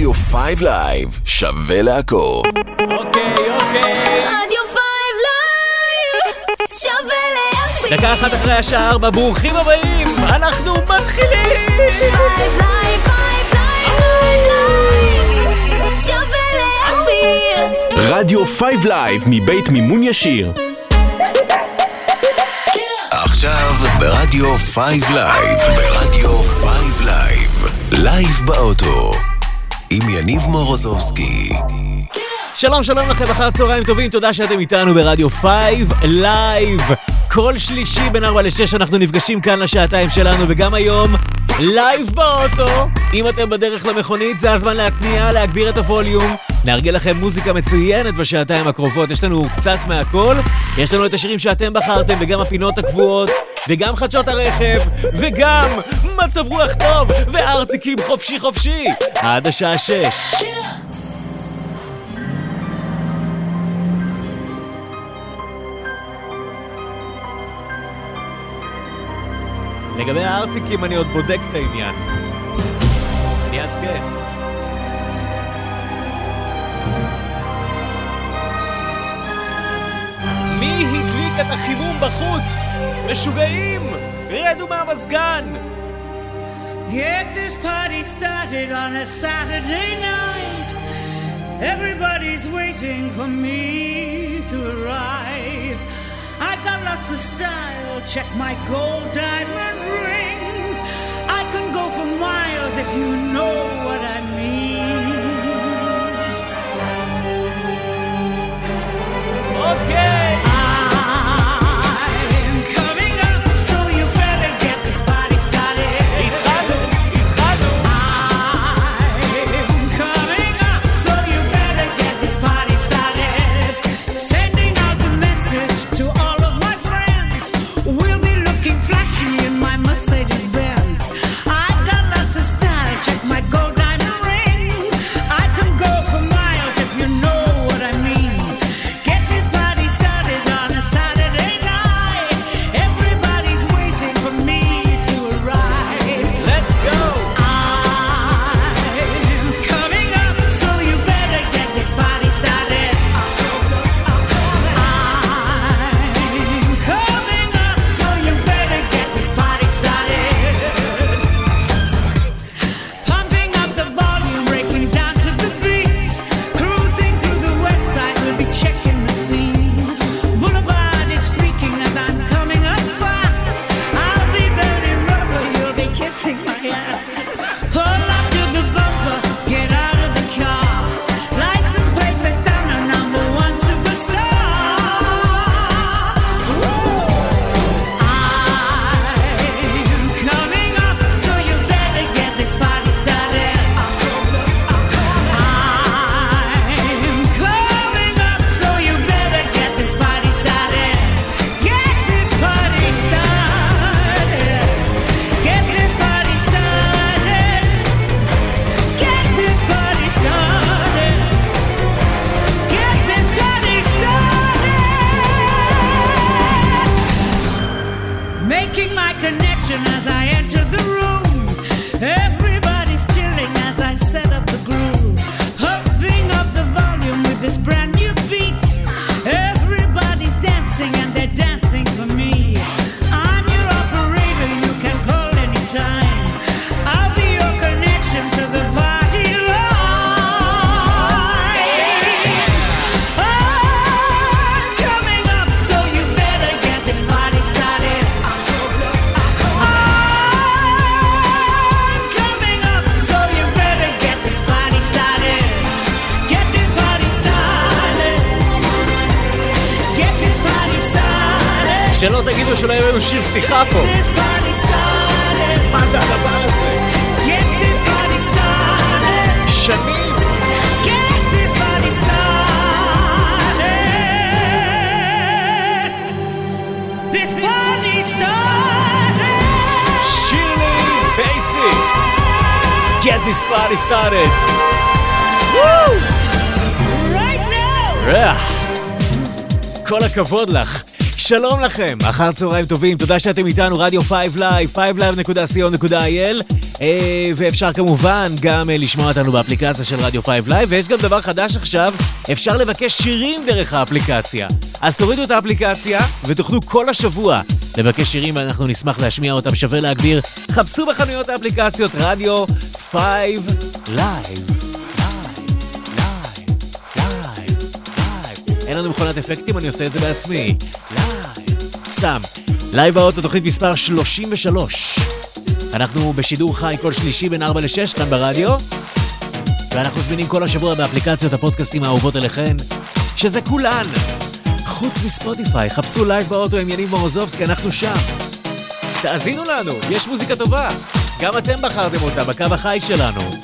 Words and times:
רדיו 0.00 0.12
5 0.14 0.60
לייב, 0.60 1.20
שווה 1.24 1.82
לעקוב. 1.82 2.46
אוקיי, 2.46 3.34
אוקיי. 3.50 4.20
רדיו 4.20 4.62
5 4.66 4.78
לייב, 5.26 6.34
שווה 6.68 7.16
להקפיד. 7.34 7.98
דקה 7.98 8.14
אחת 8.14 8.34
אחרי 8.34 8.52
השעה 8.52 8.90
ארבע, 8.90 9.10
ברוכים 9.10 9.56
הבאים, 9.56 10.08
אנחנו 10.28 10.74
מתחילים! 10.74 11.68
5 11.68 12.30
לייב, 12.56 13.00
5 13.04 13.12
לייב, 13.52 13.90
5 13.98 14.48
לייב, 14.48 16.00
שווה 16.00 16.44
להקפיד. 16.56 17.78
רדיו 17.96 18.46
5 18.46 18.84
לייב 18.84 19.22
מבית 19.26 19.68
מימון 19.68 20.02
ישיר. 20.02 20.52
עכשיו 23.10 23.72
ברדיו 23.98 24.58
5 24.58 25.10
לייב, 25.14 25.58
ברדיו 25.76 26.42
5 26.42 26.68
לייב, 27.00 27.68
לייב 27.90 28.40
באוטו, 28.44 29.12
עם 29.90 30.08
יניב 30.08 30.42
מורוזובסקי. 30.42 31.50
שלום 32.54 32.84
שלום 32.84 33.08
לכם, 33.08 33.24
אחר 33.30 33.50
צהריים 33.50 33.84
טובים, 33.84 34.10
תודה 34.10 34.34
שאתם 34.34 34.58
איתנו 34.58 34.94
ברדיו 34.94 35.30
5 35.30 35.50
לייב. 36.02 36.80
כל 37.30 37.58
שלישי 37.58 38.10
בין 38.12 38.24
4 38.24 38.42
ל-6 38.42 38.76
אנחנו 38.76 38.98
נפגשים 38.98 39.40
כאן 39.40 39.58
לשעתיים 39.58 40.10
שלנו, 40.10 40.44
וגם 40.48 40.74
היום 40.74 41.14
לייב 41.60 42.10
באוטו. 42.14 42.88
אם 43.14 43.28
אתם 43.28 43.50
בדרך 43.50 43.86
למכונית, 43.86 44.40
זה 44.40 44.52
הזמן 44.52 44.76
להתניע, 44.76 45.32
להגביר 45.32 45.68
את 45.68 45.78
הווליום. 45.78 46.36
נארגן 46.64 46.94
לכם 46.94 47.16
מוזיקה 47.16 47.52
מצוינת 47.52 48.14
בשעתיים 48.14 48.68
הקרובות, 48.68 49.10
יש 49.10 49.24
לנו 49.24 49.42
קצת 49.56 49.78
מהכל. 49.88 50.36
יש 50.78 50.94
לנו 50.94 51.06
את 51.06 51.14
השירים 51.14 51.38
שאתם 51.38 51.72
בחרתם, 51.72 52.14
וגם 52.20 52.40
הפינות 52.40 52.78
הקבועות, 52.78 53.30
וגם 53.68 53.96
חדשות 53.96 54.28
הרכב, 54.28 54.80
וגם 55.12 55.70
מצב 56.04 56.46
רוח 56.46 56.74
טוב, 56.74 57.10
וארטיקים 57.32 57.98
חופשי 58.06 58.40
חופשי. 58.40 58.84
עד 59.14 59.46
השעה 59.46 59.78
6. 59.78 59.94
לגבי 69.98 70.24
הארטיקים 70.24 70.84
אני 70.84 70.94
עוד 70.94 71.06
בודק 71.06 71.38
את 71.50 71.54
העניין. 71.54 71.94
אני 73.48 73.60
אעדכן. 73.60 74.02
מי 80.60 80.86
הדליק 80.86 81.19
את 81.41 81.45
החימום 81.51 81.99
בחוץ? 81.99 82.69
משוגעים! 83.11 83.81
רדו 84.29 84.67
מהמזגן! 84.67 85.45
Get 86.89 87.25
this 87.33 87.57
party 87.57 88.03
started 88.03 88.71
on 88.71 88.91
a 88.95 89.05
Saturday 89.21 89.89
night. 90.11 90.67
Everybody's 91.73 92.45
waiting 92.47 93.09
for 93.17 93.27
me 93.27 93.63
to 94.51 94.57
arrive. 94.73 95.79
I 96.51 96.53
got 96.67 96.79
lots 96.89 97.09
of 97.15 97.19
style, 97.33 97.95
check 98.13 98.27
my 98.43 98.53
gold 98.71 99.07
diamond 99.13 99.79
rings. 100.07 100.77
I 101.39 101.41
can 101.53 101.65
go 101.79 101.85
for 101.97 102.07
miles 102.27 102.75
if 102.83 102.89
you 102.99 103.09
know 103.35 103.55
what 103.85 104.01
I 104.15 104.19
mean. 104.39 104.65
אוקיי! 109.65 110.18
תגידו 262.50 262.60
שלא 262.62 262.72
יהיה 262.72 262.90
לנו 262.90 263.00
שיר 263.00 263.22
פתיחה 263.24 263.62
פה. 263.70 263.82
מה 265.72 265.86
זה 265.86 266.00
הדבר 266.00 266.36
הזה? 266.44 266.78
Get 267.26 267.44
this 267.62 267.88
party 267.88 268.32
started. 268.32 269.48
שנים! 269.48 270.16
שירלי 280.04 281.00
בייסי! 281.16 281.70
Get 283.02 283.20
this 283.26 283.44
party 283.44 283.76
started! 283.88 284.30
Right 287.14 287.44
now. 288.06 288.36
כל 289.88 290.02
הכבוד 290.04 290.50
לך. 290.50 290.89
שלום 291.30 291.60
לכם, 291.60 291.98
אחר 292.08 292.32
צהריים 292.32 292.66
טובים, 292.66 292.98
תודה 292.98 293.18
שאתם 293.18 293.46
איתנו, 293.46 293.78
רדיו 293.78 294.00
5 294.02 294.28
Live, 294.36 294.76
5live.co.il 294.76 296.42
אה, 296.80 297.30
ואפשר 297.36 297.72
כמובן 297.72 298.32
גם 298.40 298.70
אה, 298.70 298.76
לשמוע 298.78 299.08
אותנו 299.08 299.32
באפליקציה 299.32 299.84
של 299.84 300.00
רדיו 300.00 300.22
5 300.22 300.40
Live 300.40 300.66
ויש 300.68 300.88
גם 300.88 300.98
דבר 300.98 301.20
חדש 301.20 301.56
עכשיו, 301.56 301.92
אפשר 302.32 302.56
לבקש 302.56 303.02
שירים 303.02 303.46
דרך 303.46 303.74
האפליקציה. 303.74 304.48
אז 304.80 304.96
תורידו 304.96 305.22
את 305.22 305.30
האפליקציה 305.30 306.00
ותוכלו 306.24 306.60
כל 306.64 306.88
השבוע 306.88 307.40
לבקש 307.78 308.12
שירים 308.12 308.36
ואנחנו 308.36 308.66
נשמח 308.66 309.00
להשמיע 309.00 309.32
אותם, 309.32 309.54
שווה 309.54 309.80
להגביר. 309.80 310.20
חפשו 310.50 310.86
בחנויות 310.86 311.28
האפליקציות 311.28 311.90
רדיו 311.94 312.44
5 312.90 313.00
Live. 313.86 314.59
אין 318.70 318.78
לנו 318.78 318.90
מכונת 318.90 319.18
אפקטים, 319.18 319.58
אני 319.58 319.66
עושה 319.66 319.84
את 319.84 319.92
זה 319.92 320.00
בעצמי. 320.00 320.56
לייב. 320.90 321.26
סתם. 321.92 322.20
לייב 322.72 322.94
באוטו, 322.94 323.22
תוכנית 323.22 323.44
מספר 323.44 323.74
33. 323.74 324.98
אנחנו 325.74 326.12
בשידור 326.12 326.56
חי 326.56 326.74
כל 326.82 326.92
שלישי 326.92 327.28
בין 327.28 327.42
4 327.42 327.60
ל-6 327.60 327.96
כאן 327.96 328.10
ברדיו, 328.10 328.56
ואנחנו 329.74 330.02
זמינים 330.02 330.26
כל 330.26 330.42
השבוע 330.42 330.74
באפליקציות 330.74 331.32
הפודקאסטים 331.32 331.84
האהובות 331.84 332.16
אליכן, 332.16 332.56
שזה 333.16 333.40
כולן. 333.40 333.84
חוץ 334.66 334.92
מספוטיפיי, 335.04 335.70
חפשו 335.70 336.04
לייב 336.04 336.28
באוטו 336.28 336.56
עם 336.56 336.68
יניב 336.68 336.90
מורוזובסקי, 336.90 337.44
אנחנו 337.44 337.72
שם. 337.72 337.94
תאזינו 339.02 339.44
לנו, 339.44 339.72
יש 339.90 340.08
מוזיקה 340.08 340.36
טובה. 340.36 340.68
גם 341.20 341.38
אתם 341.38 341.62
בחרתם 341.62 342.02
אותה 342.02 342.24
בקו 342.24 342.54
החי 342.54 342.78
שלנו. 342.86 343.39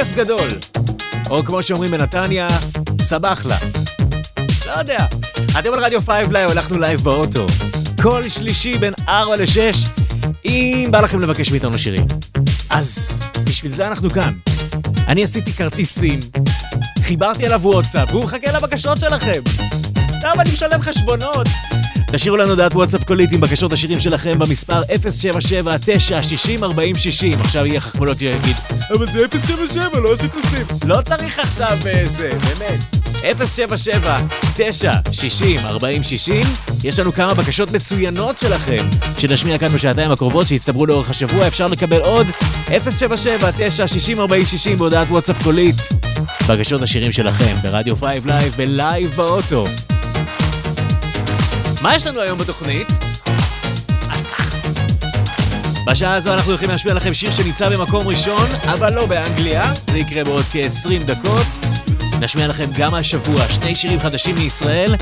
כיף 0.00 0.14
גדול. 0.16 0.48
או 1.30 1.44
כמו 1.44 1.62
שאומרים 1.62 1.90
בנתניה, 1.90 2.48
סבחלה. 3.00 3.56
לא 4.66 4.72
יודע. 4.72 5.06
אתם 5.58 5.72
על 5.72 5.84
רדיו 5.84 6.00
5 6.00 6.26
לייב, 6.30 6.50
הלכנו 6.50 6.78
לייב 6.78 7.00
באוטו. 7.00 7.46
כל 8.02 8.28
שלישי 8.28 8.78
בין 8.78 8.94
4 9.08 9.36
ל-6, 9.36 9.88
אם 10.44 10.88
בא 10.90 11.00
לכם 11.00 11.20
לבקש 11.20 11.50
מאיתנו 11.50 11.78
שירים. 11.78 12.06
אז 12.70 13.20
בשביל 13.44 13.72
זה 13.72 13.86
אנחנו 13.86 14.10
כאן. 14.10 14.32
אני 15.08 15.24
עשיתי 15.24 15.52
כרטיסים, 15.52 16.20
חיברתי 17.02 17.46
עליו 17.46 17.60
וואטסאפ, 17.62 18.10
והוא 18.10 18.24
מחכה 18.24 18.52
לבקשות 18.52 19.00
שלכם. 19.00 19.40
סתם 20.10 20.40
אני 20.40 20.50
משלם 20.52 20.82
חשבונות. 20.82 21.46
תשאירו 22.12 22.36
לנו 22.36 22.54
דעת 22.54 22.74
וואטסאפ 22.74 23.04
קולית 23.04 23.32
עם 23.32 23.40
בקשות 23.40 23.72
השירים 23.72 24.00
שלכם 24.00 24.38
במספר 24.38 24.82
077-960-4060. 24.82 24.86
עכשיו 27.40 27.66
יהיה 27.66 27.80
חכמולוג 27.80 28.18
שיגיד, 28.18 28.56
אבל 28.94 29.06
זה 29.12 29.26
077, 29.46 29.98
לא 29.98 30.10
נושאים. 30.10 30.30
לא 30.84 31.00
צריך 31.04 31.38
עכשיו 31.38 31.78
אה, 31.86 32.06
זה, 32.06 32.30
באמת. 32.30 32.80
077-960-4060. 34.56 36.46
יש 36.84 36.98
לנו 36.98 37.12
כמה 37.12 37.34
בקשות 37.34 37.70
מצוינות 37.70 38.38
שלכם, 38.38 38.88
שנשמיע 39.18 39.58
כאן 39.58 39.68
בשעתיים 39.68 40.10
הקרובות, 40.10 40.48
שהצטברו 40.48 40.86
לאורך 40.86 41.10
השבוע. 41.10 41.46
אפשר 41.46 41.66
לקבל 41.66 42.00
עוד 42.00 42.26
077-960-4060 42.68 42.72
בהודעת 44.78 45.06
וואטסאפ 45.10 45.42
קולית. 45.42 45.76
בקשות 46.48 46.82
השירים 46.82 47.12
שלכם 47.12 47.56
ברדיו 47.62 47.96
5 47.96 48.18
לייב, 48.24 48.54
בלייב 48.56 49.12
באוטו. 49.16 49.64
מה 51.80 51.94
יש 51.94 52.06
לנו 52.06 52.20
היום 52.20 52.38
בתוכנית? 52.38 52.88
אז 54.10 54.26
ככה. 54.26 54.58
בשעה 55.86 56.14
הזו 56.14 56.32
אנחנו 56.32 56.50
הולכים 56.50 56.68
להשמיע 56.68 56.94
לכם 56.94 57.12
שיר 57.12 57.30
שנמצא 57.30 57.68
במקום 57.68 58.08
ראשון, 58.08 58.46
אבל 58.64 58.94
לא 58.94 59.06
באנגליה. 59.06 59.72
זה 59.90 59.98
יקרה 59.98 60.24
בעוד 60.24 60.44
כ-20 60.52 61.04
דקות. 61.04 61.46
נשמיע 62.20 62.46
לכם 62.46 62.66
גם 62.76 62.94
השבוע 62.94 63.48
שני 63.48 63.74
שירים 63.74 64.00
חדשים 64.00 64.34
מישראל, 64.34 64.94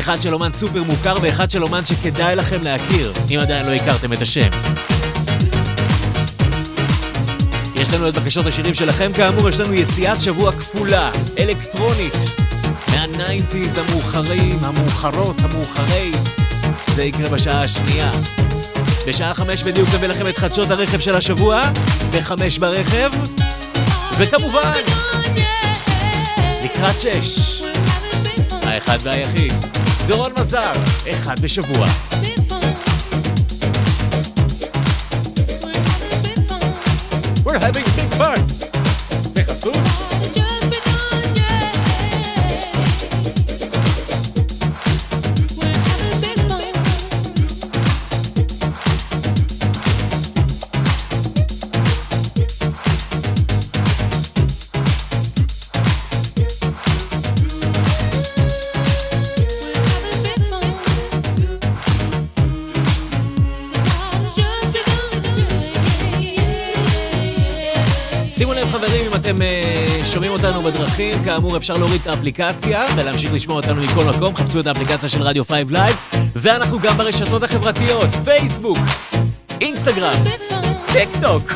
אחד 0.00 0.22
של 0.22 0.34
אומן 0.34 0.52
סופר 0.52 0.82
מוכר 0.82 1.14
ואחד 1.22 1.50
של 1.50 1.62
אומן 1.62 1.86
שכדאי 1.86 2.36
לכם 2.36 2.62
להכיר, 2.62 3.12
אם 3.30 3.38
עדיין 3.40 3.66
לא 3.66 3.72
הכרתם 3.72 4.12
את 4.12 4.22
השם. 4.22 4.48
יש 7.76 7.92
לנו 7.94 8.08
את 8.08 8.14
בקשות 8.14 8.46
השירים 8.46 8.74
שלכם 8.74 9.12
כאמור, 9.12 9.48
יש 9.48 9.60
לנו 9.60 9.74
יציאת 9.74 10.20
שבוע 10.22 10.52
כפולה, 10.52 11.10
אלקטרונית, 11.38 12.34
מהניינטיז 13.16 13.78
המאוחרים, 13.78 14.58
המאוחרות, 14.62 15.36
המאוחרי. 15.40 16.12
זה 16.94 17.04
יקרה 17.04 17.28
בשעה 17.28 17.64
השנייה. 17.64 18.10
בשעה 19.06 19.34
חמש 19.34 19.62
בדיוק 19.62 19.88
נביא 19.94 20.08
לכם 20.08 20.28
את 20.28 20.36
חדשות 20.36 20.70
הרכב 20.70 21.00
של 21.00 21.16
השבוע, 21.16 21.62
בחמש 22.10 22.58
ברכב, 22.58 23.10
וכמובן, 24.18 24.80
לקראת 26.64 27.00
שש, 27.00 27.62
האחד 28.62 28.98
והיחיד, 29.02 29.52
דורון 30.06 30.32
מזר, 30.40 30.72
אחד 31.10 31.40
בשבוע. 31.40 31.86
We're 37.46 37.58
having 37.58 37.84
big 37.96 38.20
fun! 38.20 38.40
בחסות 39.34 39.76
אה, 70.14 70.16
שומעים 70.16 70.32
אותנו 70.32 70.62
בדרכים, 70.62 71.24
כאמור 71.24 71.56
אפשר 71.56 71.76
להוריד 71.76 72.00
את 72.00 72.06
האפליקציה 72.06 72.86
ולהמשיך 72.96 73.32
לשמוע 73.32 73.56
אותנו 73.56 73.82
מכל 73.82 74.04
מקום, 74.04 74.36
חפשו 74.36 74.60
את 74.60 74.66
האפליקציה 74.66 75.08
של 75.08 75.22
רדיו 75.22 75.44
5 75.44 75.64
לייב, 75.70 75.96
ואנחנו 76.36 76.78
גם 76.78 76.96
ברשתות 76.96 77.42
החברתיות, 77.42 78.08
פייסבוק, 78.24 78.78
אינסטגרם, 79.60 80.24
טיק 80.92 81.08
טוק 81.20 81.52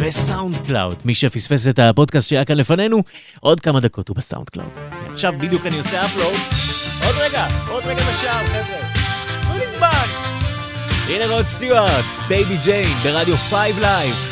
וסאונד 0.00 0.56
קלאוד. 0.66 0.96
מי 1.04 1.14
שפספס 1.14 1.66
את 1.66 1.78
הפודקאסט 1.78 2.28
שהיה 2.28 2.44
כאן 2.44 2.56
לפנינו, 2.56 3.02
עוד 3.40 3.60
כמה 3.60 3.80
דקות 3.80 4.08
הוא 4.08 4.16
בסאונד 4.16 4.48
קלאוד. 4.48 4.78
עכשיו 5.12 5.34
בדיוק 5.38 5.66
אני 5.66 5.78
עושה 5.78 6.04
upload, 6.04 6.38
עוד 7.06 7.14
רגע, 7.18 7.46
עוד 7.68 7.82
רגע 7.86 8.02
בשער 8.02 8.46
חבר'ה, 8.46 8.88
תנו 9.42 9.58
לי 9.58 9.68
זמן. 9.78 10.06
הנה 11.08 11.26
רוד 11.34 11.46
סטיוארט, 11.46 12.04
Baby 12.28 12.56
Jane, 12.56 12.98
ברדיו 13.02 13.36
5 13.36 13.52
לייב. 13.80 14.31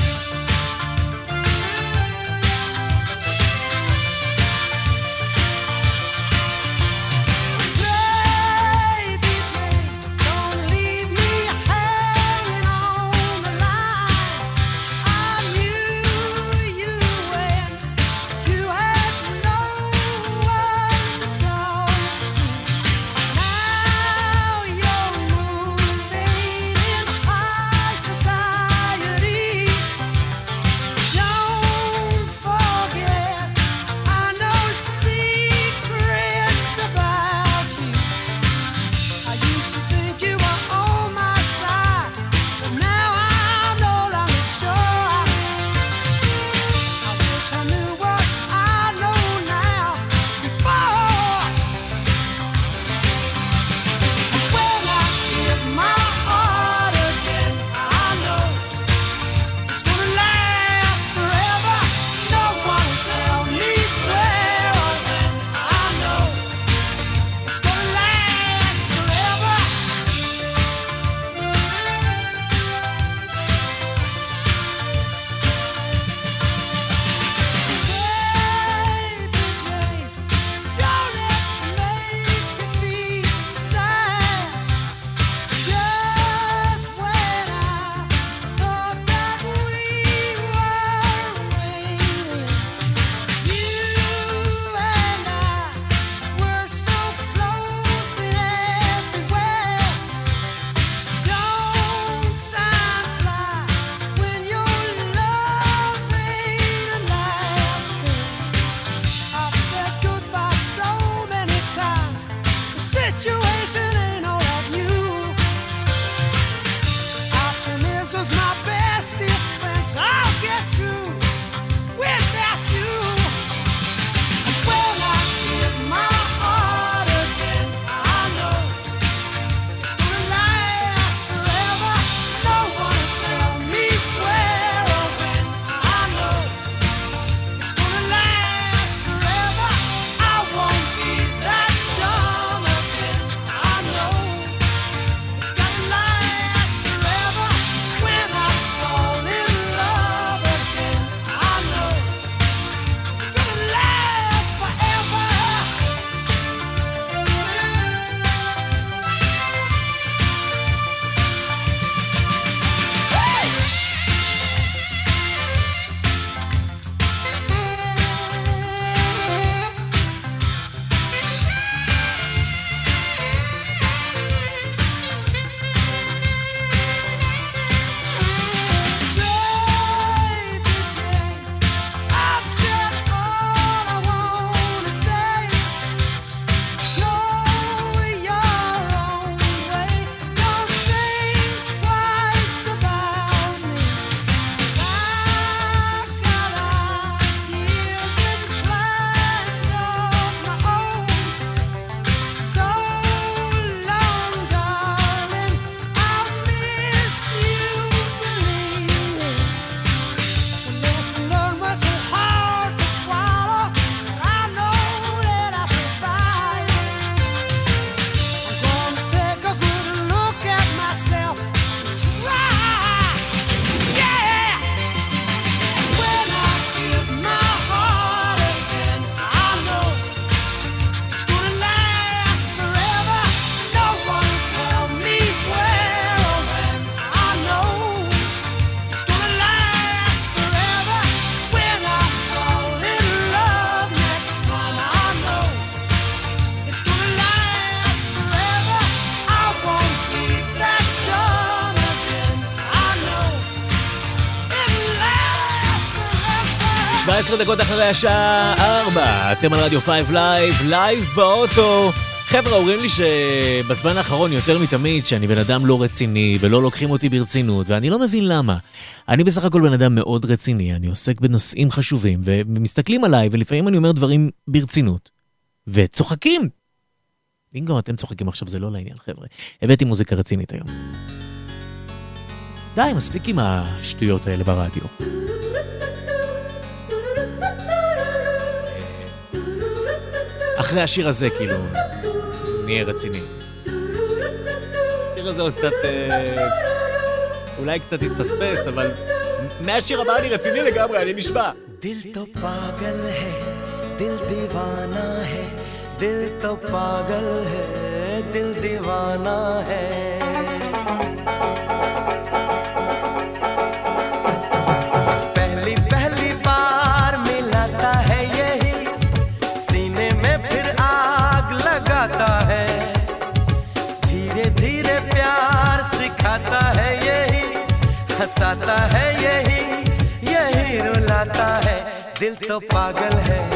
19 257.31 257.45
דקות 257.45 257.61
אחרי 257.61 257.85
השעה 257.85 258.83
4, 258.87 259.33
אתם 259.33 259.53
על 259.53 259.61
רדיו 259.61 259.81
5 259.81 260.11
לייב, 260.11 260.55
לייב 260.69 261.05
באוטו. 261.17 261.91
חבר'ה 262.27 262.57
אומרים 262.57 262.81
לי 262.81 262.89
שבזמן 262.89 263.97
האחרון 263.97 264.33
יותר 264.33 264.59
מתמיד 264.59 265.07
שאני 265.07 265.27
בן 265.27 265.39
אדם 265.39 265.67
לא 265.67 265.83
רציני 265.83 266.39
ולא 266.41 266.63
לוקחים 266.63 266.91
אותי 266.91 267.09
ברצינות 267.09 267.71
ואני 267.71 267.91
לא 267.91 267.99
מבין 267.99 268.29
למה. 268.29 268.59
אני 269.09 269.25
בסך 269.25 269.45
הכל 269.45 269.61
בן 269.63 269.73
אדם 269.73 269.95
מאוד 269.95 270.25
רציני, 270.25 270.77
אני 270.77 270.87
עוסק 270.87 271.21
בנושאים 271.21 271.71
חשובים 271.71 272.21
ומסתכלים 272.25 273.05
עליי 273.05 273.29
ולפעמים 273.33 273.69
אני 273.69 273.77
אומר 273.77 273.93
דברים 273.93 274.31
ברצינות 274.49 275.11
וצוחקים. 275.67 276.49
אם 277.55 277.65
גם 277.65 277.79
אתם 277.79 277.97
צוחקים 277.97 278.29
עכשיו 278.29 278.49
זה 278.49 278.59
לא 278.59 278.73
לעניין 278.73 278.97
חבר'ה. 279.07 279.27
הבאתי 279.63 279.85
מוזיקה 279.85 280.17
רצינית 280.17 280.53
היום. 280.53 280.67
די, 282.75 282.93
מספיק 282.97 283.29
עם 283.29 283.39
השטויות 283.39 284.27
האלה 284.27 284.45
ברדיו. 284.45 284.83
אחרי 290.60 290.82
השיר 290.82 291.08
הזה, 291.08 291.30
כאילו, 291.30 291.58
נהיה 292.66 292.84
רציני. 292.84 293.22
השיר 295.12 295.28
הזה 295.30 295.42
הוא 295.42 295.52
קצת... 295.52 295.72
אה, 295.84 296.48
אולי 297.60 297.80
קצת 297.80 298.02
התפספס, 298.02 298.68
אבל 298.68 298.92
מהשיר 299.62 300.02
הבא 300.02 300.18
אני 300.18 300.30
רציני 300.30 300.62
לגמרי, 300.62 301.02
אני 301.02 301.14
נשבע. 301.14 301.52
दिल 301.86 302.00
तो 302.16 302.24
पागल 302.44 303.00
है 303.20 303.34
दिल 304.00 304.14
दीवाना 304.30 305.06
है 305.32 305.44
दिल 306.00 306.20
तो 306.42 306.52
पागल 306.74 307.28
है 307.52 307.66
दिल 308.34 308.54
दीवाना 308.64 309.38
है 309.70 310.19
हंसाता 328.41 328.77
है 328.93 329.09
यही 329.23 330.33
यही 330.33 330.79
रुलाता 330.79 331.49
है। 331.65 331.77
दिल 332.21 332.35
तो 332.49 332.59
पागल 332.61 333.19
है। 333.29 333.50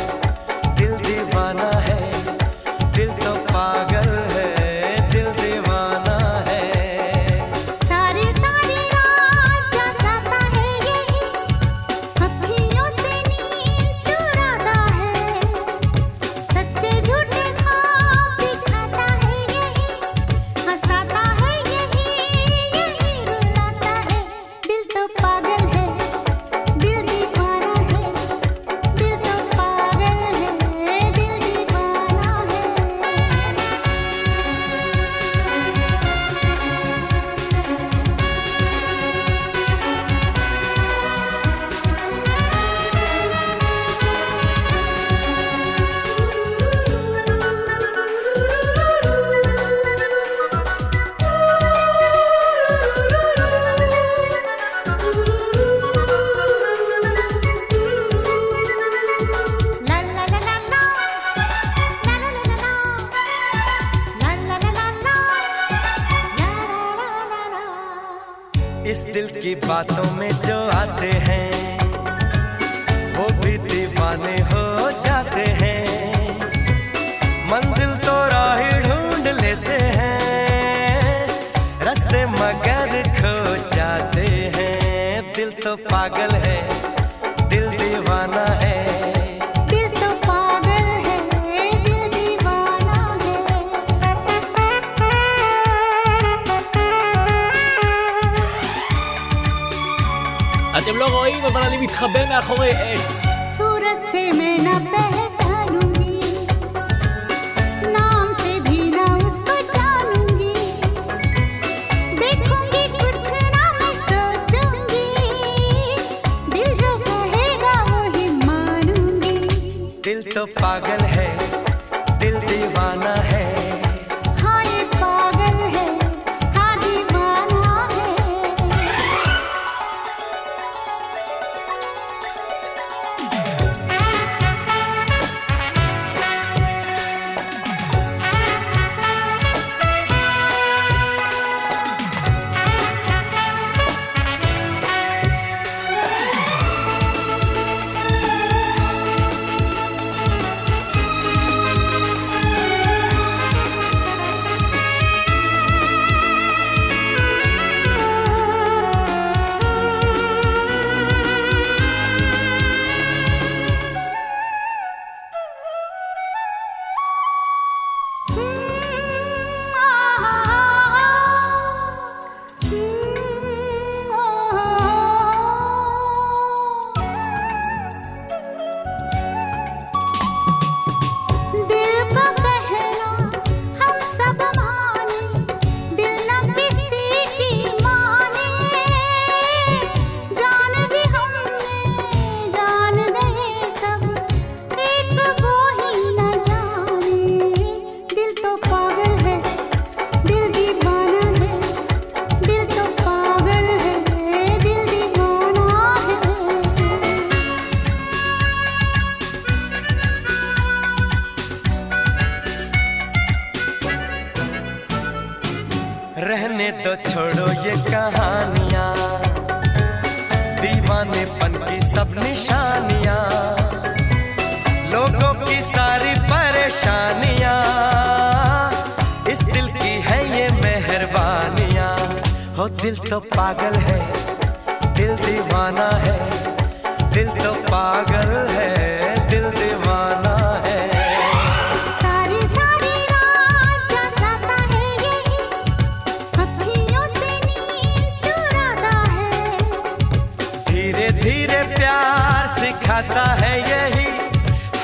सिखाता 252.93 253.23
है 253.41 253.53
यही 253.69 254.07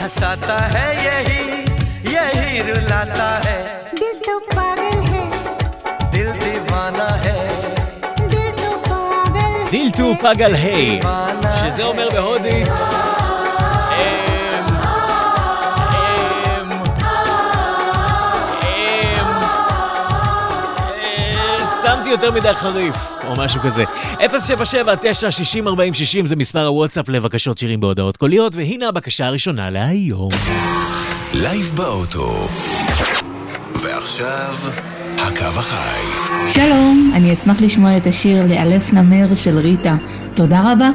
हंसाता 0.01 0.57
है 0.73 0.85
यही 1.05 1.41
यही 2.13 2.61
रुलाता 2.69 3.27
है 3.45 3.57
दिल 3.99 4.15
तो 4.25 4.39
पागल 4.53 5.01
है 5.11 5.23
दिल 6.15 6.31
दीवाना 6.43 7.07
है 7.25 7.37
दिल 8.33 8.49
तो 8.61 8.71
पागल 8.89 9.35
है 9.35 9.69
דילטו 9.71 10.07
פגל 10.21 10.53
היי, 10.55 10.99
दीवाना 11.01 11.55
שזה 11.61 11.83
אומר 11.85 12.09
בהודית... 12.09 12.67
אמ, 13.91 14.65
אמ, 15.91 16.71
אמ, 18.63 19.27
אה, 21.03 21.57
שמתי 21.85 22.09
יותר 22.09 22.31
מדי 22.31 22.53
חריף, 22.53 22.95
או 23.30 23.36
משהו 23.36 23.60
כזה. 23.60 23.84
077-960-4060 24.18 24.26
זה 26.24 26.36
מספר 26.36 26.66
הוואטסאפ 26.66 27.08
לבקשות 27.08 27.58
שירים 27.58 27.80
בהודעות 27.80 28.16
קוליות, 28.16 28.56
והנה 28.56 28.88
הבקשה 28.88 29.26
הראשונה 29.26 29.70
להיום. 29.70 30.30
לייב 31.34 31.72
באוטו. 31.74 32.48
ועכשיו, 33.82 34.54
הקו 35.18 35.44
החי. 35.44 36.00
שלום, 36.52 37.12
אני 37.14 37.34
אשמח 37.34 37.60
לשמוע 37.60 37.96
את 37.96 38.06
השיר 38.06 38.46
לאלף 38.48 38.92
נמר 38.92 39.34
של 39.34 39.58
ריטה. 39.58 39.96
תודה 40.34 40.72
רבה. 40.72 40.90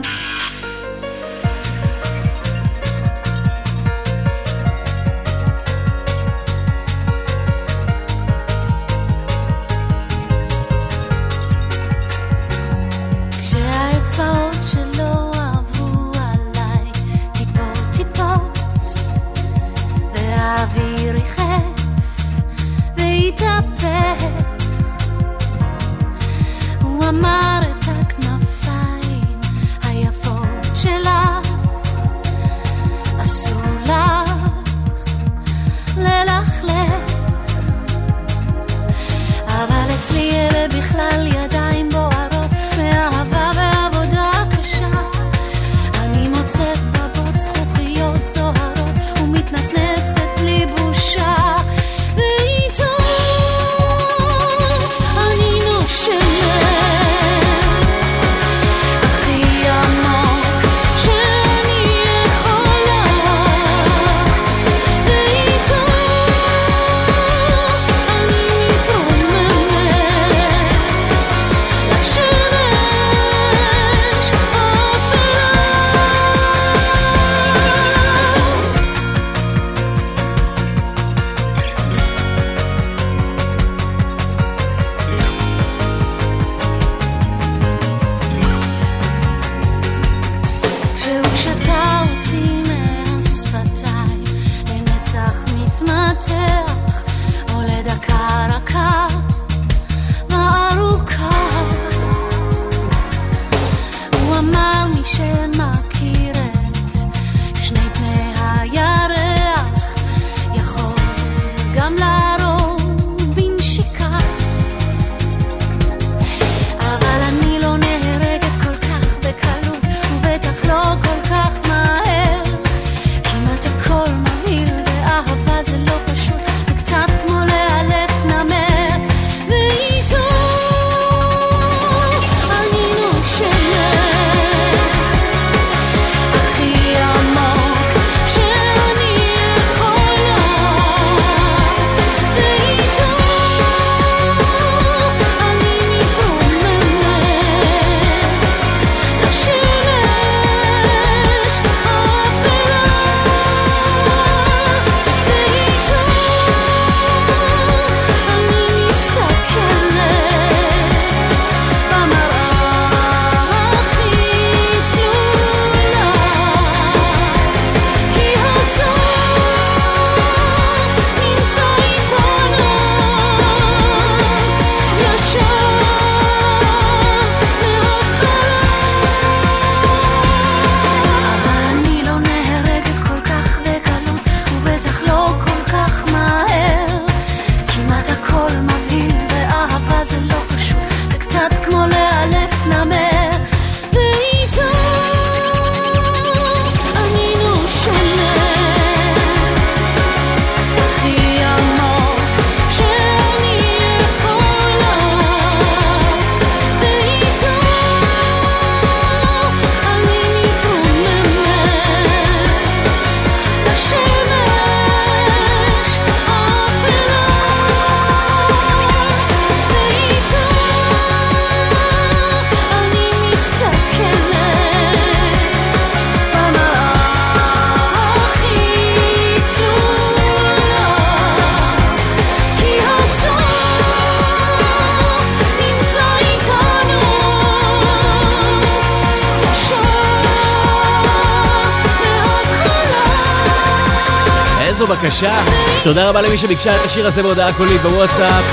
תודה 245.86 246.10
רבה 246.10 246.22
למי 246.22 246.38
שביקשה 246.38 246.76
את 246.76 246.82
השיר 246.86 247.08
הזה 247.08 247.24
בהודעה 247.24 247.54
קולית 247.54 247.82
בוואטסאפ. 247.82 248.44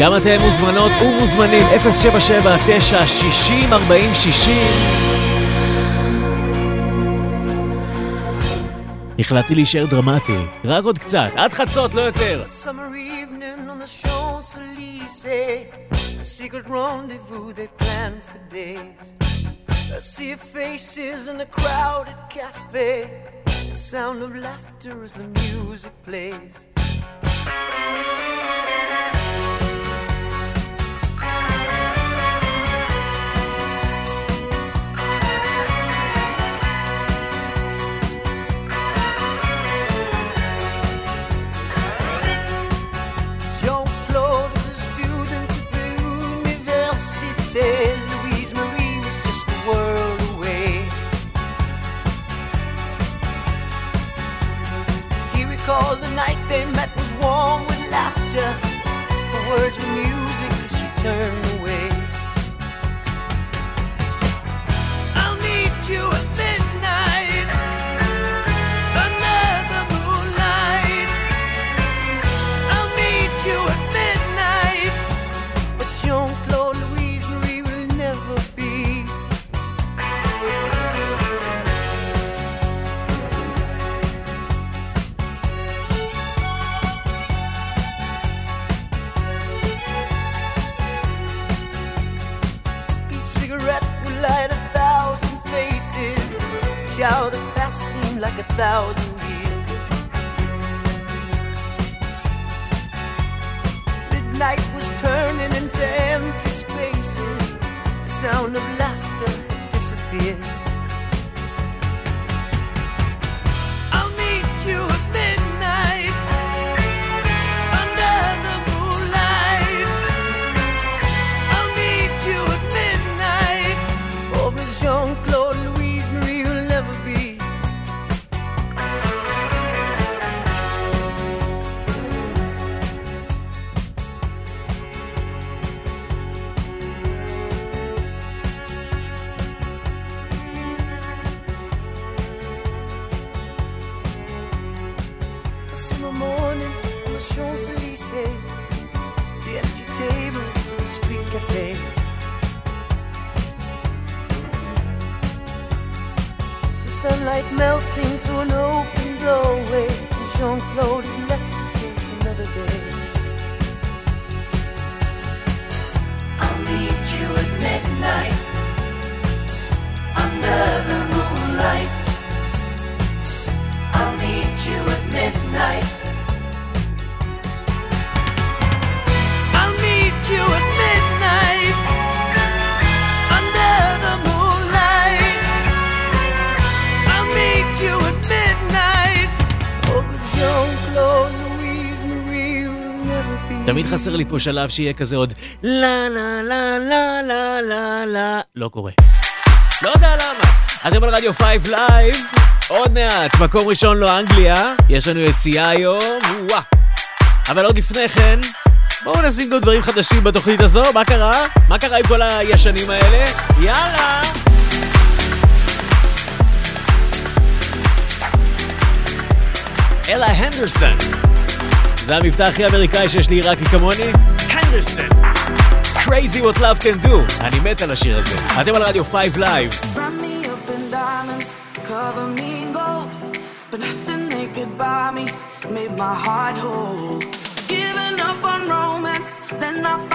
גם 0.00 0.16
אתם 0.16 0.40
מוזמנות 0.40 0.92
ומוזמנים 1.02 1.66
077 1.92 2.56
9 2.66 3.06
60 3.06 3.72
40 3.72 4.14
60 4.14 4.56
החלטתי 9.18 9.54
להישאר 9.54 9.86
דרמטי, 9.86 10.38
רק 10.64 10.84
עוד 10.84 10.98
קצת, 10.98 11.30
עד 11.36 11.52
חצות, 11.52 11.94
לא 11.94 12.00
יותר. 12.00 12.44
A 19.96 20.00
sea 20.00 20.32
of 20.32 20.40
faces 20.40 21.28
in 21.28 21.40
a 21.40 21.48
crowded 21.56 22.18
cafe 22.30 23.43
sound 23.84 24.22
of 24.22 24.34
laughter 24.34 25.04
as 25.04 25.12
the 25.12 25.24
music 25.24 25.92
plays 26.04 26.54
The 58.34 59.46
words 59.48 59.78
were 59.78 59.86
music 59.94 60.52
as 60.64 60.76
she 60.76 61.02
turned 61.02 61.43
the 151.34 151.40
cafes. 151.40 151.78
The 156.84 156.90
sunlight 156.90 157.52
melting 157.52 158.18
through 158.18 158.40
an 158.40 158.52
open 158.52 159.18
doorway, 159.18 159.88
and 159.88 160.28
Jean-Claude 160.36 161.04
is 161.04 161.18
left 161.28 161.52
to 161.52 161.78
face 161.78 162.10
another 162.20 162.46
day. 162.46 162.80
I'll 166.38 166.58
meet 166.70 167.04
you 167.16 167.26
at 167.42 167.50
midnight 167.66 168.38
under 170.24 170.62
the 170.88 170.98
moonlight. 171.14 171.90
I'll 173.94 174.16
meet 174.18 174.58
you 174.68 174.80
at 174.94 175.02
midnight. 175.12 175.93
תמיד 193.74 193.86
חסר 193.86 194.16
לי 194.16 194.24
פה 194.24 194.38
שלב 194.38 194.68
שיהיה 194.68 194.92
כזה 194.92 195.16
עוד 195.16 195.32
לה 195.62 196.08
לה 196.08 196.42
לה 196.42 196.78
לה 196.78 197.22
לה 197.22 197.60
לה 197.62 198.06
לה 198.06 198.40
לא 198.56 198.68
קורה. 198.68 198.92
לא 199.82 199.88
יודע 199.88 200.16
למה. 200.16 200.50
אתם 200.88 201.04
על 201.04 201.14
רדיו 201.14 201.32
5 201.32 201.46
לייב, 201.66 202.16
עוד 202.68 202.92
מעט, 202.92 203.40
מקום 203.40 203.68
ראשון 203.68 203.96
לא 203.96 204.18
אנגליה, 204.18 204.74
יש 204.88 205.08
לנו 205.08 205.20
יציאה 205.20 205.68
היום, 205.68 206.18
וואה. 206.50 206.60
אבל 207.48 207.64
עוד 207.64 207.78
לפני 207.78 208.08
כן, 208.08 208.40
בואו 209.04 209.22
נשים 209.22 209.50
גם 209.50 209.58
דברים 209.58 209.82
חדשים 209.82 210.24
בתוכנית 210.24 210.60
הזו, 210.60 210.82
מה 210.94 211.04
קרה? 211.04 211.46
מה 211.68 211.78
קרה 211.78 211.98
עם 211.98 212.06
כל 212.06 212.22
הישנים 212.22 212.90
האלה? 212.90 213.24
יאללה! 213.60 214.20
אלה 220.08 220.26
הנדרסון. 220.26 220.98
זה 222.04 222.16
המבטא 222.16 222.42
הכי 222.42 222.66
אמריקאי 222.66 223.08
שיש 223.08 223.28
לעיראקי 223.28 223.64
כמוני? 223.64 224.12
הנדרסון. 224.48 225.08
Crazy 225.94 226.40
what 226.42 226.58
love 226.58 226.78
can 226.82 227.06
do. 227.06 227.40
אני 227.40 227.60
מת 227.60 227.82
על 227.82 227.90
השיר 227.90 228.18
הזה. 228.18 228.36
אתם 228.60 228.74
על 228.74 228.82
רדיו 228.82 229.04
5 229.04 229.36
לייב. 229.36 229.70
Wrap 229.70 229.96
me 229.96 230.46
up 230.46 230.70
in 230.74 230.92
diamonds, 230.92 231.48
cover 231.88 232.26
me 232.38 232.62
in 232.62 232.72
gold. 232.72 233.08
But 233.70 233.80
nothing 233.80 234.22
they 234.28 234.46
could 234.54 234.72
buy 234.78 235.10
me 235.16 235.24
made 235.76 235.94
my 235.96 236.14
heart 236.24 236.56
whole. 236.64 237.18
Giving 237.74 238.16
up 238.28 238.40
on 238.52 238.60
romance, 238.74 239.32
then 239.60 239.76
I 239.92 240.13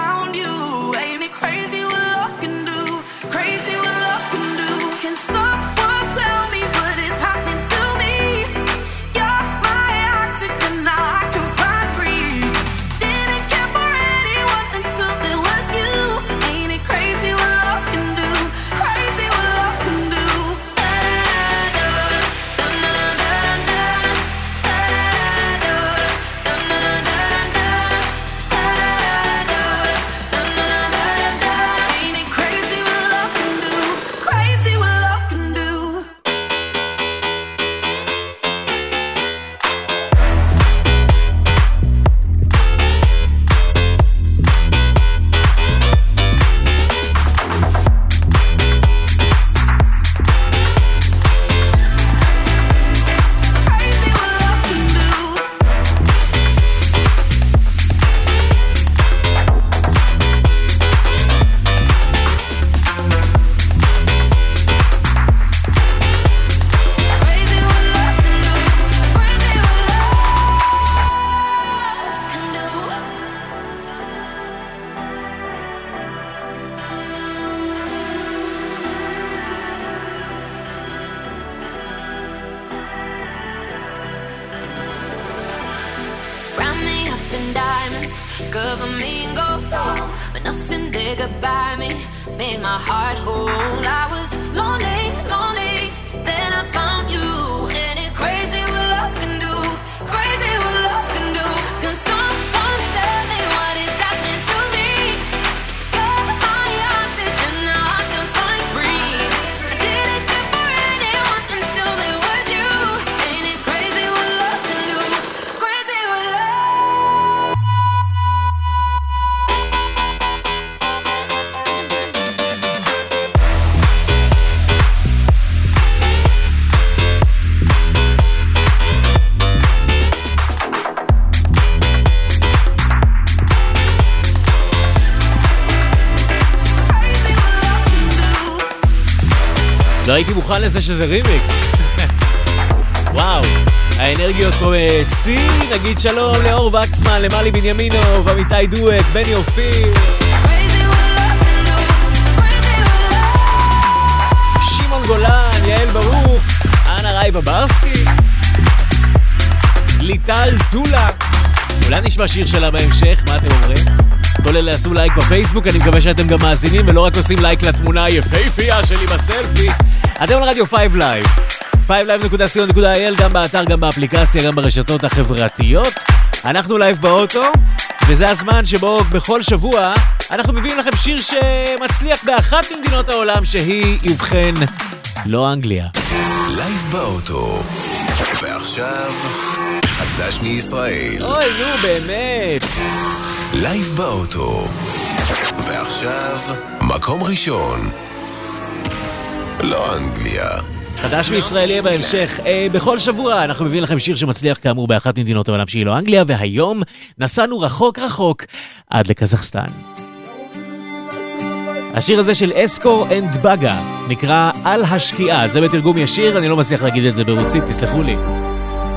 לא 140.09 140.13
הייתי 140.13 140.33
מוכן 140.33 140.61
לזה 140.61 140.81
שזה 140.81 141.05
רימיקס. 141.05 141.61
וואו, 143.15 143.41
האנרגיות 143.97 144.53
פה 144.53 144.73
בשיא, 144.73 145.49
נגיד 145.71 145.99
שלום 145.99 146.35
לאור 146.43 146.75
וקסמן, 146.75 147.21
למלי 147.21 147.51
בנימינוב, 147.51 148.29
עמיתי 148.29 148.67
דואק, 148.67 149.05
בני 149.13 149.35
אופיר. 149.35 149.93
שמעון 154.63 155.03
גולן, 155.07 155.65
יעל 155.65 155.87
ברוך, 155.87 156.43
אנה 156.87 157.19
ראי 157.19 157.31
בברסקי, 157.31 158.03
ליטל 160.01 160.55
טולה. 160.71 161.09
אולי 161.85 162.01
נשמע 162.01 162.27
שיר 162.27 162.45
שלה 162.45 162.71
בהמשך, 162.71 163.23
מה 163.27 163.35
אתם 163.35 163.51
אומרים? 163.51 163.85
כל 164.43 164.57
אלה 164.57 164.71
עשו 164.71 164.93
לייק 164.93 165.13
בפייסבוק, 165.17 165.67
אני 165.67 165.77
מקווה 165.77 166.01
שאתם 166.01 166.27
גם 166.27 166.39
מאזינים 166.41 166.87
ולא 166.87 167.05
רק 167.05 167.17
עושים 167.17 167.39
לייק 167.39 167.63
לתמונה 167.63 168.03
היפהפייה 168.03 168.85
שלי 168.85 169.05
בסלפי. 169.07 169.69
אתם 170.23 170.37
על 170.37 170.43
רדיו 170.43 170.65
5 170.65 170.77
לייב. 170.95 171.25
5live.co.il, 171.87 173.21
גם 173.21 173.33
באתר, 173.33 173.63
גם 173.63 173.79
באפליקציה, 173.79 174.43
גם 174.43 174.55
ברשתות 174.55 175.03
החברתיות. 175.03 175.93
אנחנו 176.45 176.77
לייב 176.77 177.01
באוטו, 177.01 177.43
וזה 178.07 178.29
הזמן 178.29 178.65
שבו 178.65 179.03
בכל 179.03 179.41
שבוע 179.41 179.91
אנחנו 180.31 180.53
מביאים 180.53 180.77
לכם 180.77 180.95
שיר 180.95 181.21
שמצליח 181.21 182.23
באחת 182.23 182.65
ממדינות 182.71 183.09
העולם 183.09 183.45
שהיא, 183.45 183.99
ובכן, 184.11 184.53
לא 185.25 185.53
אנגליה. 185.53 185.87
לייב 186.57 186.87
באוטו. 186.91 187.63
ועכשיו, 188.41 189.13
חדש 189.85 190.39
מישראל. 190.41 191.23
אוי, 191.23 191.45
נו, 191.59 191.77
באמת. 191.81 192.63
לייב 193.53 193.93
באוטו. 193.95 194.67
ועכשיו, 195.67 196.39
מקום 196.81 197.23
ראשון. 197.23 198.08
לא 199.63 199.97
אנגליה. 199.97 200.49
חדש 200.97 201.29
מישראל 201.29 201.69
יהיה 201.69 201.81
בהמשך. 201.81 202.39
אה, 202.47 202.67
בכל 202.71 202.99
שבוע 202.99 203.43
אנחנו 203.43 203.65
מביאים 203.65 203.83
לכם 203.83 203.99
שיר 203.99 204.15
שמצליח 204.15 204.59
כאמור 204.61 204.87
באחת 204.87 205.17
ממדינות 205.17 205.47
העולם 205.47 205.67
שהיא 205.67 205.85
לא 205.85 205.97
אנגליה, 205.97 206.23
והיום 206.27 206.81
נסענו 207.17 207.59
רחוק 207.59 207.99
רחוק 207.99 208.43
עד 208.89 209.07
לקזחסטן. 209.07 209.67
השיר 211.93 212.19
הזה 212.19 212.35
של 212.35 212.51
אסקו 212.55 213.05
אנד 213.11 213.37
בגה 213.43 213.81
נקרא 214.07 214.51
על 214.63 214.83
השקיעה, 214.83 215.47
זה 215.47 215.61
בתרגום 215.61 215.97
ישיר, 215.97 216.37
אני 216.37 216.47
לא 216.47 216.57
מצליח 216.57 216.83
להגיד 216.83 217.05
את 217.05 217.15
זה 217.15 217.23
ברוסית, 217.23 217.63
תסלחו 217.63 218.01
לי. 218.01 218.15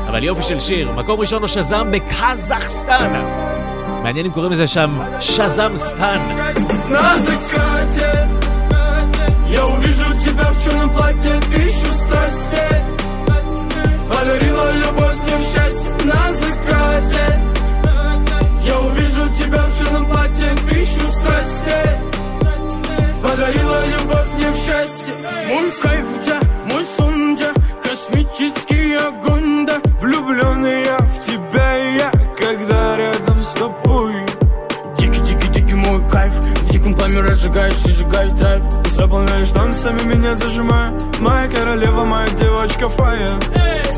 אבל 0.08 0.24
יופי 0.24 0.42
של 0.42 0.60
שיר, 0.60 0.92
מקום 0.92 1.20
ראשון 1.20 1.40
הוא 1.42 1.48
שזם 1.48 1.90
בקזחסטן. 1.92 3.12
מעניין 4.02 4.26
אם 4.26 4.32
קוראים 4.32 4.52
לזה 4.52 4.66
שם 4.66 5.00
שזם 5.20 5.72
סטן. 5.76 6.18
Тебя 10.42 10.52
в 10.52 10.64
черном 10.64 10.90
платье 10.90 11.40
Тысячу 11.54 11.92
страстей 11.92 12.80
Подарила 14.08 14.72
любовь 14.72 15.16
мне 15.24 15.36
в 15.36 15.42
счастье 15.42 15.92
На 16.04 16.32
закате. 16.32 17.40
Я 18.64 18.80
увижу 18.80 19.28
тебя 19.38 19.64
в 19.64 19.78
черном 19.78 20.06
платье 20.06 20.54
Тысячу 20.68 21.06
страстей 21.06 21.90
Подарила 23.22 23.86
любовь 23.86 24.28
мне 24.36 24.50
в 24.50 24.56
счастье. 24.56 25.14
Мой 25.48 25.70
кайф 25.82 26.06
да, 26.26 26.40
мой 26.72 26.84
сон 26.96 27.36
да 27.36 27.52
Космический 27.82 28.94
огонь 28.94 29.66
да. 29.66 29.80
Влюбленный 30.00 30.84
я 30.84 30.98
в 30.98 31.24
тебя 31.24 31.76
я 31.96 32.10
Когда 32.38 32.96
рядом 32.96 33.38
с 33.38 33.52
тобой 33.52 34.01
диком 36.82 36.94
пламя 36.94 37.22
разжигаешь 37.22 37.74
и 37.86 37.90
сжигаешь 37.90 38.32
драйв 38.32 38.62
Заполняешь 38.84 39.50
танцами, 39.50 40.02
меня 40.02 40.36
зажимая. 40.36 40.92
Моя 41.20 41.48
королева, 41.48 42.04
моя 42.04 42.28
девочка 42.28 42.88
Фая 42.88 43.30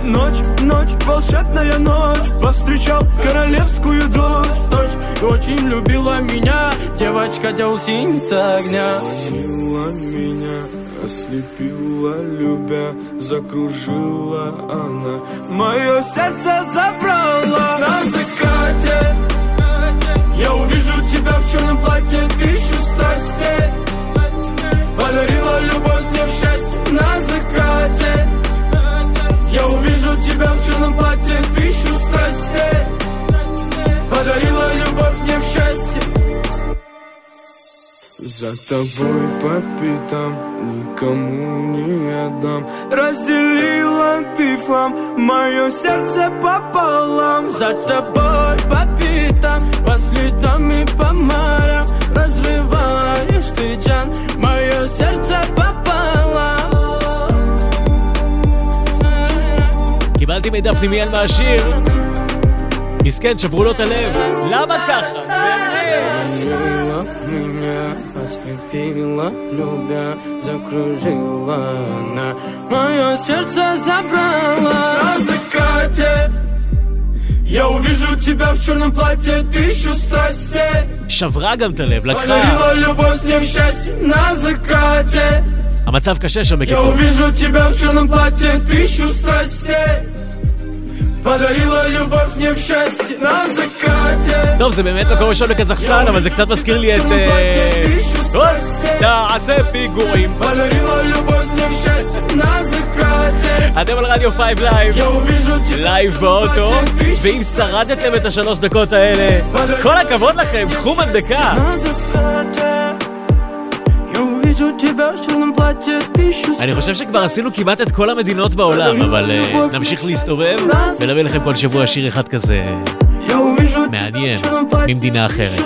Ночь, 0.05 0.41
ночь, 0.61 0.91
волшебная 1.07 1.79
ночь. 1.79 2.31
Повстречал 2.43 3.03
королевскую 3.23 4.03
дочь. 4.09 4.47
Дочь 4.71 5.23
очень 5.23 5.67
любила 5.69 6.21
меня. 6.21 6.73
Девочка 6.99 7.53
делсинца 7.53 8.57
огня. 8.57 8.99
Манила 9.31 9.89
меня, 9.91 10.63
ослепила, 11.05 12.23
любя 12.23 12.93
Закружила 13.19 14.55
она. 14.71 15.21
Мое 15.49 16.03
сердце 16.03 16.63
забрала 16.65 17.79
На 17.79 18.05
закате 18.05 19.17
я 20.39 20.53
увижу 20.55 20.95
тебя 21.09 21.39
в 21.39 21.51
черном 21.51 21.79
платье, 21.79 22.29
тысячу 22.39 22.75
страстей 22.75 23.71
Подарила 24.97 25.61
любовь 25.61 26.05
мне 26.13 26.25
в 26.25 26.31
счастье 26.31 26.81
на 26.93 27.21
закате. 27.21 28.29
Я 29.53 29.67
увижу 29.69 30.17
тебя 30.17 30.53
в 30.53 30.67
черном 30.67 30.95
платье, 30.95 31.37
тысячу 31.57 31.95
страстей 31.95 32.81
Подарила 34.11 34.75
любовь 34.75 35.19
мне 35.23 35.39
в 35.39 35.45
счастье 35.45 36.24
за 38.24 38.52
тобой 38.70 39.28
по 39.42 39.62
пятам 39.80 40.36
никому 40.74 41.74
не 41.74 42.12
отдам 42.28 42.68
Разделила 42.92 44.22
ты 44.36 44.58
флам, 44.58 45.16
мое 45.18 45.70
сердце 45.70 46.32
пополам 46.42 47.50
За 47.52 47.74
тобой 47.74 48.58
по 48.70 48.86
пятам, 48.98 49.62
по 49.86 49.98
следам 49.98 50.70
и 50.72 50.86
по 50.98 51.14
морям 51.14 51.86
Разрываешь 52.14 53.52
ты, 53.56 53.76
Джан, 53.76 54.10
мое 54.38 54.88
сердце 54.90 55.38
пополам 55.56 55.80
קיבלתי 60.20 60.50
מידע 60.50 60.76
פנימי 60.76 61.02
על 61.02 61.10
מהשיר. 61.10 61.64
מסכן, 63.04 63.38
שברו 63.38 63.64
לו 63.64 63.72
את 63.72 63.80
הלב. 63.80 64.16
למה 64.52 64.76
ככה? 64.88 65.40
Манила 68.24 68.24
меня, 68.24 68.24
ослепила, 68.24 69.32
любя, 69.52 70.18
закружила 70.42 71.56
она 72.00 72.34
Мое 72.70 73.18
сердце 73.18 73.76
забрала 73.78 74.98
На 75.04 75.20
закате 75.20 76.32
Я 77.46 77.68
увижу 77.68 78.16
тебя 78.20 78.54
в 78.54 78.62
черном 78.62 78.92
платье, 78.92 79.44
тысячу 79.52 79.94
страстей 79.94 80.88
שברה 81.10 81.56
גם 81.56 81.72
את 81.72 81.80
הלב, 81.80 82.06
לקחה. 82.06 82.22
Подарила 82.22 82.74
любовь 82.74 83.24
мне 83.24 83.40
в 83.40 83.44
счастье 83.44 83.94
на 84.02 84.36
закате 84.36 85.44
המצב 85.86 86.18
קשה 86.18 86.46
שם 86.46 86.62
Я 86.62 86.66
בקיצור. 86.66 86.94
увижу 86.94 87.32
тебя 87.34 87.68
в 87.70 87.76
черном 87.80 88.08
платье, 88.08 88.60
тысячу 88.70 89.08
страстей 89.08 90.08
Подарила 91.24 91.88
любовь 91.88 92.36
мне 92.38 92.54
в 92.54 92.58
счастье 92.60 93.18
на 93.20 93.48
закате 93.48 94.03
טוב, 94.59 94.73
זה 94.73 94.83
באמת 94.83 95.07
מקום 95.07 95.29
ראשון 95.29 95.49
בקזחסן, 95.49 96.05
אבל 96.09 96.23
זה 96.23 96.31
קצת 96.31 96.49
מזכיר 96.49 96.79
לי 96.79 96.97
את... 96.97 97.01
אה, 97.11 97.71
תעשה 98.99 99.65
פיגורים. 99.73 100.35
אתם 103.81 103.99
על 103.99 104.05
רדיו 104.05 104.31
5 104.33 104.43
לייב, 104.61 104.95
לייב 105.77 106.13
באוטו, 106.21 106.73
ואם 107.23 107.43
שרדתם 107.57 108.15
את 108.15 108.27
השלוש 108.27 108.59
דקות 108.59 108.93
האלה, 108.93 109.41
כל 109.83 109.97
הכבוד 109.97 110.37
לכם, 110.37 110.69
קחו 110.73 110.95
מדבקה. 110.95 111.55
אני 116.61 116.75
חושב 116.75 116.95
שכבר 116.95 117.25
עשינו 117.25 117.53
כמעט 117.53 117.81
את 117.81 117.93
כל 117.93 118.11
המדינות 118.11 118.55
בעולם, 118.55 119.03
אבל 119.03 119.31
אה, 119.31 119.67
נמשיך 119.73 120.05
להסתובב 120.05 120.57
ונביא 121.01 121.23
לכם 121.23 121.45
כל 121.45 121.57
שבוע 121.57 121.87
שיר 121.87 122.09
אחד 122.09 122.29
כזה. 122.29 122.65
מעניין, 123.91 124.39
ממדינה 124.89 125.27
אחרת. 125.27 125.61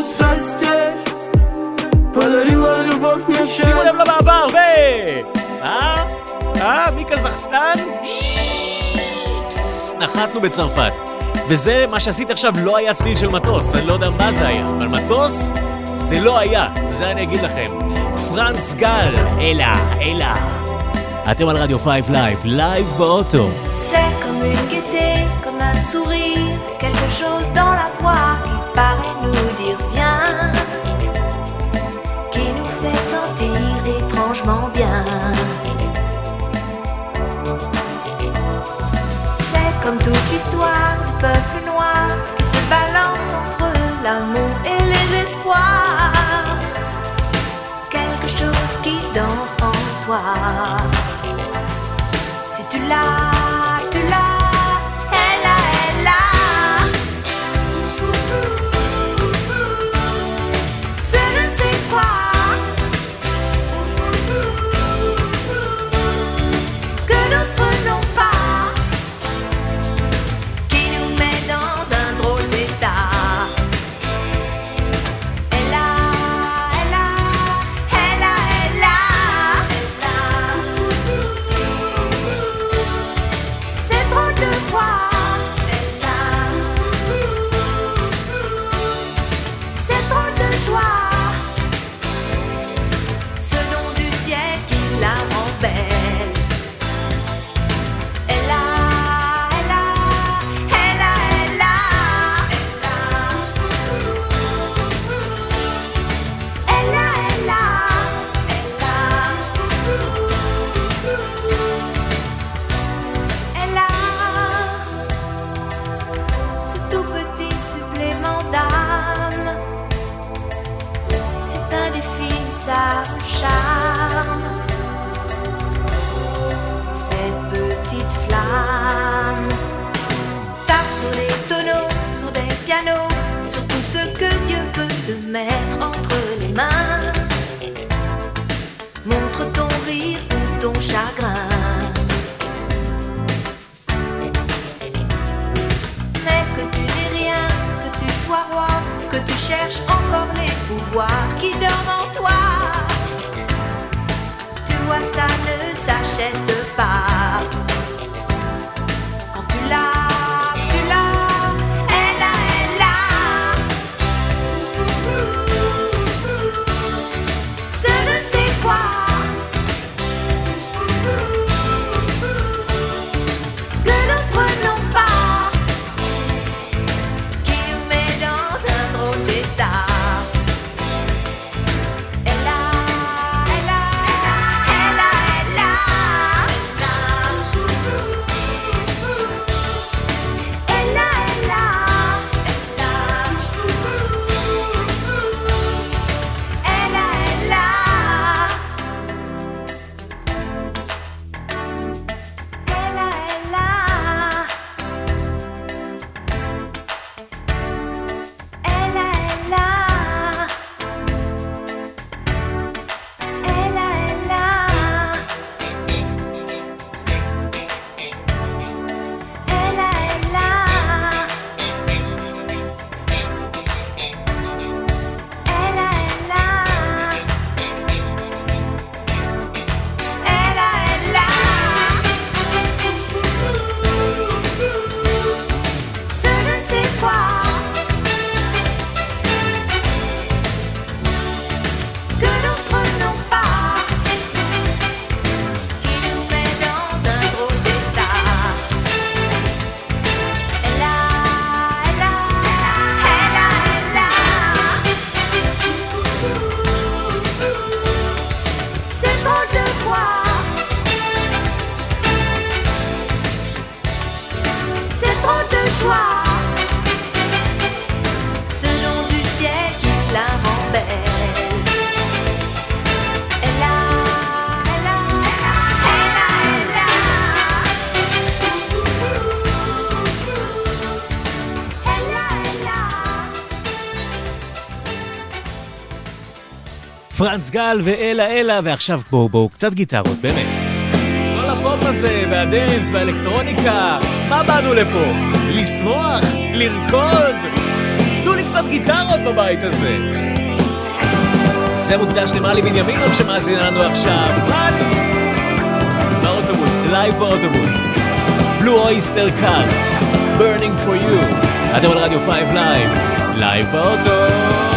שימו 3.46 3.82
לב 3.82 3.94
למעבר, 4.00 4.46
ו... 4.52 4.56
אה? 5.62 6.04
אה? 6.60 6.86
מקזחסטן? 6.96 7.74
נחתנו 9.98 10.40
בצרפת. 10.40 10.92
וזה 11.48 11.84
מה 11.90 12.00
שעשית 12.00 12.30
עכשיו 12.30 12.52
לא 12.62 12.76
היה 12.76 12.94
צליל 12.94 13.16
של 13.16 13.28
מטוס, 13.28 13.74
אני 13.74 13.86
לא 13.86 13.92
יודע 13.92 14.10
מה 14.10 14.32
זה 14.32 14.46
היה, 14.48 14.66
אבל 14.66 14.88
מטוס 14.88 15.50
זה 15.94 16.20
לא 16.20 16.38
היה, 16.38 16.68
זה 16.86 17.10
אני 17.10 17.22
אגיד 17.22 17.40
לכם. 17.40 17.66
פרנס 18.28 18.74
גל, 18.74 19.14
אלה, 19.40 19.74
אלה. 20.00 20.34
אתם 21.30 21.48
על 21.48 21.56
רדיו 21.56 21.78
5 21.78 22.04
לייב, 22.08 22.38
לייב 22.44 22.86
באוטו. 22.98 23.50
זה 23.90 24.02
קומיקטי, 24.22 25.24
un 25.60 25.74
sourire, 25.90 26.58
quelque 26.78 27.10
chose 27.10 27.46
dans 27.54 27.72
la 27.72 27.88
voix 28.00 28.36
qui 28.44 28.56
paraît 28.74 29.16
nous 29.22 29.32
dire 29.60 29.78
viens, 29.92 30.52
qui 32.32 32.46
nous 32.56 32.70
fait 32.80 33.00
sentir 33.12 33.58
étrangement 33.98 34.68
bien. 34.74 35.04
C'est 39.50 39.72
comme 39.84 39.98
toute 39.98 40.26
l'histoire 40.32 40.96
du 41.04 41.12
peuple 41.20 41.58
noir 41.66 42.08
qui 42.36 42.44
se 42.44 42.62
balance 42.70 43.28
entre 43.42 43.68
l'amour 44.04 44.54
et 44.64 44.82
les 44.92 45.08
espoirs. 45.24 46.46
Quelque 47.90 48.28
chose 48.28 48.72
qui 48.82 48.96
danse 49.14 49.56
en 49.62 50.04
toi. 50.04 50.20
Si 52.54 52.62
tu 52.70 52.78
l'as 52.88 53.17
ton 140.60 140.72
chagrin. 140.80 141.48
Mais 146.24 146.44
que 146.56 146.62
tu 146.74 146.80
dis 146.80 147.08
rien, 147.18 147.46
que 147.82 147.98
tu 147.98 148.08
sois 148.24 148.44
roi, 148.50 148.66
que 149.10 149.18
tu 149.18 149.34
cherches 149.34 149.80
encore 149.86 150.32
les 150.36 150.52
pouvoirs 150.68 151.28
qui 151.40 151.52
dorment 151.52 151.96
en 152.02 152.14
toi. 152.14 152.38
Tu 154.66 154.74
vois, 154.86 155.02
ça 155.14 155.26
ne 155.46 155.74
s'achète 155.86 156.76
pas. 156.76 157.67
גלגלצ 287.38 287.50
גל 287.50 287.80
ואלה 287.84 288.26
אלה, 288.26 288.60
ועכשיו 288.64 289.00
בואו 289.10 289.28
בואו, 289.28 289.48
קצת 289.48 289.74
גיטרות, 289.74 290.16
באמת. 290.20 290.46
כל 291.40 291.50
הפופ 291.50 291.84
הזה, 291.84 292.24
והדנס, 292.30 292.92
והאלקטרוניקה, 292.92 293.98
מה 294.28 294.42
באנו 294.42 294.74
לפה? 294.74 295.04
לשמוח? 295.48 296.24
לרקוד? 296.54 297.36
תנו 298.22 298.34
לי 298.34 298.44
קצת 298.44 298.64
גיטרות 298.68 299.20
בבית 299.26 299.62
הזה. 299.62 299.98
זה 301.76 301.96
מוקדש 301.96 302.30
למלי 302.32 302.62
בנימינוב 302.62 303.14
שמאזין 303.14 303.58
לנו 303.58 303.82
עכשיו. 303.82 304.28
מלי! 304.48 304.84
באוטובוס, 306.22 306.86
לייב 306.86 307.14
באוטובוס. 307.14 307.74
Blue 308.60 308.82
Öyster 308.82 309.30
Cult, 309.40 309.86
burning 310.38 310.84
for 310.84 310.94
you. 310.94 311.18
אתם 311.76 311.90
על 311.90 311.98
רדיו 311.98 312.20
פייב 312.20 312.52
לייב, 312.52 312.90
לייב 313.36 313.66
באוטובוס. 313.72 314.67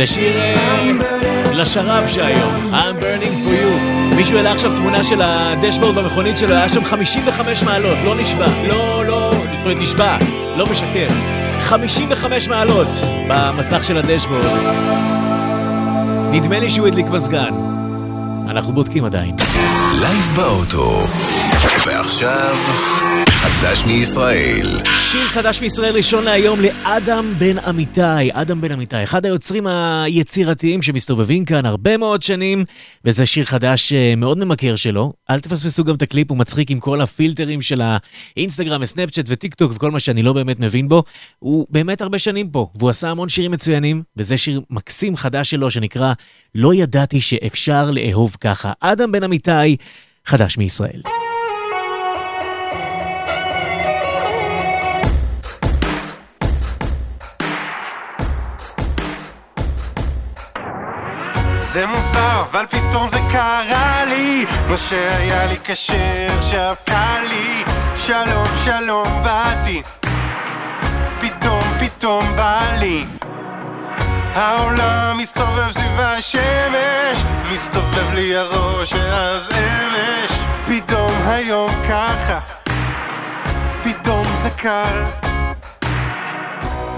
זה 0.00 0.06
שיר 0.06 0.40
אה, 0.40 0.90
לשרב 1.54 2.08
שהיום, 2.08 2.72
I'm 2.72 3.02
burning 3.02 3.46
for 3.46 3.50
you. 3.50 4.16
מישהו 4.16 4.36
העלה 4.36 4.52
עכשיו 4.52 4.76
תמונה 4.76 5.04
של 5.04 5.20
הדשבורד 5.22 5.94
במכונית 5.94 6.38
שלו, 6.38 6.54
היה 6.54 6.68
שם 6.68 6.84
55 6.84 7.62
מעלות, 7.62 7.98
לא 8.04 8.14
נשבע, 8.14 8.46
לא, 8.68 9.04
לא, 9.06 9.30
זאת 9.32 9.62
אומרת 9.64 9.76
נשבע, 9.80 10.16
לא 10.56 10.66
משקר. 10.66 11.06
55 11.58 12.48
מעלות 12.48 12.88
במסך 13.28 13.84
של 13.84 13.96
הדשבורד. 13.96 14.46
נדמה 16.30 16.58
לי 16.58 16.70
שהוא 16.70 16.86
הדליק 16.86 17.06
מזגן. 17.06 17.54
אנחנו 18.48 18.72
בודקים 18.72 19.04
עדיין. 19.04 19.36
לייב 20.00 20.32
באוטו. 20.36 21.06
ועכשיו, 21.86 22.56
חדש 23.40 23.84
מישראל. 23.86 24.66
שיר 24.84 25.24
חדש 25.24 25.60
מישראל 25.60 25.96
ראשון 25.96 26.24
להיום 26.24 26.60
לאדם 26.60 27.34
בן 27.38 27.58
אמיתי. 27.58 28.30
אדם 28.32 28.60
בן 28.60 28.72
אמיתי, 28.72 29.02
אחד 29.02 29.26
היוצרים 29.26 29.66
היצירתיים 29.66 30.82
שמסתובבים 30.82 31.44
כאן 31.44 31.66
הרבה 31.66 31.96
מאוד 31.96 32.22
שנים, 32.22 32.64
וזה 33.04 33.26
שיר 33.26 33.44
חדש 33.44 33.92
אה, 33.92 34.14
מאוד 34.16 34.38
ממכר 34.38 34.76
שלו. 34.76 35.12
אל 35.30 35.40
תפספסו 35.40 35.84
גם 35.84 35.94
את 35.94 36.02
הקליפ, 36.02 36.30
הוא 36.30 36.38
מצחיק 36.38 36.70
עם 36.70 36.80
כל 36.80 37.00
הפילטרים 37.00 37.62
של 37.62 37.82
האינסטגרם 38.36 38.80
וסנאפצ'אט 38.82 39.24
וטיק 39.28 39.54
טוק 39.54 39.72
וכל 39.74 39.90
מה 39.90 40.00
שאני 40.00 40.22
לא 40.22 40.32
באמת 40.32 40.60
מבין 40.60 40.88
בו. 40.88 41.02
הוא 41.38 41.66
באמת 41.70 42.00
הרבה 42.00 42.18
שנים 42.18 42.50
פה, 42.50 42.66
והוא 42.74 42.90
עשה 42.90 43.10
המון 43.10 43.28
שירים 43.28 43.50
מצוינים, 43.50 44.02
וזה 44.16 44.38
שיר 44.38 44.60
מקסים 44.70 45.16
חדש 45.16 45.50
שלו 45.50 45.70
שנקרא 45.70 46.12
"לא 46.54 46.74
ידעתי 46.74 47.20
שאפשר 47.20 47.90
לאהוב 47.90 48.36
ככה". 48.40 48.72
אדם 48.80 49.12
בן 49.12 49.22
אמיתי, 49.22 49.76
חדש 50.26 50.58
מישראל. 50.58 51.00
זה 61.80 61.86
מוזר, 61.86 62.42
אבל 62.50 62.66
פתאום 62.66 63.10
זה 63.10 63.18
קרה 63.32 64.04
לי. 64.04 64.46
מה 64.68 64.78
שהיה 64.78 65.46
לי 65.46 65.56
קשה 65.56 66.36
עכשיו 66.38 66.74
קל 66.84 67.24
לי. 67.28 67.64
שלום 67.96 68.46
שלום 68.64 69.22
באתי. 69.24 69.82
פתאום 71.20 71.60
פתאום 71.80 72.36
בא 72.36 72.72
לי. 72.78 73.06
העולם 74.34 75.18
מסתובב 75.18 75.72
סביב 75.72 76.00
השמש 76.00 77.24
מסתובב 77.52 78.14
לי 78.14 78.36
הראש 78.36 78.92
אז 78.92 79.42
אמש. 79.52 80.32
פתאום 80.66 81.12
היום 81.26 81.70
ככה 81.88 82.40
פתאום 83.82 84.24
זה 84.42 84.50
קל. 84.50 85.02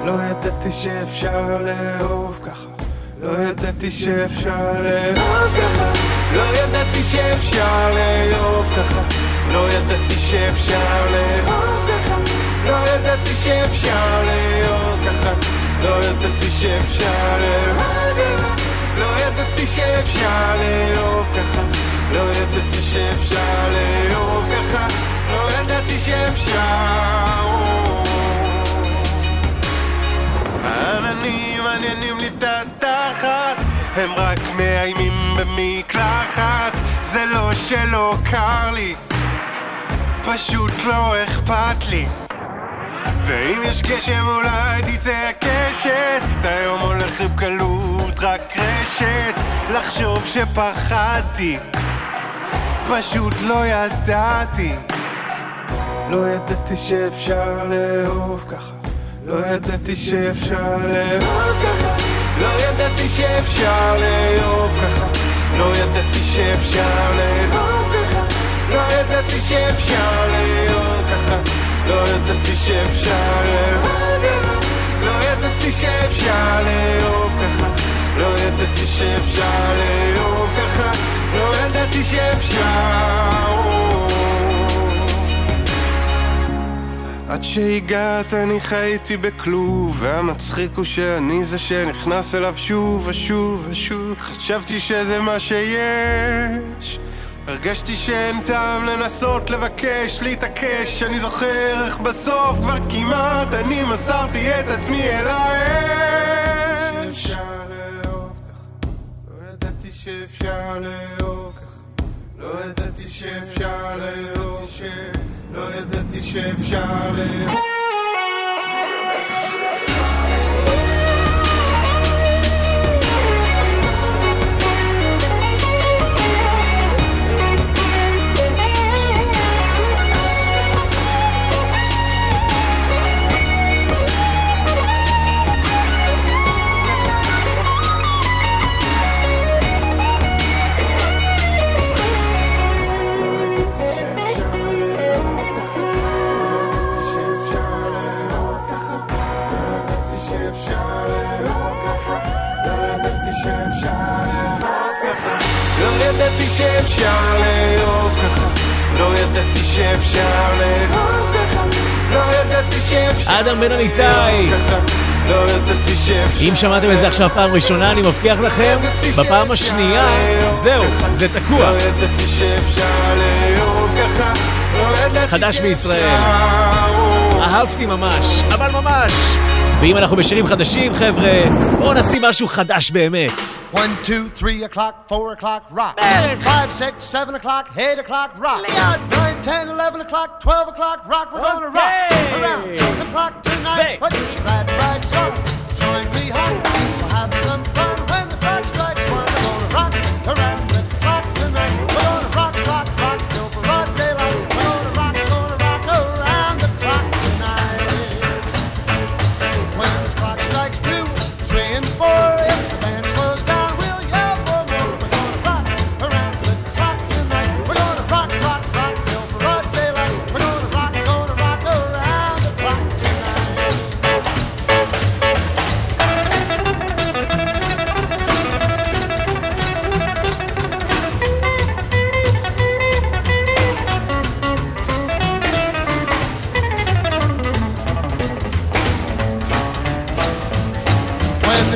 לא 0.05 0.13
ידעתי 0.31 0.73
שאפשר 0.73 1.59
לאהוב 1.61 2.39
ככה 2.47 2.82
לא 3.23 3.43
ידעתי 3.43 3.91
שאפשר 3.91 4.73
לאהוב 4.83 5.57
ככה. 5.57 5.93
לא 6.35 6.43
ידעתי 6.43 7.03
שאפשר 7.03 7.95
לאהוב 7.95 8.67
ככה. 8.77 9.01
לא 9.53 9.67
ידעתי 9.69 10.15
שאפשר 10.19 11.07
לאהוב 11.11 11.89
ככה. 11.89 12.17
לא 12.67 12.77
ידעתי 12.95 13.35
שאפשר 13.45 14.23
לאהוב 14.27 15.01
ככה. 15.07 15.33
לא 15.83 16.05
ידעתי 16.05 16.51
שאפשר 16.51 17.37
לאהוב 17.41 18.19
ככה. 18.19 18.65
לא 18.99 19.07
ידעתי 19.27 19.67
שאפשר 19.67 20.57
לאהוב 20.61 21.27
ככה. 21.35 21.63
לא 22.13 22.31
ידעתי 22.31 22.83
שאפשר 22.83 23.69
לאהוב 23.73 24.45
ככה. 24.51 24.87
לא 25.31 25.49
ידעתי 25.61 25.99
שאפשר 25.99 27.43
העננים 30.65 31.65
מעניינים 31.65 32.19
לי 32.19 32.29
את 32.29 32.45
התחת 32.45 33.65
הם 33.97 34.11
רק 34.17 34.39
מאיימים 34.57 35.13
במקלחת 35.37 36.73
זה 37.13 37.25
לא 37.25 37.53
שלא 37.53 38.15
קר 38.31 38.71
לי 38.71 38.95
פשוט 40.25 40.73
לא 40.85 41.25
אכפת 41.25 41.89
לי. 41.89 42.07
ואם 43.27 43.63
יש 43.65 43.83
גשם 43.83 44.27
אולי 44.29 44.83
תצא 44.83 45.31
הקשת 45.31 46.23
היום 46.45 46.81
הולך 46.81 47.21
עם 47.21 47.37
קלות 47.37 48.19
רק 48.19 48.57
רשת 48.59 49.41
לחשוב 49.73 50.27
שפחדתי. 50.27 51.59
פשוט 52.91 53.35
לא 53.43 53.67
ידעתי 53.67 54.73
לא 56.11 56.29
ידעתי 56.29 56.77
שאפשר 56.77 57.65
לאהוב 57.65 58.45
ככה 58.49 58.72
לא 59.27 59.47
ידעתי 59.47 59.97
שאפשר 59.97 60.77
לאהוב 60.79 61.57
ככה. 61.63 61.97
לא 62.41 62.47
ידעתי 62.47 63.09
שאפשר 63.09 63.97
לאהוב 64.01 64.71
ככה. 64.83 65.07
לא 65.59 65.73
ידעתי 65.77 66.19
שאפשר 66.35 67.11
לאהוב 67.17 67.93
ככה. 67.93 68.25
לא 68.71 68.81
ידעתי 68.95 69.41
שאפשר 69.41 70.27
לאהוב 70.33 71.05
ככה. 71.11 71.37
לא 71.89 72.03
ידעתי 72.09 72.55
שאפשר 72.55 73.43
לאהוב 73.45 74.11
ככה. 74.23 74.59
לא 75.05 75.13
ידעתי 75.25 75.73
שאפשר 75.73 76.61
לאהוב 76.65 77.33
ככה. 77.41 77.69
לא 78.19 78.35
ידעתי 78.39 78.87
שאפשר 78.87 79.75
לאהוב 79.79 80.51
ככה. 80.57 80.91
לא 81.35 81.53
ידעתי 81.57 82.05
שאפשר 82.05 83.52
עד 87.33 87.45
שהגעת 87.45 88.35
אני 88.35 88.61
חייתי 88.61 89.17
בכלוב 89.17 89.97
והמצחיק 90.01 90.71
הוא 90.77 90.85
שאני 90.85 91.45
זה 91.45 91.59
שנכנס 91.59 92.35
אליו 92.35 92.55
שוב 92.57 93.07
ושוב 93.07 93.65
ושוב. 93.69 94.19
חשבתי 94.21 94.81
שזה 94.81 95.21
מה 95.21 95.39
שיש. 95.39 96.99
הרגשתי 97.47 97.97
שאין 97.97 98.41
טעם 98.41 98.87
לנסות 98.87 99.51
לבקש 99.51 100.19
להתעקש. 100.23 101.03
אני 101.03 101.21
זוכר 101.21 101.85
איך 101.87 101.99
בסוף 101.99 102.57
כבר 102.59 102.79
כמעט 102.91 103.55
אני 103.55 103.83
מסרתי 103.83 104.61
את 104.61 104.69
עצמי 104.69 105.03
אל 105.03 105.29
האש. 105.29 107.23
שאפשר 107.23 107.45
לאהוב 108.05 108.33
ככה. 108.49 108.89
לא 109.29 109.53
ידעתי 109.53 109.93
שאפשר 109.93 110.79
לאהוב 110.81 111.53
לא 112.39 112.49
ידעתי 112.65 113.09
שאפשר 113.09 113.97
לאהוב 113.97 114.71
לא 115.53 115.75
ידעתי 115.75 115.92
się 116.33 116.55
wzięły. 116.59 117.72
שאפשר 156.57 157.13
לאהוב 157.39 158.13
ככה 158.19 158.47
לא 158.99 159.15
ידעתי 159.19 159.65
שאפשר 159.65 160.53
לאהוב 160.59 161.35
ככה 161.35 161.65
לא 162.13 162.21
ידעתי 162.41 162.77
שאפשר 162.89 163.41
אדם 163.41 163.61
בן 163.61 163.73
אמיתי. 163.73 164.03
לא 165.29 165.47
אם 166.41 166.57
שמעתם 166.57 166.91
את 166.91 167.01
זה 167.01 167.07
עכשיו 167.07 167.31
פעם 167.35 167.51
ראשונה, 167.55 167.91
אני 167.91 168.01
מבטיח 168.01 168.41
לכם, 168.41 168.79
בפעם 169.17 169.51
השנייה, 169.51 170.07
זהו, 170.51 170.85
זה 171.13 171.29
תקוע. 171.29 171.73
לא 174.75 174.91
לא 175.15 175.27
חדש 175.27 175.61
בישראל. 175.61 176.19
אהבתי 177.41 177.87
ממש, 177.87 178.43
אבל 178.55 178.71
ממש. 178.73 179.13
ואם 179.83 179.97
אנחנו 179.97 180.17
בשירים 180.17 180.47
חדשים, 180.47 180.95
חבר'ה, 180.95 181.43
בואו 181.79 181.95
נשים 181.95 182.23
משהו 182.23 182.49
חדש 182.49 182.91
באמת. 182.91 183.31
One, 183.75 184.07
two, 184.07 184.41
three 184.41 184.63
o'clock, 184.63 184.95
four 185.09 185.37
o'clock, 185.37 185.63
rock. 185.73 186.01
Five, 186.45 186.71
six, 186.83 186.93
seven 187.17 187.35
o'clock, 187.35 187.65
eight 187.77 187.99
o'clock, 188.05 188.31
rock. 188.39 188.61
Nine, 189.17 189.37
ten, 189.43 189.65
eleven 189.69 190.01
o'clock, 190.07 190.29
twelve 190.41 190.69
o'clock, 190.73 190.99
rock. 191.15 191.29
We're 191.33 191.41
gonna 191.41 191.73
rock 191.81 191.93
around 192.37 192.63
the 193.03 193.09
clock 193.15 193.33
tonight. 193.51 193.99
Put 194.05 194.13
your 194.19 194.45
glad 194.45 194.67
rags 194.81 195.13
on, 195.23 195.33
join 195.81 196.05
me 196.17 196.25
home. 196.39 197.02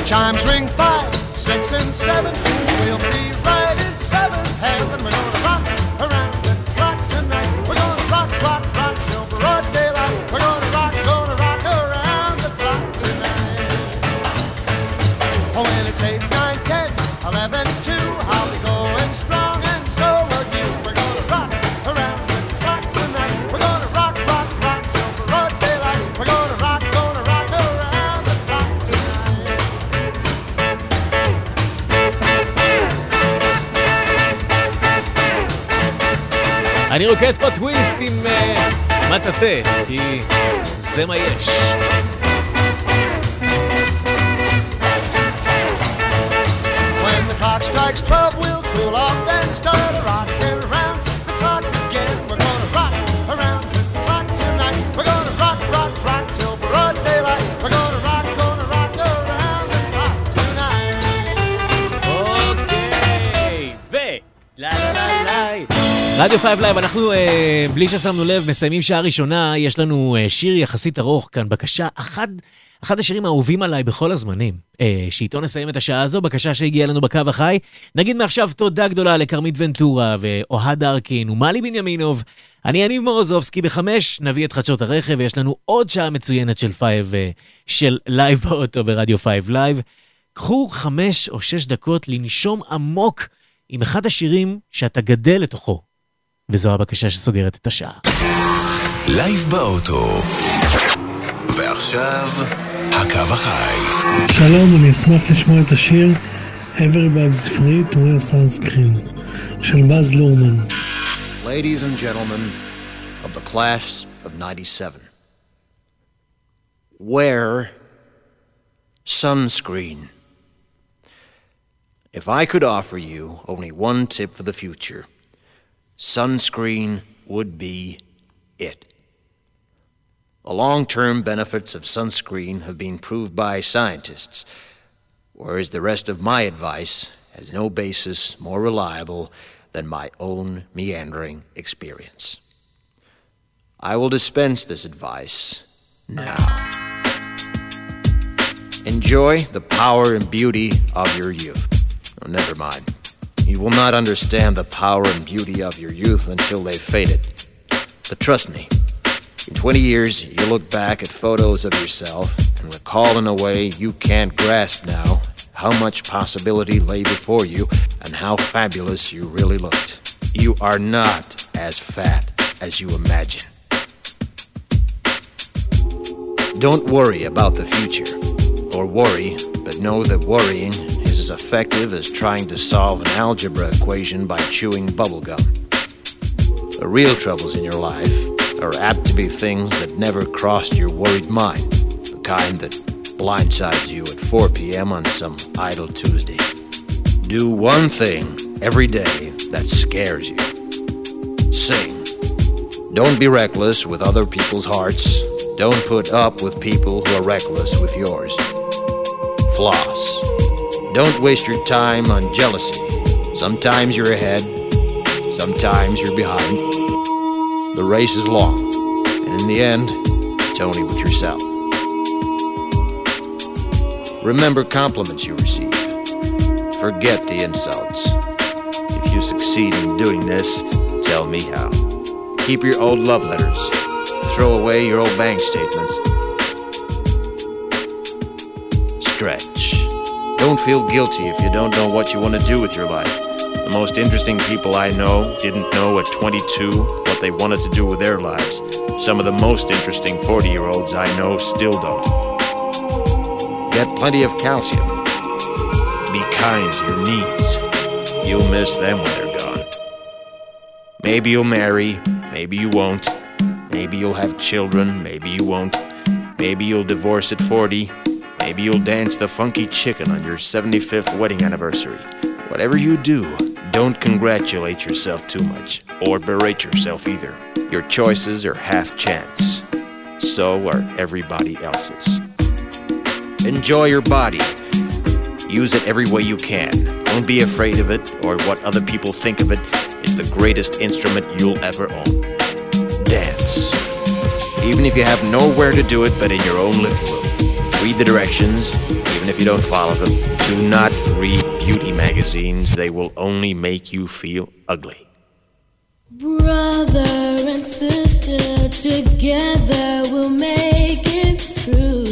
Chimes 0.06 0.46
ring 0.46 0.68
five, 0.68 1.12
six, 1.36 1.72
and 1.72 1.92
seven, 1.92 2.32
we'll 2.78 2.96
be 3.10 3.32
right 3.44 3.72
in 3.72 3.92
seventh 3.98 4.46
heaven. 4.58 5.04
We're 5.04 5.10
gonna 5.10 5.45
אני 36.96 37.06
רוקד 37.06 37.38
פה 37.38 37.50
טוויסט 37.50 37.96
עם 38.00 38.26
אה, 38.26 38.68
מטאטה, 39.10 39.70
כי 39.86 39.98
זה 40.78 41.06
מה 41.06 41.16
יש. 41.16 41.48
When 47.02 47.28
the 47.28 47.34
clock 47.40 47.62
strikes 47.62 48.02
12, 48.02 48.38
we'll 48.38 48.62
cool 48.62 48.96
off, 48.96 49.26
then 49.28 49.52
start 49.52 49.94
a 49.94 50.02
rockin' 50.06 50.55
רדיו 66.18 66.38
5 66.38 66.60
לייב, 66.60 66.78
אנחנו, 66.78 67.12
אה, 67.12 67.66
בלי 67.74 67.88
ששמנו 67.88 68.24
לב, 68.24 68.50
מסיימים 68.50 68.82
שעה 68.82 69.00
ראשונה, 69.00 69.58
יש 69.58 69.78
לנו 69.78 70.16
אה, 70.18 70.28
שיר 70.28 70.56
יחסית 70.56 70.98
ארוך 70.98 71.28
כאן, 71.32 71.48
בקשה, 71.48 71.88
אחד, 71.94 72.28
אחד 72.84 72.98
השירים 72.98 73.24
האהובים 73.24 73.62
עליי 73.62 73.82
בכל 73.82 74.12
הזמנים. 74.12 74.54
אה, 74.80 75.06
שאיתו 75.10 75.40
נסיים 75.40 75.68
את 75.68 75.76
השעה 75.76 76.02
הזו, 76.02 76.20
בקשה 76.20 76.54
שהגיעה 76.54 76.86
לנו 76.86 77.00
בקו 77.00 77.18
החי. 77.26 77.58
נגיד 77.94 78.16
מעכשיו 78.16 78.50
תודה 78.56 78.88
גדולה 78.88 79.16
לכרמית 79.16 79.54
ונטורה 79.58 80.16
ואוהד 80.20 80.84
ארקין 80.84 81.30
ומלי 81.30 81.60
בנימינוב. 81.60 82.22
אני 82.64 82.78
יניב 82.78 83.02
מורוזובסקי 83.02 83.62
בחמש, 83.62 84.20
נביא 84.20 84.46
את 84.46 84.52
חדשות 84.52 84.82
הרכב, 84.82 85.14
ויש 85.18 85.38
לנו 85.38 85.56
עוד 85.64 85.88
שעה 85.88 86.10
מצוינת 86.10 86.58
של 86.58 86.72
פייב, 86.72 87.14
אה, 87.14 87.30
של 87.66 87.98
לייב 88.06 88.38
באוטו 88.38 88.84
ברדיו 88.84 89.18
פייב 89.18 89.50
לייב. 89.50 89.80
קחו 90.32 90.68
חמש 90.70 91.28
או 91.28 91.40
שש 91.40 91.66
דקות 91.66 92.08
לנשום 92.08 92.60
עמוק 92.70 93.28
עם 93.68 93.82
אחד 93.82 94.06
השירים 94.06 94.58
שאתה 94.70 95.00
גדל 95.00 95.42
לתוכו. 95.42 95.86
וזו 96.51 96.73
הבקשה 96.73 97.09
שסוגרת 97.09 97.55
את 97.55 97.67
השעה. 97.67 97.99
לייב 99.07 99.45
באוטו. 99.49 100.21
ועכשיו, 101.57 102.29
הקו 102.91 103.33
החי. 103.33 103.75
שלום, 104.31 104.75
אני 104.75 104.91
אשמח 104.91 105.31
לשמוע 105.31 105.61
את 105.67 105.71
השיר 105.71 106.07
Everybody's 106.75 107.47
Free 107.57 107.83
to 107.91 107.97
wear 107.97 108.19
sunscreen 108.19 109.21
של 109.63 109.77
באז 109.89 110.13
לורמן. 110.15 110.57
Ladies 111.43 111.83
and 111.83 111.97
gentlemen 111.97 112.51
of 113.23 113.33
the 113.33 113.41
class 113.41 114.05
of 114.25 114.33
97, 114.37 115.01
wear 116.99 117.71
sunscreen. 119.05 120.09
If 122.13 122.27
I 122.27 122.45
could 122.45 122.63
offer 122.63 122.97
you 122.97 123.39
only 123.47 123.71
one 123.71 124.07
tip 124.07 124.31
for 124.31 124.43
the 124.43 124.53
future, 124.53 125.05
sunscreen 125.96 127.02
would 127.26 127.58
be 127.58 127.98
it. 128.58 128.92
The 130.44 130.52
long 130.52 130.86
term 130.86 131.22
benefits 131.22 131.74
of 131.74 131.82
sunscreen 131.82 132.62
have 132.62 132.78
been 132.78 132.98
proved 132.98 133.34
by 133.34 133.60
scientists, 133.60 134.44
whereas 135.32 135.70
the 135.70 135.80
rest 135.80 136.08
of 136.08 136.20
my 136.20 136.42
advice 136.42 137.10
has 137.34 137.52
no 137.52 137.68
basis 137.68 138.38
more 138.38 138.60
reliable 138.60 139.32
than 139.72 139.86
my 139.86 140.10
own 140.20 140.64
meandering 140.74 141.42
experience. 141.54 142.40
I 143.80 143.96
will 143.96 144.08
dispense 144.08 144.64
this 144.64 144.84
advice 144.84 145.62
now. 146.08 146.36
Enjoy 148.86 149.40
the 149.42 149.60
power 149.60 150.14
and 150.14 150.30
beauty 150.30 150.70
of 150.94 151.18
your 151.18 151.32
youth. 151.32 151.68
Oh, 152.22 152.28
never 152.28 152.54
mind. 152.54 152.94
You 153.46 153.60
will 153.60 153.70
not 153.70 153.94
understand 153.94 154.56
the 154.56 154.64
power 154.64 155.04
and 155.06 155.24
beauty 155.24 155.62
of 155.62 155.78
your 155.78 155.92
youth 155.92 156.26
until 156.26 156.64
they've 156.64 156.80
faded. 156.80 157.20
But 158.08 158.18
trust 158.18 158.48
me, 158.48 158.68
in 159.46 159.54
20 159.54 159.78
years, 159.78 160.24
you'll 160.24 160.48
look 160.48 160.68
back 160.68 161.00
at 161.00 161.08
photos 161.08 161.64
of 161.64 161.72
yourself 161.74 162.36
and 162.60 162.74
recall 162.74 163.18
in 163.18 163.28
a 163.28 163.34
way 163.34 163.66
you 163.78 163.92
can't 163.92 164.34
grasp 164.34 164.84
now 164.84 165.22
how 165.52 165.70
much 165.78 166.02
possibility 166.02 166.80
lay 166.80 167.04
before 167.04 167.46
you 167.46 167.68
and 168.02 168.12
how 168.12 168.34
fabulous 168.36 169.12
you 169.12 169.26
really 169.26 169.58
looked. 169.58 170.18
You 170.34 170.56
are 170.60 170.80
not 170.80 171.48
as 171.54 171.78
fat 171.78 172.32
as 172.60 172.80
you 172.80 172.88
imagine. 172.96 173.48
Don't 176.58 176.86
worry 176.86 177.24
about 177.24 177.54
the 177.54 177.64
future, 177.64 178.16
or 178.76 178.86
worry, 178.86 179.36
but 179.64 179.78
know 179.78 180.02
that 180.02 180.24
worrying 180.24 180.72
as 181.26 181.42
effective 181.42 181.92
as 181.92 182.08
trying 182.08 182.46
to 182.46 182.56
solve 182.56 183.00
an 183.00 183.08
algebra 183.18 183.68
equation 183.74 184.28
by 184.28 184.38
chewing 184.52 184.86
bubblegum. 184.86 185.40
The 186.78 186.86
real 186.86 187.16
troubles 187.16 187.56
in 187.56 187.64
your 187.64 187.72
life 187.72 188.12
are 188.60 188.72
apt 188.76 189.04
to 189.06 189.12
be 189.12 189.28
things 189.28 189.70
that 189.80 189.98
never 189.98 190.24
crossed 190.24 190.76
your 190.76 190.88
worried 190.88 191.28
mind, 191.28 191.72
the 191.72 192.20
kind 192.22 192.58
that 192.58 192.70
blindsides 193.18 193.88
you 193.88 194.02
at 194.02 194.20
4 194.20 194.50
p.m. 194.50 194.92
on 194.92 195.04
some 195.06 195.36
idle 195.58 195.88
Tuesday. 195.88 196.38
Do 197.26 197.50
one 197.50 197.88
thing 197.88 198.62
every 198.62 198.86
day 198.86 199.30
that 199.50 199.66
scares 199.66 200.30
you. 200.30 200.38
Sing. 201.52 202.04
Don't 202.94 203.18
be 203.18 203.26
reckless 203.26 203.84
with 203.84 204.00
other 204.00 204.26
people's 204.26 204.66
hearts. 204.66 205.20
Don't 205.56 205.84
put 205.86 206.12
up 206.12 206.40
with 206.40 206.60
people 206.60 207.04
who 207.04 207.16
are 207.16 207.22
reckless 207.22 207.80
with 207.80 207.96
yours. 207.96 208.32
Floss. 209.56 210.35
Don't 210.96 211.20
waste 211.20 211.46
your 211.46 211.62
time 211.66 212.10
on 212.10 212.32
jealousy. 212.32 212.72
Sometimes 213.34 213.98
you're 213.98 214.14
ahead, 214.14 214.40
sometimes 215.34 216.00
you're 216.00 216.16
behind. 216.16 216.56
The 217.76 217.84
race 217.84 218.16
is 218.16 218.26
long, 218.26 219.04
and 219.06 219.38
in 219.42 219.46
the 219.46 219.60
end, 219.60 219.90
it's 220.40 220.58
only 220.58 220.82
with 220.82 220.98
yourself. 220.98 221.38
Remember 224.24 224.64
compliments 224.64 225.26
you 225.26 225.34
receive. 225.34 225.74
Forget 226.80 227.26
the 227.26 227.42
insults. 227.44 228.08
If 229.04 229.12
you 229.14 229.20
succeed 229.20 229.74
in 229.74 229.98
doing 229.98 230.24
this, 230.24 230.62
tell 231.06 231.26
me 231.26 231.42
how. 231.42 231.68
Keep 232.46 232.62
your 232.62 232.80
old 232.80 233.00
love 233.00 233.22
letters. 233.22 233.68
Throw 234.34 234.56
away 234.56 234.86
your 234.86 235.00
old 235.00 235.18
bank 235.18 235.40
statements. 235.40 235.94
Stretch. 239.06 239.55
Don't 240.38 240.60
feel 240.60 240.86
guilty 240.88 241.28
if 241.28 241.40
you 241.40 241.50
don't 241.50 241.70
know 241.72 241.88
what 241.88 242.12
you 242.12 242.20
want 242.20 242.34
to 242.34 242.46
do 242.46 242.60
with 242.60 242.76
your 242.76 242.88
life. 242.88 243.18
The 243.64 243.70
most 243.72 243.98
interesting 243.98 244.38
people 244.38 244.74
I 244.74 244.90
know 244.90 245.36
didn't 245.40 245.72
know 245.72 245.98
at 245.98 246.06
22 246.12 246.82
what 246.82 247.20
they 247.20 247.30
wanted 247.30 247.60
to 247.60 247.70
do 247.70 247.86
with 247.86 247.98
their 247.98 248.20
lives. 248.20 248.60
Some 249.04 249.18
of 249.18 249.24
the 249.24 249.32
most 249.32 249.70
interesting 249.70 250.18
40 250.22 250.48
year 250.48 250.64
olds 250.64 250.94
I 250.94 251.06
know 251.16 251.38
still 251.38 251.72
don't. 251.72 252.04
Get 253.72 253.88
plenty 253.96 254.22
of 254.22 254.30
calcium. 254.38 254.86
Be 256.12 256.20
kind 256.32 256.72
to 256.72 256.84
your 256.86 257.04
knees. 257.04 257.56
You'll 258.28 258.48
miss 258.50 258.76
them 258.76 258.98
when 258.98 259.14
they're 259.14 259.38
gone. 259.38 259.64
Maybe 261.02 261.30
you'll 261.30 261.44
marry, 261.44 261.98
maybe 262.30 262.56
you 262.56 262.68
won't. 262.68 263.08
Maybe 263.70 263.96
you'll 263.96 264.14
have 264.14 264.38
children, 264.38 265.02
maybe 265.02 265.30
you 265.30 265.44
won't. 265.44 265.76
Maybe 266.38 266.66
you'll 266.66 266.84
divorce 266.84 267.32
at 267.32 267.40
40. 267.40 267.90
Maybe 268.56 268.70
you'll 268.70 268.78
dance 268.78 269.18
the 269.18 269.28
funky 269.28 269.66
chicken 269.66 270.10
on 270.10 270.24
your 270.24 270.38
75th 270.38 271.18
wedding 271.18 271.42
anniversary. 271.42 271.98
Whatever 272.48 272.78
you 272.78 272.96
do, 272.96 273.36
don't 273.70 274.00
congratulate 274.00 274.86
yourself 274.86 275.28
too 275.28 275.42
much, 275.42 275.84
or 276.00 276.18
berate 276.18 276.64
yourself 276.64 277.06
either. 277.06 277.36
Your 277.70 277.82
choices 277.82 278.46
are 278.46 278.54
half 278.54 278.96
chance. 278.96 279.62
So 280.16 280.66
are 280.70 280.80
everybody 280.96 281.58
else's. 281.58 282.18
Enjoy 283.44 283.84
your 283.84 284.00
body. 284.00 284.40
Use 285.50 285.74
it 285.74 285.86
every 285.86 286.06
way 286.06 286.22
you 286.22 286.38
can. 286.38 287.04
Don't 287.04 287.26
be 287.26 287.42
afraid 287.42 287.78
of 287.78 287.90
it 287.90 288.24
or 288.24 288.38
what 288.46 288.58
other 288.64 288.80
people 288.80 289.12
think 289.12 289.40
of 289.40 289.52
it. 289.52 289.60
It's 290.02 290.16
the 290.16 290.34
greatest 290.34 290.80
instrument 290.80 291.26
you'll 291.38 291.62
ever 291.62 291.92
own. 291.92 292.22
Dance. 293.04 293.74
Even 294.62 294.86
if 294.86 294.96
you 294.96 295.04
have 295.04 295.22
nowhere 295.30 295.72
to 295.72 295.82
do 295.82 296.04
it 296.04 296.14
but 296.18 296.32
in 296.32 296.40
your 296.44 296.56
own 296.56 296.72
living 296.82 297.12
room. 297.12 297.25
Read 297.82 297.98
the 297.98 298.04
directions, 298.04 298.72
even 298.90 299.28
if 299.28 299.38
you 299.38 299.44
don't 299.44 299.62
follow 299.62 299.94
them. 299.94 300.12
Do 300.48 300.68
not 300.68 300.92
read 301.16 301.42
beauty 301.60 301.92
magazines, 301.92 302.74
they 302.74 302.90
will 302.90 303.12
only 303.16 303.54
make 303.54 303.92
you 303.92 304.08
feel 304.08 304.52
ugly. 304.68 305.06
Brother 306.10 307.04
and 307.48 307.66
sister, 307.66 308.68
together 308.68 310.02
we'll 310.12 310.30
make 310.30 311.02
it 311.04 311.40
through. 311.40 312.04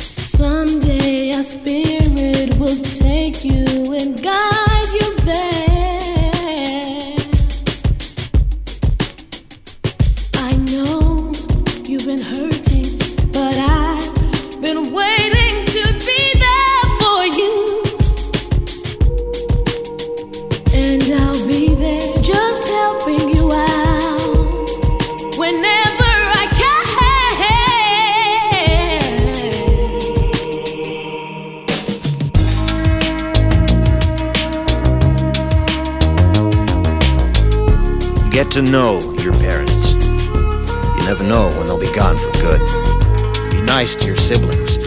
Someday 0.00 1.32
our 1.32 1.42
spirit 1.42 2.58
will 2.58 2.82
take 2.82 3.44
you 3.44 3.94
and 3.94 4.20
guide 4.22 4.53
to 38.54 38.62
know 38.62 39.00
your 39.18 39.32
parents. 39.34 39.90
You 39.90 41.04
never 41.08 41.24
know 41.24 41.48
when 41.56 41.66
they'll 41.66 41.80
be 41.80 41.92
gone 41.92 42.14
for 42.16 42.30
good. 42.34 42.60
Be 43.50 43.60
nice 43.62 43.96
to 43.96 44.06
your 44.06 44.16
siblings. 44.16 44.78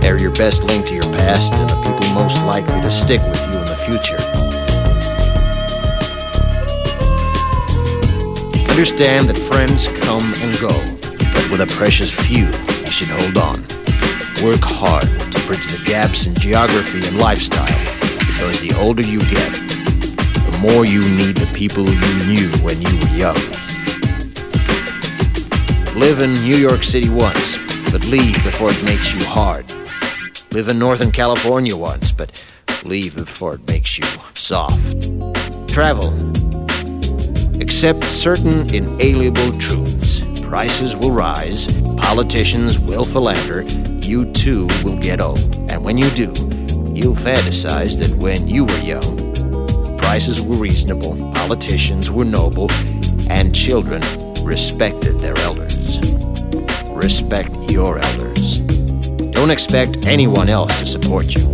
They're 0.00 0.18
your 0.18 0.30
best 0.30 0.62
link 0.62 0.86
to 0.86 0.94
your 0.94 1.04
past 1.12 1.52
and 1.52 1.68
the 1.68 1.76
people 1.82 2.08
most 2.14 2.42
likely 2.44 2.80
to 2.80 2.90
stick 2.90 3.20
with 3.20 3.46
you 3.52 3.58
in 3.58 3.66
the 3.66 3.76
future. 3.84 4.16
Understand 8.70 9.28
that 9.28 9.36
friends 9.36 9.88
come 10.08 10.32
and 10.36 10.58
go, 10.58 10.72
but 11.34 11.50
with 11.50 11.60
a 11.60 11.66
precious 11.76 12.10
few, 12.10 12.46
you 12.46 12.90
should 12.90 13.08
hold 13.08 13.36
on. 13.36 13.60
Work 14.42 14.64
hard 14.64 15.04
to 15.04 15.46
bridge 15.46 15.66
the 15.66 15.82
gaps 15.84 16.24
in 16.24 16.34
geography 16.36 17.06
and 17.06 17.18
lifestyle, 17.18 17.66
because 18.18 18.62
the 18.62 18.74
older 18.80 19.02
you 19.02 19.20
get, 19.28 19.67
the 20.58 20.72
more 20.72 20.84
you 20.84 21.00
need 21.00 21.36
the 21.36 21.46
people 21.54 21.84
you 21.84 22.26
knew 22.26 22.50
when 22.64 22.80
you 22.80 22.88
were 22.98 23.16
young. 23.16 23.34
Live 25.94 26.20
in 26.20 26.34
New 26.34 26.56
York 26.56 26.82
City 26.82 27.08
once, 27.08 27.58
but 27.90 28.04
leave 28.06 28.34
before 28.44 28.70
it 28.70 28.84
makes 28.84 29.14
you 29.14 29.24
hard. 29.24 29.66
Live 30.52 30.68
in 30.68 30.78
Northern 30.78 31.10
California 31.10 31.76
once, 31.76 32.12
but 32.12 32.44
leave 32.84 33.14
before 33.14 33.54
it 33.54 33.68
makes 33.68 33.98
you 33.98 34.06
soft. 34.34 35.10
Travel. 35.68 36.12
Accept 37.60 38.02
certain 38.04 38.72
inalienable 38.74 39.58
truths. 39.58 40.20
Prices 40.42 40.96
will 40.96 41.12
rise, 41.12 41.66
politicians 41.96 42.78
will 42.78 43.04
philander, 43.04 43.62
you 44.00 44.32
too 44.32 44.66
will 44.82 44.96
get 44.96 45.20
old. 45.20 45.40
And 45.70 45.84
when 45.84 45.98
you 45.98 46.08
do, 46.10 46.32
you'll 46.94 47.14
fantasize 47.14 47.98
that 47.98 48.16
when 48.16 48.48
you 48.48 48.64
were 48.64 48.78
young, 48.78 49.27
prices 50.08 50.40
were 50.40 50.56
reasonable, 50.56 51.14
politicians 51.32 52.10
were 52.10 52.24
noble, 52.24 52.66
and 53.28 53.54
children 53.54 54.00
respected 54.42 55.20
their 55.20 55.36
elders. 55.40 56.00
Respect 56.86 57.50
your 57.70 57.98
elders. 57.98 58.60
Don't 59.32 59.50
expect 59.50 60.06
anyone 60.06 60.48
else 60.48 60.74
to 60.78 60.86
support 60.86 61.34
you. 61.34 61.46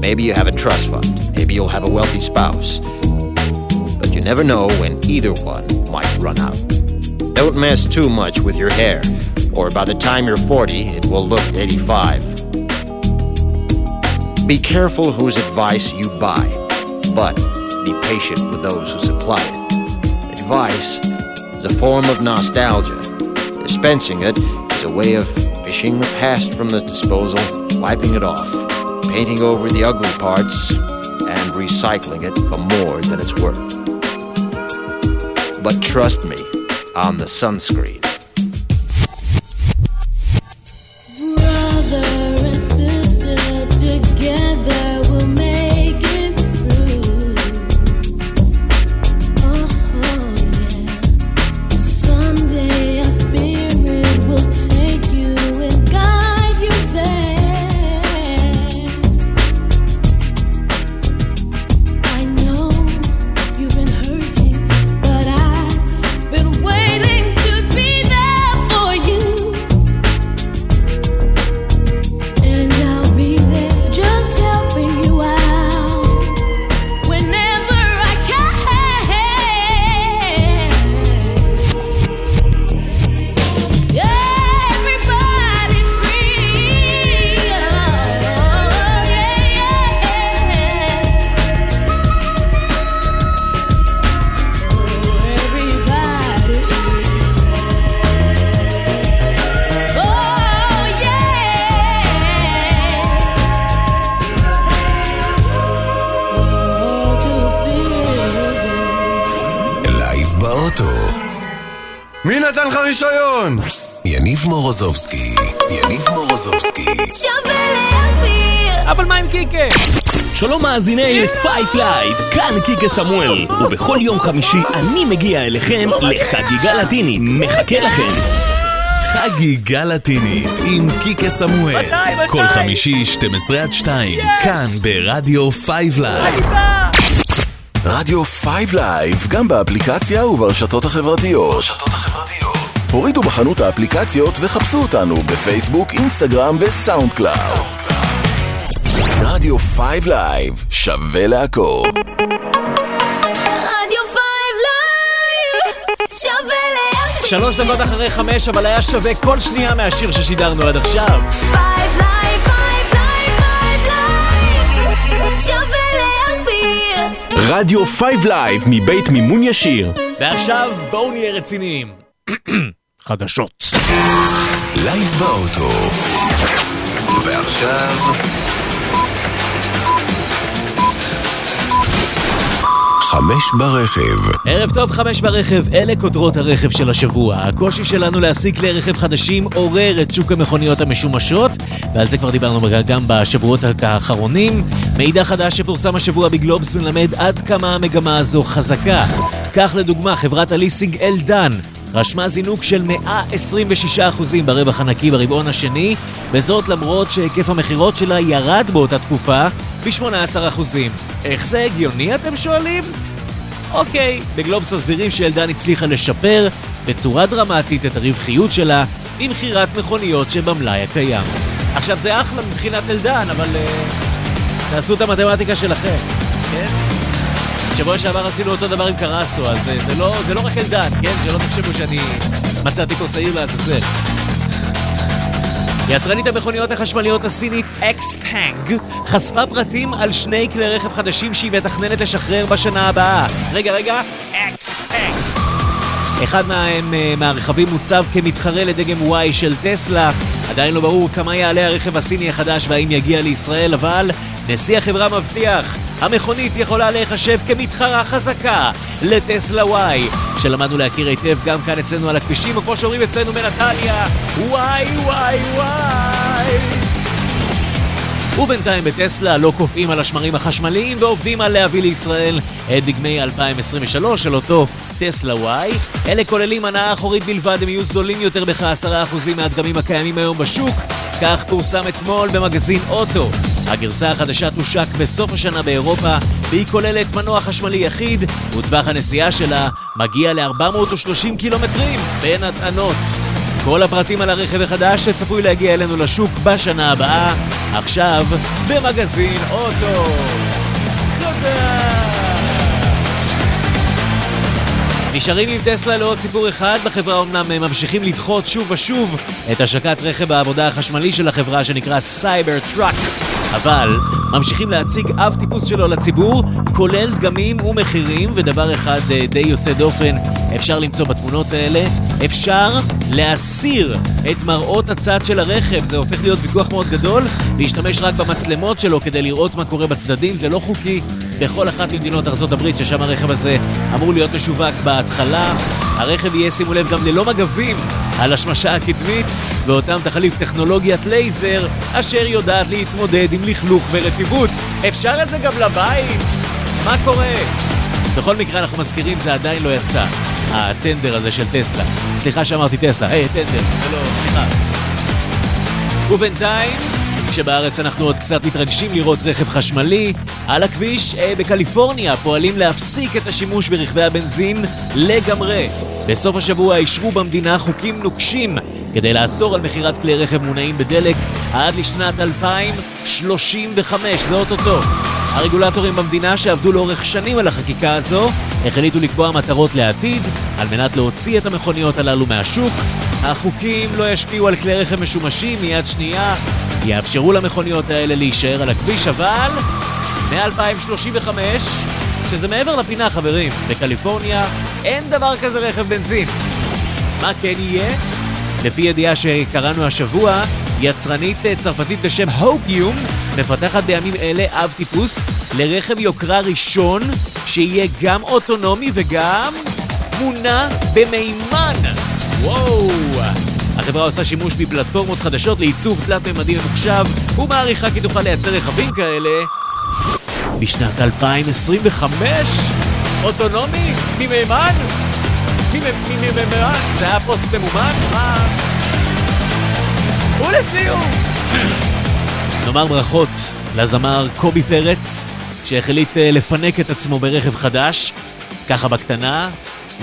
Maybe 0.00 0.22
you 0.22 0.34
have 0.34 0.46
a 0.46 0.52
trust 0.52 0.88
fund, 0.88 1.34
maybe 1.34 1.52
you'll 1.52 1.68
have 1.68 1.82
a 1.82 1.90
wealthy 1.90 2.20
spouse, 2.20 2.78
but 3.98 4.14
you 4.14 4.20
never 4.20 4.44
know 4.44 4.68
when 4.78 5.04
either 5.10 5.32
one 5.32 5.66
might 5.90 6.16
run 6.18 6.38
out. 6.38 6.56
Don't 7.34 7.56
mess 7.56 7.86
too 7.86 8.08
much 8.08 8.38
with 8.38 8.54
your 8.54 8.72
hair, 8.72 9.02
or 9.52 9.68
by 9.70 9.84
the 9.84 9.94
time 9.94 10.28
you're 10.28 10.36
40, 10.36 10.82
it 10.82 11.06
will 11.06 11.26
look 11.26 11.42
85. 11.52 12.22
Be 14.46 14.60
careful 14.60 15.10
whose 15.10 15.36
advice 15.36 15.92
you 15.92 16.08
buy, 16.20 16.61
but 17.14 17.36
be 17.84 17.92
patient 18.02 18.50
with 18.50 18.62
those 18.62 18.92
who 18.92 18.98
supply 19.00 19.42
it. 19.42 20.32
Advice 20.32 20.98
is 21.54 21.64
a 21.64 21.74
form 21.74 22.04
of 22.06 22.20
nostalgia. 22.20 22.96
Dispensing 23.62 24.22
it 24.22 24.38
is 24.38 24.84
a 24.84 24.90
way 24.90 25.14
of 25.14 25.28
fishing 25.64 25.98
the 25.98 26.06
past 26.18 26.54
from 26.54 26.68
the 26.68 26.80
disposal, 26.80 27.40
wiping 27.80 28.14
it 28.14 28.22
off, 28.22 28.50
painting 29.04 29.40
over 29.40 29.68
the 29.68 29.84
ugly 29.84 30.10
parts, 30.18 30.70
and 30.70 31.52
recycling 31.52 32.22
it 32.24 32.34
for 32.48 32.58
more 32.58 33.00
than 33.02 33.20
it's 33.20 33.34
worth. 33.40 33.58
But 35.62 35.80
trust 35.82 36.24
me 36.24 36.36
on 36.94 37.18
the 37.18 37.26
sunscreen. 37.26 38.11
פייב 121.62 121.74
לייב, 121.74 122.16
כאן 122.30 122.54
קיקה 122.64 122.88
סמואל, 122.88 123.46
ובכל 123.64 123.98
יום 124.00 124.20
חמישי 124.20 124.56
אני 124.74 125.04
מגיע 125.04 125.42
אליכם 125.46 125.90
לחגיגה 126.00 126.74
לטינית, 126.74 127.20
מחכה 127.24 127.80
לכם. 127.80 128.12
חגיגה 129.12 129.84
לטינית 129.84 130.50
עם 130.64 130.88
קיקה 131.02 131.30
סמואל. 131.30 131.86
מתי, 131.86 132.14
מתי? 132.16 132.28
כל 132.28 132.46
חמישי, 132.46 133.04
12 133.04 133.62
עד 133.62 133.72
2, 133.72 134.18
כאן 134.42 134.66
ברדיו 134.82 135.52
פייב 135.52 135.98
לייב. 135.98 136.46
רדיו 137.84 138.24
5 138.24 138.72
לייב, 138.72 139.26
גם 139.28 139.48
באפליקציה 139.48 140.26
וברשתות 140.26 140.84
החברתיות. 140.84 141.64
הורידו 142.92 143.20
בחנות 143.20 143.60
האפליקציות 143.60 144.34
וחפשו 144.40 144.78
אותנו 144.78 145.16
בפייסבוק, 145.16 145.92
אינסטגרם 145.92 146.56
וסאונד 146.60 147.12
קלאוד. 147.12 147.51
רדיו 149.42 149.58
5 149.58 150.06
לייב, 150.06 150.64
שווה 150.70 151.26
לעקוב. 151.26 151.86
רדיו 153.46 154.02
פייב 154.12 154.56
לייב 154.64 155.62
שווה 156.08 156.54
להקשיב 156.74 157.26
שלוש 157.26 157.60
דקות 157.60 157.80
אחרי 157.80 158.10
חמש, 158.10 158.48
אבל 158.48 158.66
היה 158.66 158.82
שווה 158.82 159.14
כל 159.14 159.40
שנייה 159.40 159.74
מהשיר 159.74 160.12
ששידרנו 160.12 160.62
עד 160.62 160.76
עכשיו. 160.76 161.20
פייב 161.30 161.96
לייב 161.96 162.40
פייב 162.44 162.86
לייב 162.92 163.38
פייב 163.38 163.86
לייב 165.10 165.40
שווה 165.40 165.78
להגביר 165.96 167.00
רדיו 167.54 167.86
5 167.86 168.08
לייב 168.24 168.62
מבית 168.66 169.08
מימון 169.08 169.42
ישיר. 169.42 169.92
ועכשיו 170.20 170.72
בואו 170.90 171.10
נהיה 171.10 171.32
רציניים. 171.32 171.92
חדשות. 173.08 173.64
לייב 174.76 175.14
באוטו. 175.18 175.70
ועכשיו... 177.24 178.41
חמש 183.12 183.52
ברכב. 183.58 184.18
ערב 184.46 184.70
טוב, 184.70 184.90
חמש 184.90 185.20
ברכב, 185.20 185.74
אלה 185.74 185.92
כותרות 186.00 186.36
הרכב 186.36 186.70
של 186.70 186.90
השבוע. 186.90 187.36
הקושי 187.36 187.84
שלנו 187.84 188.20
להשיג 188.20 188.56
כלי 188.56 188.72
רכב 188.72 188.96
חדשים 188.96 189.48
עורר 189.54 190.02
את 190.02 190.10
שוק 190.10 190.32
המכוניות 190.32 190.80
המשומשות, 190.80 191.50
ועל 191.94 192.08
זה 192.08 192.18
כבר 192.18 192.30
דיברנו 192.30 192.60
גם 192.86 193.02
בשבועות 193.06 193.60
האחרונים. 193.82 194.64
מידע 194.96 195.24
חדש 195.24 195.56
שפורסם 195.56 195.96
השבוע 195.96 196.28
בגלובס 196.28 196.74
מלמד 196.74 197.14
עד 197.16 197.40
כמה 197.40 197.74
המגמה 197.74 198.18
הזו 198.18 198.42
חזקה. 198.42 199.04
כך 199.54 199.72
לדוגמה, 199.76 200.16
חברת 200.16 200.52
הליסינג 200.52 200.96
אלדן 200.96 201.52
רשמה 201.94 202.28
זינוק 202.28 202.62
של 202.62 202.82
126% 202.88 204.42
ברווח 204.44 204.80
הנקי 204.80 205.10
ברבעון 205.10 205.48
השני, 205.48 205.96
וזאת 206.30 206.68
למרות 206.68 207.10
שהיקף 207.10 207.48
המכירות 207.48 207.96
שלה 207.96 208.20
ירד 208.20 208.66
באותה 208.72 208.98
תקופה 208.98 209.46
ב-18%. 209.84 211.11
איך 211.24 211.46
זה 211.46 211.64
הגיוני 211.64 212.14
אתם 212.14 212.36
שואלים? 212.36 212.84
אוקיי, 213.72 214.20
בגלובס 214.36 214.72
מסבירים 214.72 215.10
שאלדן 215.10 215.50
הצליחה 215.50 215.86
לשפר 215.86 216.48
בצורה 216.86 217.26
דרמטית 217.26 217.86
את 217.86 217.96
הרווחיות 217.96 218.52
שלה 218.52 218.84
ממכירת 219.18 219.68
מכוניות 219.76 220.30
שבמלאי 220.30 220.82
הקיים. 220.82 221.24
עכשיו 221.74 221.98
זה 221.98 222.20
אחלה 222.20 222.42
מבחינת 222.42 222.82
אלדן, 222.90 223.26
אבל 223.30 223.44
uh, 223.44 224.70
תעשו 224.70 224.94
את 224.94 225.00
המתמטיקה 225.00 225.56
שלכם, 225.56 225.96
כן? 226.52 226.66
שבוע 227.76 227.98
שעבר 227.98 228.26
עשינו 228.26 228.50
אותו 228.50 228.68
דבר 228.68 228.86
עם 228.86 228.96
קרסו, 228.96 229.46
אז 229.46 229.68
אה, 229.68 229.78
זה 229.84 229.94
לא, 229.94 230.14
זה 230.26 230.34
לא 230.34 230.40
רק 230.40 230.58
אלדן, 230.58 230.88
כן? 231.02 231.12
שלא 231.24 231.38
תחשבו 231.38 231.74
שאני 231.74 231.98
מצאתי 232.64 232.94
פה 232.94 233.08
שעיר 233.08 233.34
לעזאזל. 233.34 233.86
יצרנית 235.88 236.26
המכוניות 236.26 236.70
החשמליות 236.70 237.24
הסינית 237.24 237.66
אקספנג 238.32 238.78
חשפה 239.06 239.46
פרטים 239.46 239.94
על 239.94 240.12
שני 240.12 240.48
כלי 240.52 240.68
רכב 240.68 240.92
חדשים 240.92 241.34
שהיא 241.34 241.52
מתכננת 241.52 242.00
לשחרר 242.00 242.46
בשנה 242.46 242.88
הבאה. 242.88 243.26
רגע, 243.52 243.72
רגע, 243.72 244.00
אקספנג. 244.32 245.14
אחד 246.24 246.46
מהם, 246.48 246.94
אה, 246.94 247.14
מהרכבים 247.18 247.68
מוצב 247.68 248.04
כמתחרה 248.12 248.64
לדגם 248.64 249.12
Y 249.12 249.32
של 249.32 249.54
טסלה. 249.62 250.10
עדיין 250.50 250.74
לא 250.74 250.80
ברור 250.80 251.08
כמה 251.14 251.36
יעלה 251.36 251.66
הרכב 251.66 251.96
הסיני 251.96 252.28
החדש 252.28 252.66
והאם 252.68 252.90
יגיע 252.90 253.22
לישראל, 253.22 253.74
אבל 253.74 254.10
נשיא 254.48 254.78
החברה 254.78 255.08
מבטיח, 255.08 255.76
המכונית 256.00 256.56
יכולה 256.56 256.90
להיחשב 256.90 257.38
כמתחרה 257.46 258.04
חזקה 258.04 258.70
לטסלה 259.02 259.62
Y, 259.62 260.16
שלמדנו 260.38 260.78
להכיר 260.78 261.08
היטב 261.08 261.38
גם 261.44 261.58
כאן 261.66 261.78
אצלנו 261.78 262.08
על 262.08 262.16
הכבישים, 262.16 262.56
או 262.56 262.62
כמו 262.62 262.76
שאומרים 262.76 263.02
אצלנו 263.02 263.32
בנתניה, 263.32 264.06
וואי 264.48 264.86
וואי 265.04 265.38
וואי. 265.54 266.81
ובינתיים 268.38 268.84
בטסלה 268.84 269.36
לא 269.36 269.52
קופאים 269.56 269.90
על 269.90 270.00
השמרים 270.00 270.34
החשמליים 270.34 270.98
ועובדים 271.00 271.40
על 271.40 271.52
להביא 271.52 271.82
לישראל 271.82 272.40
את 272.78 272.84
דגמי 272.84 273.22
2023 273.22 274.22
של 274.22 274.34
אותו 274.34 274.66
טסלה 274.98 275.34
Y. 275.34 275.74
אלה 276.08 276.24
כוללים 276.24 276.64
הנאה 276.64 276.92
אחורית 276.92 277.24
בלבד, 277.24 277.58
הם 277.62 277.68
יהיו 277.68 277.84
זולים 277.84 278.20
יותר 278.20 278.44
בכ-10% 278.44 279.36
מהדגמים 279.36 279.76
הקיימים 279.76 280.18
היום 280.18 280.38
בשוק. 280.38 280.74
כך 281.22 281.44
פורסם 281.48 281.88
אתמול 281.88 282.28
במגזין 282.28 282.80
אוטו. 282.90 283.28
הגרסה 283.66 284.10
החדשה 284.10 284.50
תושק 284.50 284.86
בסוף 284.98 285.32
השנה 285.32 285.62
באירופה, 285.62 286.16
והיא 286.50 286.66
כוללת 286.66 287.14
מנוע 287.16 287.40
חשמלי 287.40 287.78
יחיד, 287.78 288.30
וטווח 288.56 288.88
הנסיעה 288.88 289.32
שלה 289.32 289.68
מגיע 289.96 290.32
ל-430 290.32 291.36
קילומטרים 291.38 292.00
בין 292.22 292.44
הטענות. 292.44 293.31
כל 293.64 293.82
הפרטים 293.82 294.20
על 294.20 294.30
הרכב 294.30 294.60
החדש 294.60 295.04
שצפוי 295.04 295.42
להגיע 295.42 295.74
אלינו 295.74 295.96
לשוק 295.96 296.30
בשנה 296.44 296.92
הבאה, 296.92 297.34
עכשיו 297.74 298.26
במגזין 298.68 299.40
אוטו. 299.50 300.04
נשארים 305.14 305.48
עם 305.48 305.60
טסלה 305.64 305.96
לעוד 305.96 306.18
סיפור 306.18 306.48
אחד, 306.48 306.78
בחברה 306.84 307.14
אומנם 307.14 307.44
ממשיכים 307.60 308.02
לדחות 308.02 308.46
שוב 308.46 308.70
ושוב 308.70 309.20
את 309.52 309.60
השקת 309.60 310.02
רכב 310.02 310.32
העבודה 310.32 310.68
החשמלי 310.68 311.12
של 311.12 311.28
החברה 311.28 311.64
שנקרא 311.64 312.00
סייבר 312.00 312.58
טראק. 312.74 312.94
אבל 313.56 313.96
ממשיכים 314.32 314.70
להציג 314.70 315.10
אב 315.18 315.34
טיפוס 315.34 315.68
שלו 315.68 315.88
לציבור, 315.88 316.42
כולל 316.74 317.10
דגמים 317.14 317.60
ומחירים, 317.60 318.30
ודבר 318.34 318.74
אחד 318.74 319.00
אה, 319.10 319.26
די 319.26 319.40
יוצא 319.40 319.72
דופן 319.72 320.16
אפשר 320.56 320.78
למצוא 320.78 321.06
בתמונות 321.06 321.52
האלה, 321.52 321.80
אפשר 322.24 322.70
להסיר 323.10 323.98
את 324.30 324.42
מראות 324.44 324.90
הצד 324.90 325.24
של 325.24 325.38
הרכב, 325.38 325.84
זה 325.84 325.96
הופך 325.96 326.22
להיות 326.22 326.38
ויכוח 326.42 326.70
מאוד 326.70 326.86
גדול, 326.86 327.22
להשתמש 327.58 328.00
רק 328.00 328.14
במצלמות 328.14 328.80
שלו 328.80 329.00
כדי 329.00 329.22
לראות 329.22 329.54
מה 329.54 329.64
קורה 329.64 329.86
בצדדים, 329.86 330.36
זה 330.36 330.48
לא 330.48 330.58
חוקי 330.58 331.00
בכל 331.38 331.68
אחת 331.68 331.92
ממדינות 331.92 332.28
ארה"ב 332.28 332.76
ששם 332.76 333.02
הרכב 333.02 333.30
הזה 333.30 333.58
אמור 333.94 334.12
להיות 334.12 334.34
משווק 334.34 334.74
בהתחלה. 334.84 335.54
הרכב 335.80 336.34
יהיה, 336.34 336.50
שימו 336.50 336.74
לב, 336.74 336.90
גם 336.90 337.06
ללא 337.06 337.24
מגבים 337.24 337.76
על 338.18 338.32
השמשה 338.32 338.74
הקדמית, 338.74 339.26
ואותם 339.66 339.98
תחליף 340.04 340.38
טכנולוגיית 340.38 341.06
לייזר, 341.06 341.68
אשר 341.92 342.26
יודעת 342.26 342.68
להתמודד 342.68 343.32
עם 343.32 343.40
לכלוך 343.44 343.82
ורטיבות. 343.90 344.50
אפשר 344.88 345.14
את 345.22 345.28
זה 345.28 345.38
גם 345.38 345.52
לבית? 345.60 346.26
מה 346.84 346.96
קורה? 347.04 347.34
בכל 348.16 348.36
מקרה 348.36 348.60
אנחנו 348.60 348.78
מזכירים, 348.78 349.18
זה 349.18 349.34
עדיין 349.34 349.62
לא 349.62 349.74
יצא, 349.74 350.04
הטנדר 350.50 351.16
הזה 351.16 351.32
של 351.32 351.44
טסלה. 351.52 351.84
סליחה 352.16 352.44
שאמרתי 352.44 352.76
טסלה, 352.76 353.08
היי, 353.08 353.28
טנדר, 353.28 353.60
לא, 353.92 353.98
סליחה. 354.22 354.44
ובינתיים, 356.10 356.80
כשבארץ 357.30 357.80
אנחנו 357.80 358.04
עוד 358.04 358.16
קצת 358.16 358.44
מתרגשים 358.44 358.90
לראות 358.94 359.18
רכב 359.24 359.48
חשמלי, 359.48 360.12
על 360.48 360.62
הכביש 360.62 361.14
אה, 361.14 361.32
בקליפורניה 361.38 362.16
פועלים 362.16 362.58
להפסיק 362.58 363.16
את 363.16 363.26
השימוש 363.26 363.68
ברכבי 363.68 364.02
הבנזין 364.02 364.64
לגמרי. 364.94 365.68
בסוף 366.06 366.36
השבוע 366.36 366.76
אישרו 366.76 367.12
במדינה 367.12 367.58
חוקים 367.58 368.02
נוקשים 368.02 368.58
כדי 368.94 369.12
לאסור 369.12 369.54
על 369.54 369.60
מכירת 369.60 369.98
כלי 369.98 370.14
רכב 370.14 370.42
מונעים 370.42 370.78
בדלק 370.78 371.16
עד 371.52 371.74
לשנת 371.74 372.20
2035, 372.20 374.20
זה 374.20 374.34
אוטוטו. 374.34 374.80
הרגולטורים 375.34 375.96
במדינה 375.96 376.36
שעבדו 376.36 376.72
לאורך 376.72 377.04
שנים 377.04 377.38
על 377.38 377.48
החקיקה 377.48 377.94
הזו 377.94 378.30
החליטו 378.66 378.98
לקבוע 379.00 379.30
מטרות 379.30 379.74
לעתיד 379.74 380.22
על 380.58 380.68
מנת 380.68 380.96
להוציא 380.96 381.38
את 381.38 381.46
המכוניות 381.46 381.98
הללו 381.98 382.26
מהשוק. 382.26 382.72
החוקים 383.22 383.90
לא 383.96 384.12
ישפיעו 384.12 384.48
על 384.48 384.56
כלי 384.56 384.74
רכב 384.74 385.00
משומשים 385.00 385.58
מיד 385.60 385.86
שנייה, 385.86 386.34
יאפשרו 386.84 387.32
למכוניות 387.32 387.90
האלה 387.90 388.14
להישאר 388.14 388.62
על 388.62 388.70
הכביש, 388.70 389.06
אבל 389.06 389.50
מ-2035, 390.30 391.28
שזה 392.30 392.48
מעבר 392.48 392.76
לפינה 392.76 393.10
חברים, 393.10 393.52
בקליפורניה 393.68 394.46
אין 394.84 395.04
דבר 395.10 395.36
כזה 395.36 395.58
רכב 395.58 395.82
בנזין. 395.88 396.28
מה 397.20 397.32
כן 397.42 397.54
יהיה? 397.58 397.96
לפי 398.64 398.82
ידיעה 398.82 399.16
שקראנו 399.16 399.84
השבוע, 399.84 400.42
יצרנית 400.82 401.46
אה, 401.46 401.56
צרפתית 401.56 402.00
בשם 402.00 402.28
הוגיום 402.28 402.96
מפתחת 403.38 403.84
בימים 403.84 404.14
אלה 404.14 404.46
אב 404.50 404.74
טיפוס 404.76 405.24
לרכב 405.56 405.98
יוקרה 405.98 406.40
ראשון 406.40 407.02
שיהיה 407.46 407.86
גם 408.02 408.22
אוטונומי 408.22 408.90
וגם 408.94 409.52
מונע 410.20 410.68
במימן. 410.94 411.72
וואו! 412.40 412.90
החברה 413.76 414.04
עושה 414.04 414.24
שימוש 414.24 414.54
בפלטפורמות 414.54 415.18
חדשות 415.18 415.60
לעיצוב 415.60 416.00
תלת-ממדי 416.06 416.56
ממוחשב 416.56 417.04
ומעריכה 417.38 417.90
כי 417.90 418.00
תוכל 418.00 418.22
לייצר 418.22 418.50
רכבים 418.50 418.90
כאלה 418.90 419.30
בשנת 420.58 421.00
2025? 421.00 422.28
אוטונומי? 423.22 423.92
ממימן? 424.18 424.74
ממימן? 425.72 426.78
זה 426.98 427.06
היה 427.06 427.20
פוסט 427.20 427.46
ממומן? 427.54 427.92
מה? 428.12 428.71
ולסיום! 430.40 431.00
נאמר 432.66 432.86
ברכות 432.86 433.28
לזמר 433.76 434.28
קובי 434.36 434.62
פרץ, 434.62 435.24
שהחליט 435.64 436.16
אה, 436.16 436.30
לפנק 436.30 436.80
את 436.80 436.90
עצמו 436.90 437.18
ברכב 437.18 437.54
חדש, 437.54 438.12
ככה 438.68 438.88
בקטנה, 438.88 439.50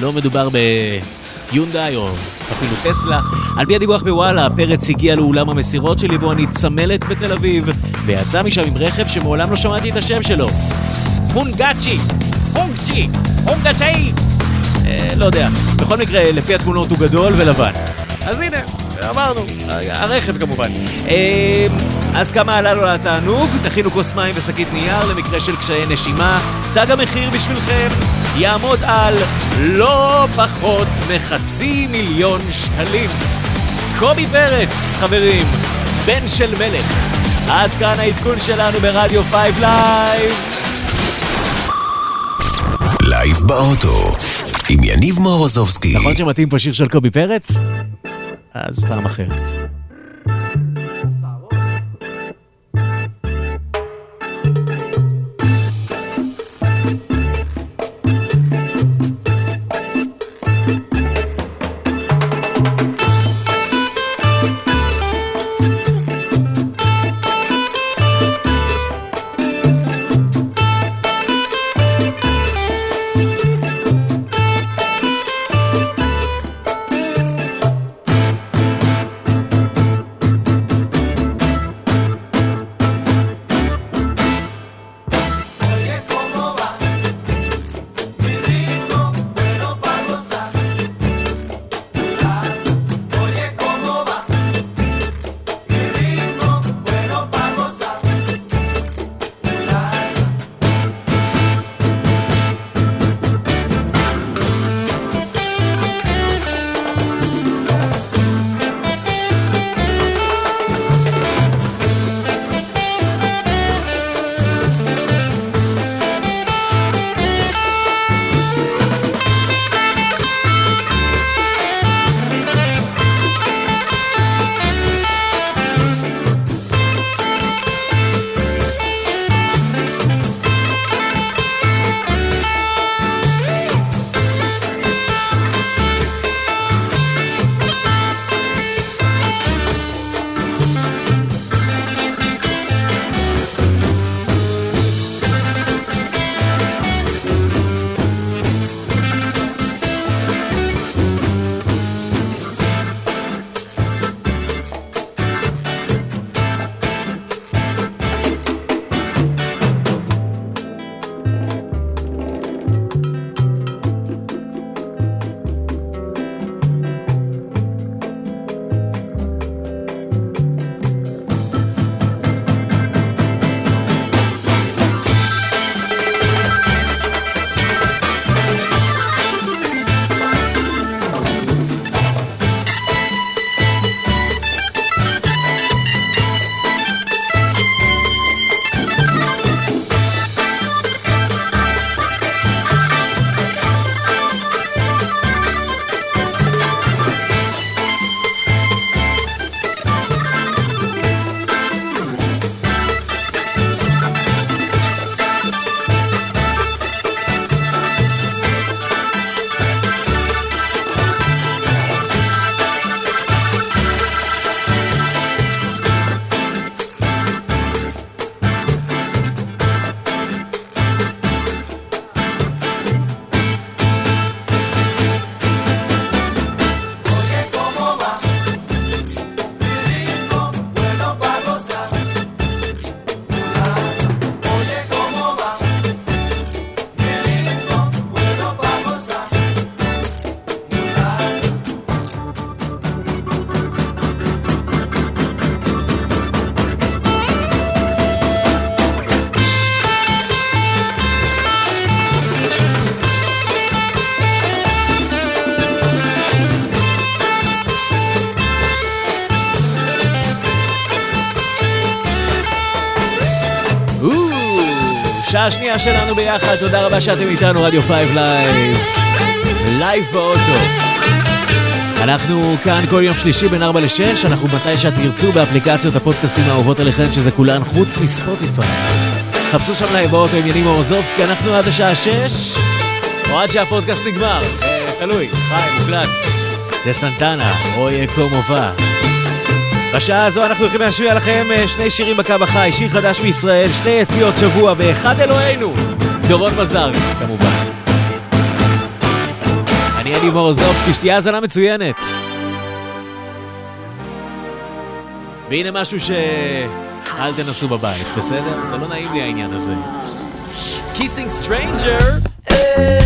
לא 0.01 0.13
מדובר 0.13 0.49
ביונדאי 0.49 1.95
או 1.95 2.09
אפילו 2.51 2.75
טסלה. 2.83 3.19
על 3.57 3.65
פי 3.65 3.75
הדיווח 3.75 4.01
בוואלה, 4.01 4.47
פרץ 4.55 4.89
הגיע 4.89 5.15
לאולם 5.15 5.49
המסירות 5.49 5.99
של 5.99 6.13
יבואנית 6.13 6.49
צמלת 6.49 7.05
בתל 7.05 7.31
אביב, 7.31 7.69
ויצא 8.05 8.43
משם 8.43 8.63
עם 8.65 8.77
רכב 8.77 9.07
שמעולם 9.07 9.49
לא 9.49 9.55
שמעתי 9.55 9.91
את 9.91 9.97
השם 9.97 10.23
שלו. 10.23 10.49
הונגאצ'י! 11.33 11.97
הונגצ'י! 12.55 13.09
הונגאצ'י! 13.45 14.11
אה, 14.85 15.07
לא 15.17 15.25
יודע. 15.25 15.49
בכל 15.75 15.97
מקרה, 15.97 16.31
לפי 16.31 16.55
התמונות 16.55 16.89
הוא 16.89 16.97
גדול 16.97 17.33
ולבן. 17.37 17.71
אז 18.25 18.39
הנה, 18.39 18.57
אמרנו, 19.09 19.45
הרכב 19.89 20.37
כמובן. 20.37 20.69
אה, 21.09 21.67
אז 22.15 22.31
כמה 22.31 22.57
עלה 22.57 22.73
לו 22.73 22.81
לתענוג? 22.85 23.49
תכינו 23.63 23.91
כוס 23.91 24.13
מים 24.13 24.35
ושקית 24.37 24.73
נייר 24.73 25.05
למקרה 25.05 25.39
של 25.39 25.55
קשיי 25.55 25.85
נשימה. 25.89 26.41
תג 26.73 26.91
המחיר 26.91 27.29
בשבילכם 27.29 27.87
יעמוד 28.37 28.79
על 28.83 29.15
לא 29.59 30.27
פחות 30.35 30.87
מחצי 31.09 31.87
מיליון 31.87 32.41
שקלים. 32.51 33.09
קובי 33.99 34.25
פרץ, 34.25 34.95
חברים, 34.99 35.45
בן 36.05 36.27
של 36.27 36.55
מלך. 36.55 37.19
עד 37.49 37.71
כאן 37.79 37.95
העדכון 37.99 38.39
שלנו 38.39 38.79
ברדיו 38.79 39.23
5 39.23 39.59
לייב. 39.59 40.31
לייב 43.01 43.37
באוטו, 43.45 44.15
עם 44.69 44.83
יניב 44.83 45.19
מורוזובסקי. 45.19 45.95
נכון 45.95 46.15
שמתאים 46.15 46.49
פה 46.49 46.59
שיר 46.59 46.73
של 46.73 46.87
קובי 46.87 47.11
פרץ? 47.11 47.51
אז 48.53 48.85
פעם 48.85 49.05
אחרת. 49.05 49.58
שעה 265.31 265.51
שנייה 265.51 265.79
שלנו 265.79 266.15
ביחד, 266.15 266.55
תודה 266.55 266.85
רבה 266.85 267.01
שאתם 267.01 267.27
איתנו, 267.27 267.63
רדיו 267.63 267.81
5 267.81 267.91
לייב. 268.15 268.77
לייב 269.79 270.05
באוטו. 270.13 270.57
אנחנו 272.01 272.55
כאן 272.63 272.83
כל 272.89 273.01
יום 273.03 273.17
שלישי 273.17 273.47
בין 273.47 273.63
4 273.63 273.79
ל-6, 273.79 274.27
אנחנו 274.27 274.47
מתי 274.47 274.77
שתרצו 274.77 275.31
באפליקציות 275.31 275.95
הפודקאסטים 275.95 276.43
האהובות 276.49 276.79
עליכן, 276.79 277.05
שזה 277.05 277.31
כולן 277.31 277.63
חוץ 277.63 277.97
מספוטיפיי. 277.97 278.67
חפשו 279.51 279.75
שם 279.75 279.93
לייב 279.93 280.11
באוטו 280.11 280.37
עם 280.37 280.47
יניב 280.47 280.67
מורוזובסקי, 280.67 281.23
אנחנו 281.23 281.53
עד 281.53 281.67
השעה 281.67 281.95
6, 281.95 282.11
או 283.31 283.39
עד 283.39 283.51
שהפודקאסט 283.51 284.05
נגמר, 284.05 284.41
אה, 284.63 284.93
תלוי, 284.99 285.29
חי, 285.33 285.79
מוקלט. 285.79 286.09
זה 286.85 286.93
סנטנה, 286.93 287.53
Oye 287.75 288.07
Como 288.07 288.53
Va. 288.53 288.88
בשעה 289.95 290.25
הזו 290.25 290.45
אנחנו 290.45 290.63
הולכים 290.63 290.81
להשמיע 290.81 291.15
לכם 291.15 291.43
אה, 291.51 291.67
שני 291.67 291.89
שירים 291.89 292.17
בקו 292.17 292.33
החי, 292.41 292.71
שיר 292.73 292.89
חדש 292.89 293.21
מישראל, 293.21 293.73
שני 293.73 293.91
יציאות 293.91 294.37
שבוע 294.37 294.73
ואחד 294.77 295.19
אלוהינו, 295.19 295.73
דורון 296.27 296.55
מזר, 296.61 296.91
כמובן. 297.19 297.65
אני 299.97 300.15
אלי 300.15 300.29
מורוזובסקי, 300.29 300.93
שתהיה 300.93 301.15
האזנה 301.15 301.39
מצוינת. 301.39 302.05
והנה 305.49 305.81
משהו 305.81 305.99
ש... 305.99 306.11
אל 307.19 307.33
תנסו 307.33 307.67
בבית, 307.67 308.07
בסדר? 308.17 308.65
זה 308.69 308.77
לא 308.77 308.87
נעים 308.87 309.13
לי 309.13 309.21
העניין 309.21 309.53
הזה. 309.53 309.73
Kissing 310.97 311.45
Stranger! 311.45 312.01
I'm 312.49 312.98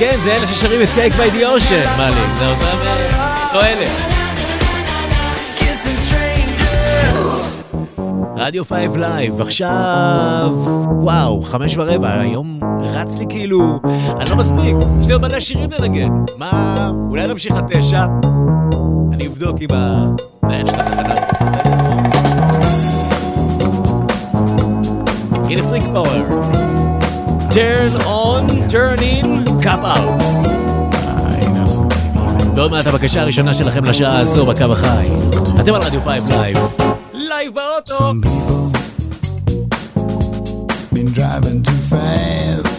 כן, 0.00 0.20
זה 0.20 0.36
אלה 0.36 0.46
ששרים 0.46 0.82
את 0.82 0.88
Cake 0.94 1.14
by 1.14 1.30
the 1.30 1.46
Ocean. 1.46 1.84
מה 1.96 2.10
לי, 2.10 2.28
זה 2.28 2.48
אותם... 2.48 2.76
לא 3.54 3.64
אלה. 3.64 3.86
רדיו 8.36 8.64
5 8.64 8.78
לייב, 8.96 9.40
עכשיו... 9.40 10.52
וואו, 11.00 11.42
חמש 11.42 11.76
ורבע, 11.76 12.20
היום 12.20 12.60
רץ 12.80 13.16
לי 13.18 13.24
כאילו... 13.28 13.80
אני 14.20 14.30
לא 14.30 14.36
מספיק, 14.36 14.76
יש 15.00 15.06
לי 15.06 15.12
עוד 15.12 15.22
מלא 15.22 15.40
שירים 15.40 15.70
לנגן. 15.78 16.08
מה... 16.36 16.90
אולי 17.10 17.28
נמשיך 17.28 17.52
עד 17.56 17.64
תשע? 17.68 18.04
אני 19.12 19.26
אבדוק 19.26 19.56
עם 19.60 19.68
המנהל 19.72 20.66
של 20.66 20.80
התחנה. 20.80 21.14
הנה 25.48 25.62
Freak 25.68 25.84
Power. 25.92 26.59
Turn 27.50 27.92
on, 28.02 28.46
tune 28.70 29.02
in, 29.02 29.44
cop 29.62 29.84
out. 29.84 30.22
ועוד 32.56 32.70
מעט 32.70 32.86
הבקשה 32.86 33.20
הראשונה 33.20 33.54
שלכם 33.54 33.84
לשעה 33.84 34.18
הזו 34.18 34.46
בקו 34.46 34.64
החי. 34.72 35.08
אתם 35.60 35.74
על 35.74 35.82
רדיו 35.82 36.00
5 36.00 36.20
לייב. 36.30 36.56
לייב 37.12 37.52
באוטו! 37.54 38.12
been 40.92 41.12
driving 41.20 41.62
too 41.62 41.80
fast. 41.92 42.72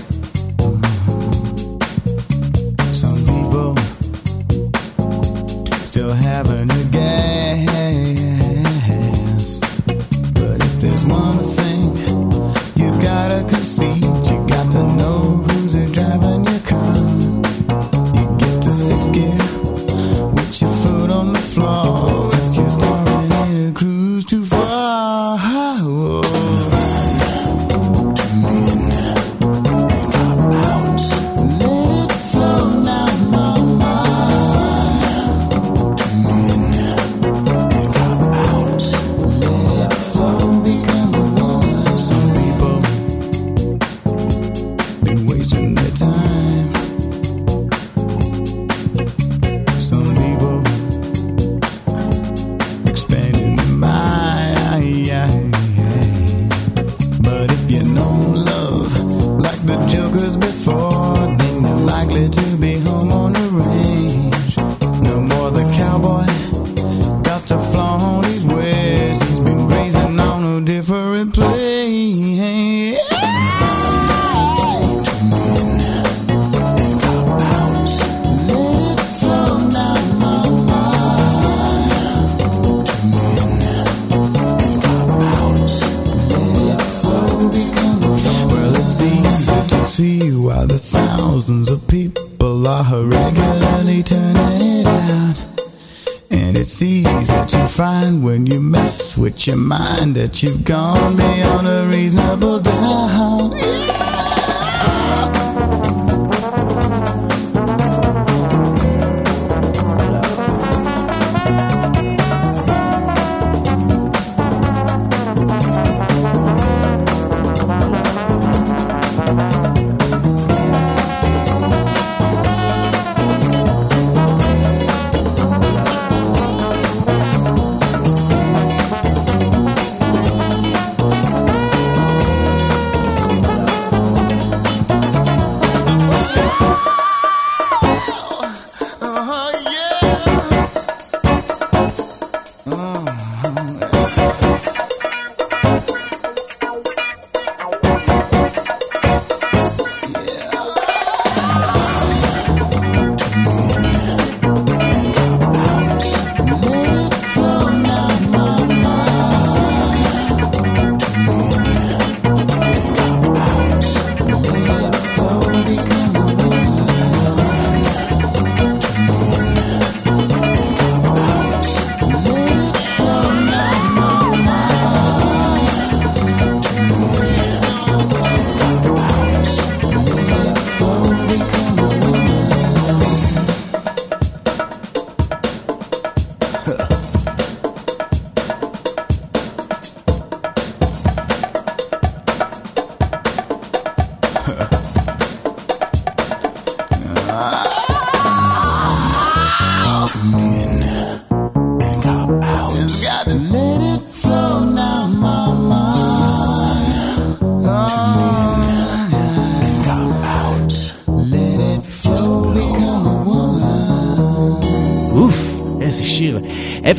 Some 3.01 3.19
people 3.31 3.73
still 5.89 6.13
having 6.29 6.69
you've 100.43 100.65
gone 100.65 100.90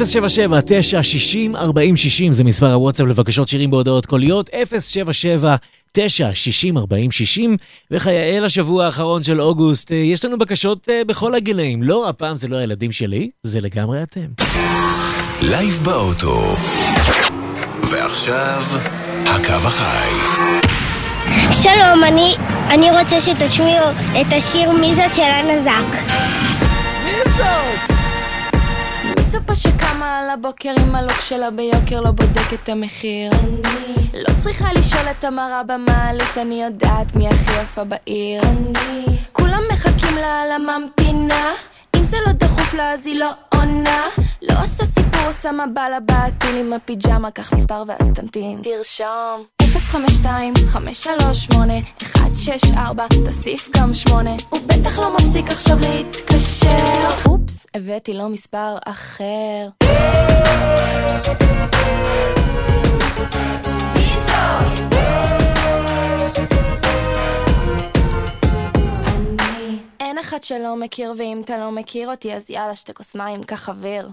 077 0.07 0.61
9 0.67 1.03
60 1.03 1.57
40 1.57 1.97
60 1.97 2.33
זה 2.33 2.45
מספר 2.45 2.73
הוואטסאפ 2.73 3.07
לבקשות 3.07 3.49
שירים 3.49 3.71
בהודעות 3.71 4.07
קוליות. 4.07 4.51
077 4.81 5.57
9 5.93 6.35
60 6.35 6.79
40 6.79 7.13
60 7.13 7.57
וכיאה 7.91 8.41
לשבוע 8.41 8.87
האחרון 8.87 9.23
של 9.23 9.41
אוגוסט, 9.41 9.93
אה, 9.93 9.97
יש 9.97 10.25
לנו 10.25 10.39
בקשות 10.39 10.89
אה, 10.89 11.03
בכל 11.07 11.35
הגילאים. 11.35 11.83
לא, 11.83 12.09
הפעם 12.09 12.37
זה 12.37 12.49
לא 12.49 12.57
הילדים 12.57 12.93
שלי, 12.93 13.31
זה 13.43 13.61
לגמרי 13.61 14.03
אתם. 14.03 14.27
לייב 15.43 15.81
באוטו. 15.83 16.57
ועכשיו, 17.91 18.63
הקו 19.27 19.53
החי. 19.53 20.09
שלום, 21.53 22.05
אני, 22.05 22.35
אני 22.71 22.91
רוצה 22.91 23.21
שתשמיעו 23.21 23.87
את 24.21 24.33
השיר 24.33 24.73
מי 24.73 24.95
זאת 24.97 25.15
של 25.15 25.23
אנה 25.23 25.63
זק. 25.63 25.99
מי 27.05 27.33
זאת? 27.33 28.02
מי 29.43 29.47
זו 29.47 29.55
פה 29.55 29.57
שקמה 29.57 30.19
על 30.19 30.31
הבוקר 30.31 30.75
עם 30.81 30.95
הלוק 30.95 31.21
שלה 31.21 31.51
ביוקר 31.51 32.01
לא 32.01 32.11
בודק 32.11 32.53
את 32.55 32.69
המחיר? 32.69 33.33
אני 33.33 33.63
לא 34.15 34.35
צריכה 34.43 34.73
לשאול 34.73 35.11
את 35.11 35.25
המראה 35.25 35.63
במעלית 35.63 36.39
אני 36.39 36.63
יודעת 36.63 37.17
מי 37.17 37.29
הכי 37.29 37.63
יפה 37.63 37.85
בעיר. 37.85 38.43
אני 38.43 39.07
כולם 39.33 39.63
מחכים 39.73 40.17
לה 40.17 40.43
על 40.43 40.53
הממתינה. 40.53 41.53
אם 41.97 42.05
זה 42.05 42.17
לא 42.27 42.33
דחוף 42.33 42.75
לה 42.75 42.93
אז 42.93 43.07
היא 43.07 43.19
לא 43.19 43.31
עונה. 43.55 44.07
לא 44.43 44.55
עושה 44.63 44.85
סיפור 44.85 45.27
עושה 45.27 45.53
מבט 45.53 45.83
לבעטיל 45.97 46.57
עם 46.57 46.73
הפיג'מה 46.73 47.31
קח 47.31 47.53
מספר 47.53 47.83
ואז 47.87 48.11
תמתין. 48.15 48.61
תרשום 48.63 49.62
052 49.93 50.55
538 50.69 51.75
164 52.17 53.07
תוסיף 53.25 53.71
גם 53.77 53.95
8 53.95 54.31
הוא 54.49 54.61
בטח 54.67 54.99
לא 54.99 55.15
מפסיק 55.15 55.51
עכשיו 55.51 55.77
להתקשר. 55.81 57.31
אופס 57.31 57.67
הבאתי 57.75 58.15
לו 58.15 58.29
מספר 58.29 58.77
אחר. 58.85 59.69
אין 70.01 70.19
אחד 70.19 70.43
שלא 70.43 70.77
מכיר 70.77 71.15
ואם 71.19 71.41
אתה 71.45 71.59
לא 71.59 71.73
מכיר 71.73 72.11
אותי 72.11 72.35
אז 72.35 72.51
יאללה 72.51 72.77
שתי 72.77 72.95
כוס 72.95 73.15
מים 73.15 73.43
קח 73.43 73.69
אוויר 73.69 74.09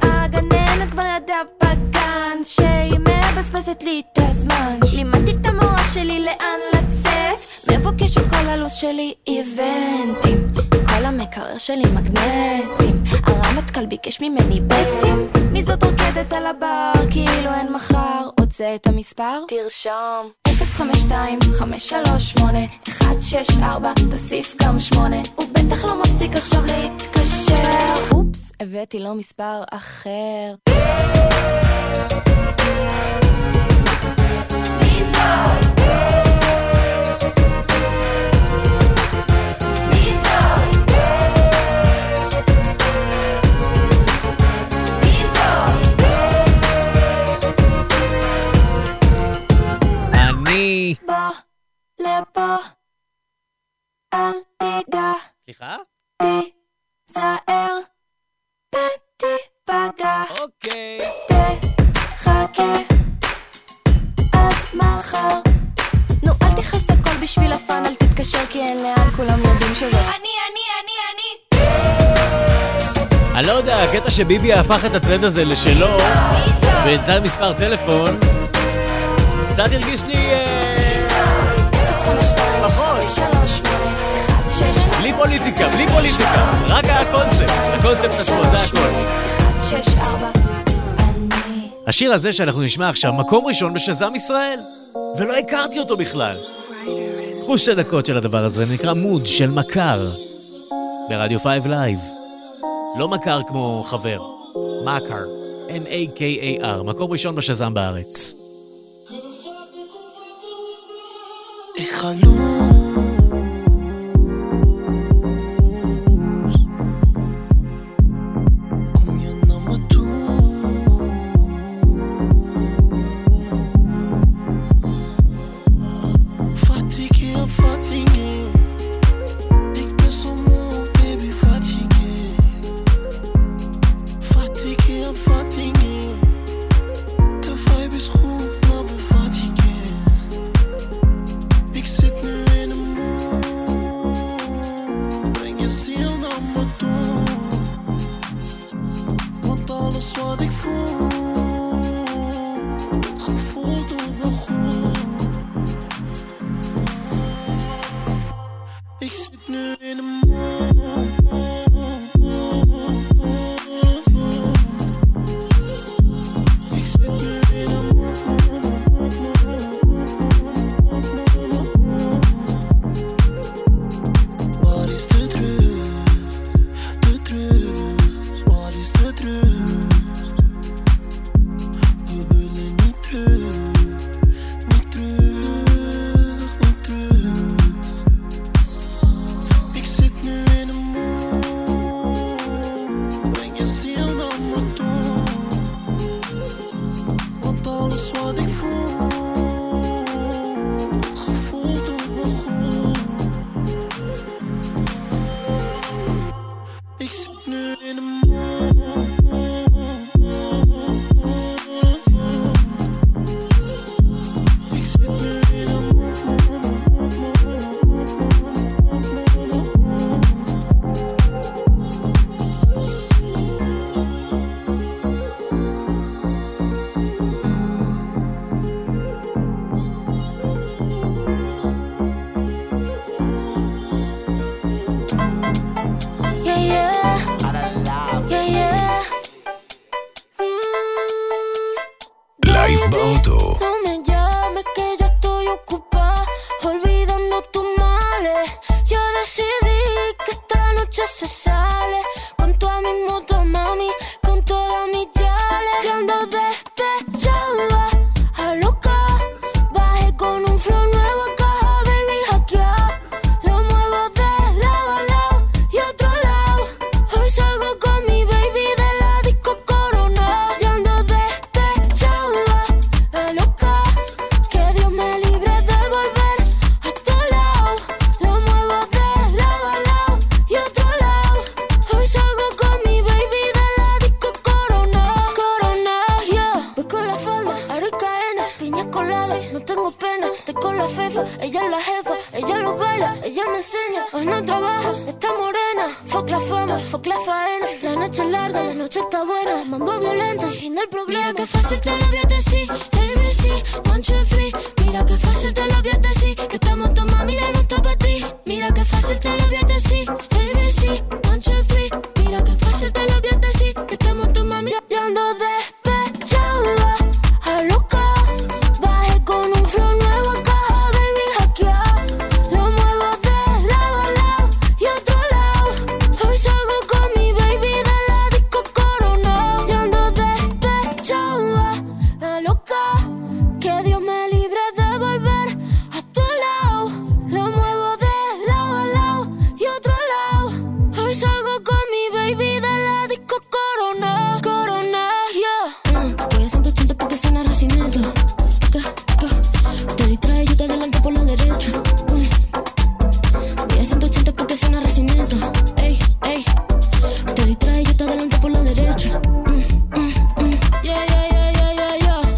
הגננת 0.00 0.90
כבר 0.90 1.02
ידעה 1.16 1.42
בגן 1.62 2.38
שהיא 2.44 2.98
מבזבזת 2.98 3.82
לי 3.82 4.02
את 4.12 4.18
הזמן. 4.18 4.78
לימדתי 4.94 5.30
את 5.40 5.46
המורה 5.46 5.84
שלי 5.94 6.24
לאן 6.24 6.58
לצאת? 6.74 7.70
מבוקשת 7.70 8.30
כל 8.30 8.48
הלו"ז 8.48 8.72
שלי? 8.72 9.14
איבנטים. 9.26 10.52
כל 10.70 11.04
המקרר 11.04 11.58
שלי 11.58 11.84
מגנטים. 11.94 13.02
הרמטכ"ל 13.22 13.86
ביקש 13.86 14.20
ממני 14.20 14.60
בטים. 14.60 15.28
מי 15.52 15.62
זאת 15.62 15.84
רוקדת 15.84 16.32
על 16.32 16.46
הבר? 16.46 16.92
כאילו 17.10 17.50
אין 17.54 17.72
מחר. 17.72 18.28
רוצה 18.40 18.74
את 18.74 18.86
המספר? 18.86 19.44
תרשום. 19.48 20.30
052 20.64 21.38
538 21.52 22.58
164 22.88 23.92
תוסיף 24.10 24.56
גם 24.62 24.78
8 24.78 25.16
הוא 25.36 25.46
בטח 25.52 25.84
לא 25.84 26.00
מפסיק 26.02 26.36
עכשיו 26.36 26.60
להתקשר 26.66 28.21
אופס 28.32 28.52
הבאתי 28.60 28.98
לו 29.00 29.14
מספר 29.14 29.62
אחר. 29.70 30.54
לפה. 52.00 52.56
אל 54.14 54.32
תיגע. 54.58 55.12
סליחה? 55.44 55.76
תיזהר 56.22 57.91
ותיפגע 58.74 60.22
אוקיי. 60.40 61.00
תחכה 61.28 62.74
עד 64.32 64.54
מחר. 64.74 65.28
נו 66.22 66.32
אל 66.42 66.52
תכעס 66.56 66.90
הכל 66.90 67.16
בשביל 67.22 67.52
הפאן 67.52 67.86
אל 67.86 67.94
תתקשר 67.94 68.46
כי 68.50 68.60
אין 68.60 68.82
לאן 68.82 69.10
כולם 69.16 69.38
יודעים 69.38 69.74
שזה. 69.74 69.98
אני 70.00 70.32
אני 70.48 70.62
אני 70.82 70.92
אני. 71.12 71.58
אני 73.38 73.46
לא 73.46 73.52
יודע, 73.52 73.82
הקטע 73.82 74.10
שביבי 74.10 74.52
הפך 74.52 74.84
את 74.84 74.94
הטרנד 74.94 75.24
הזה 75.24 75.44
לשלו 75.44 75.96
ונתן 76.84 77.22
מספר 77.22 77.52
טלפון. 77.52 78.20
קצת 79.52 79.72
הרגיש 79.72 80.04
לי... 80.04 80.71
פוליטיקה, 85.16 85.68
בלי 85.68 85.86
פוליטיקה. 85.88 86.62
רק 86.68 86.84
הקונספט. 86.84 87.50
הקונספט 87.50 88.20
עצמו, 88.20 88.46
זה 88.46 88.60
הכל. 88.60 88.78
השיר 91.86 92.12
הזה 92.12 92.32
שאנחנו 92.32 92.62
נשמע 92.62 92.88
עכשיו, 92.88 93.12
מקום 93.12 93.46
ראשון 93.46 93.74
בשזם 93.74 94.14
ישראל. 94.14 94.60
ולא 95.16 95.36
הכרתי 95.36 95.78
אותו 95.78 95.96
בכלל. 95.96 96.36
קחו 97.42 97.58
שתי 97.58 97.74
דקות 97.74 98.06
של 98.06 98.16
הדבר 98.16 98.44
הזה, 98.44 98.66
נקרא 98.66 98.92
מוד 98.92 99.26
של 99.26 99.50
מכר. 99.50 100.10
ברדיו 101.08 101.40
פייב 101.40 101.66
לייב. 101.66 101.98
לא 102.98 103.08
מכר 103.08 103.40
כמו 103.48 103.82
חבר, 103.86 104.22
מכר. 104.84 105.24
M-A-K-A-R, 105.68 106.82
מקום 106.82 107.12
ראשון 107.12 107.34
בשזם 107.34 107.74
בארץ. 107.74 108.34
החלום 111.78 112.71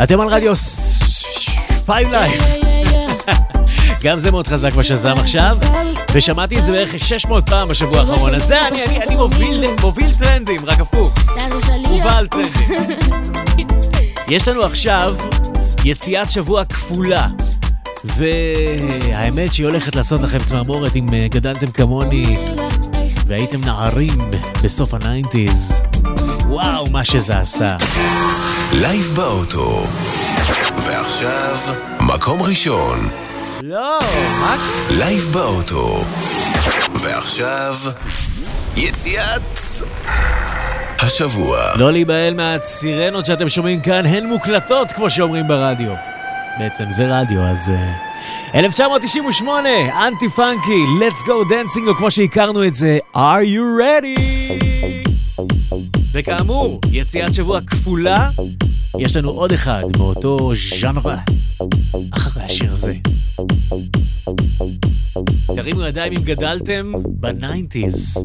אתם 0.05 0.21
על 0.21 0.29
רדיו 0.29 0.53
פייב 1.87 2.09
לייב. 2.11 2.43
גם 4.05 4.19
זה 4.19 4.31
מאוד 4.31 4.47
חזק 4.47 4.73
בשזם 4.73 5.15
עכשיו, 5.19 5.57
ושמעתי 6.13 6.59
את 6.59 6.65
זה 6.65 6.73
בערך 6.73 7.07
600 7.07 7.51
פעם 7.51 7.69
בשבוע 7.69 8.01
האחרון. 8.01 8.35
אז 8.35 8.47
זה, 8.47 8.69
אני, 8.69 8.85
אני, 8.85 9.03
אני 9.03 9.17
מוביל, 9.17 9.65
מוביל 9.83 10.13
טרנדים, 10.19 10.61
רק 10.65 10.81
הפוך. 10.81 11.15
מובל 11.89 12.27
טרנדים. 12.27 13.69
יש 14.35 14.49
לנו 14.49 14.63
עכשיו 14.63 15.15
יציאת 15.85 16.31
שבוע 16.31 16.65
כפולה. 16.65 17.29
והאמת 18.05 19.55
שהיא 19.55 19.67
הולכת 19.67 19.97
לעשות 19.97 20.21
לכם 20.21 20.39
צמרמורת 20.39 20.97
אם 20.97 21.15
אה, 21.15 21.27
גדלתם 21.31 21.71
כמוני 21.71 22.37
והייתם 23.27 23.61
נערים 23.61 24.31
בסוף 24.65 24.95
ה 24.95 25.03
nineties. 25.03 25.84
וואו, 26.55 26.87
מה 26.91 27.05
שזה 27.05 27.39
עשה. 27.39 27.77
לייב 28.73 29.11
באוטו. 29.15 29.87
ועכשיו, 30.77 31.57
מקום 32.01 32.43
ראשון. 32.43 33.09
לא, 33.63 33.99
מה? 34.41 34.57
לייב 34.91 35.29
באוטו. 35.33 36.05
ועכשיו, 36.95 37.75
יציאת... 38.77 39.59
השבוע. 40.99 41.59
לא 41.77 41.93
להיבהל 41.93 42.35
מהסירנות 42.35 43.27
שאתם 43.27 43.49
שומעים 43.49 43.81
כאן, 43.81 44.07
הן 44.07 44.27
מוקלטות, 44.27 44.93
כמו 44.93 45.11
שאומרים 45.11 45.49
ברדיו. 45.49 45.93
בעצם 46.59 46.85
זה 46.91 47.21
רדיו, 47.21 47.41
אז... 47.41 47.71
אה, 47.71 47.93
1998, 48.55 49.69
אנטי 50.07 50.29
פאנקי, 50.29 50.85
Let's 51.01 51.23
Go 51.25 51.51
Dancing, 51.51 51.89
או 51.89 51.95
כמו 51.95 52.11
שהכרנו 52.11 52.65
את 52.65 52.75
זה, 52.75 52.99
Are 53.17 53.45
You 53.45 53.81
Ready? 53.81 54.21
וכאמור, 56.15 56.81
יציאת 56.93 57.35
שבוע 57.35 57.61
כפולה, 57.61 58.31
יש 58.99 59.17
לנו 59.17 59.31
עוד 59.31 59.53
אחד 59.53 59.83
מאותו 59.97 60.53
ז'אנרה, 60.81 61.17
אחרי 62.11 62.43
השיר 62.43 62.73
הזה. 62.73 62.95
תרימו 65.57 65.83
ידיים 65.83 66.13
אם 66.13 66.23
גדלתם 66.23 66.93
בניינטיז. 67.07 68.25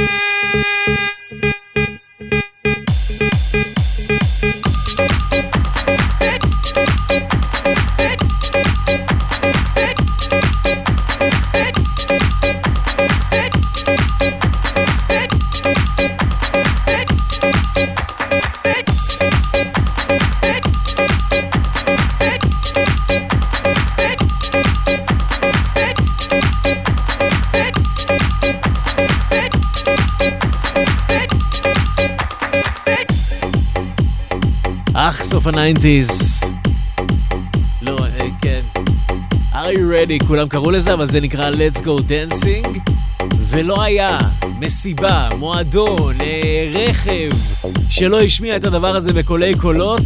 Thank 0.00 0.24
you. 0.24 0.29
ה-90's. 35.58 36.46
לא, 37.82 37.98
אה, 38.20 38.26
כן. 38.42 38.60
are 39.52 39.74
you 39.74 39.78
ready, 39.78 40.26
כולם 40.26 40.48
קראו 40.48 40.70
לזה, 40.70 40.92
אבל 40.92 41.10
זה 41.10 41.20
נקרא 41.20 41.50
Let's 41.50 41.78
Go 41.78 42.00
Dancing. 42.00 42.78
ולא 43.48 43.82
היה 43.82 44.18
מסיבה, 44.58 45.28
מועדון, 45.38 46.14
רכב, 46.74 47.30
שלא 47.88 48.20
השמיע 48.20 48.56
את 48.56 48.64
הדבר 48.64 48.96
הזה 48.96 49.12
בקולי 49.12 49.54
קולות, 49.54 50.02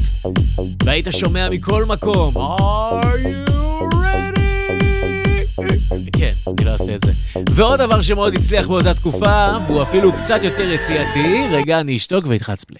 והיית 0.85 1.07
שומע 1.11 1.49
מכל 1.51 1.85
מקום, 1.85 2.35
are 2.37 3.03
you 3.03 3.51
ready? 3.93 4.41
כן, 6.19 6.33
אני 6.47 6.65
לא 6.65 6.71
אעשה 6.71 6.95
את 6.95 7.05
זה. 7.05 7.13
ועוד 7.51 7.81
דבר 7.81 8.03
שמאוד 8.03 8.35
הצליח 8.35 8.67
באותה 8.67 8.95
תקופה, 8.95 9.49
והוא 9.67 9.83
אפילו 9.83 10.13
קצת 10.13 10.41
יותר 10.43 10.69
יציאתי, 10.71 11.47
רגע, 11.51 11.81
אני 11.81 11.97
אשתוק 11.97 12.25
ואתחץ 12.29 12.65
פליי. 12.65 12.74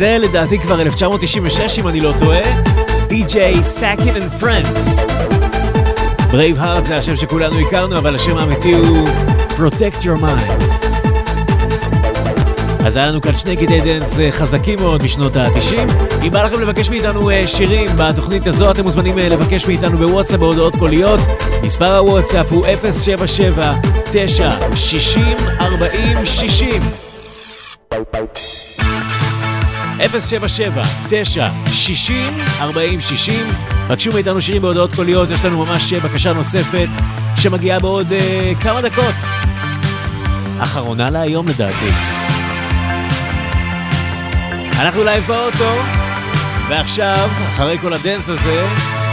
זה 0.00 0.16
לדעתי 0.20 0.58
כבר 0.58 0.80
1996 0.80 1.78
אם 1.78 1.88
אני 1.88 2.00
לא 2.00 2.12
טועה, 2.18 2.40
DJ 3.08 3.62
Sakin 3.62 4.16
and 4.16 4.30
Friends. 4.40 4.96
Braveheart 6.30 6.84
זה 6.84 6.96
השם 6.96 7.16
שכולנו 7.16 7.58
הכרנו, 7.58 7.98
אבל 7.98 8.14
השם 8.14 8.36
האמיתי 8.36 8.72
הוא 8.72 9.08
Protect 9.50 10.02
Your 10.02 10.22
Mind. 10.22 10.86
אז 12.84 12.96
היה 12.96 13.06
לנו 13.06 13.20
כאן 13.20 13.36
שני 13.36 13.56
קטעי 13.56 13.80
דנס 13.80 14.20
אה, 14.20 14.32
חזקים 14.32 14.78
מאוד 14.80 15.02
בשנות 15.02 15.36
ה-90. 15.36 15.92
אם 16.26 16.30
בא 16.32 16.42
לכם 16.42 16.60
לבקש 16.60 16.90
מאיתנו 16.90 17.30
אה, 17.30 17.46
שירים 17.46 17.88
בתוכנית 17.98 18.46
הזו, 18.46 18.70
אתם 18.70 18.82
מוזמנים 18.82 19.18
אה, 19.18 19.28
לבקש 19.28 19.66
מאיתנו 19.66 19.98
בוואטסאפ 19.98 20.40
בהודעות 20.40 20.76
קוליות. 20.76 21.20
מספר 21.62 21.96
הוואטסאפ 21.96 22.52
הוא 22.52 22.66
077 23.02 23.74
9 24.12 24.50
60 24.74 25.22
40 25.60 26.26
60 26.26 27.09
077 30.08 30.82
9 31.08 31.48
60 31.66 32.40
40 32.60 33.00
60 33.00 33.46
בקשו 33.88 34.10
מאיתנו 34.12 34.40
שירים 34.40 34.62
בהודעות 34.62 34.94
קוליות, 34.94 35.30
יש 35.30 35.44
לנו 35.44 35.66
ממש 35.66 35.92
אה, 35.92 36.00
בקשה 36.00 36.32
נוספת 36.32 36.88
שמגיעה 37.36 37.78
בעוד 37.78 38.12
אה, 38.12 38.52
כמה 38.60 38.80
דקות. 38.82 39.14
אחרונה 40.58 41.10
להיום 41.10 41.48
לדעתי. 41.48 41.86
אנחנו 44.80 45.04
לייב 45.04 45.24
באוטו, 45.26 45.74
ועכשיו, 46.68 47.28
אחרי 47.52 47.78
כל 47.78 47.92
הדנס 47.92 48.28
הזה, 48.28 48.66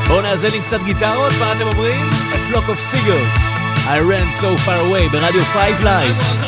בואו 0.07 0.21
נאזן 0.21 0.53
עם 0.53 0.61
קצת 0.61 0.83
גיטרות, 0.83 1.33
מה 1.39 1.51
אתם 1.51 1.67
אומרים? 1.67 2.09
A 2.09 2.53
flock 2.53 2.69
of 2.69 2.93
seagulls, 2.93 3.41
I 3.87 3.99
ran 3.99 4.41
so 4.41 4.65
far 4.65 4.79
away 4.79 5.11
ברדיו 5.11 5.41
5 5.41 5.71
Live. 5.83 6.46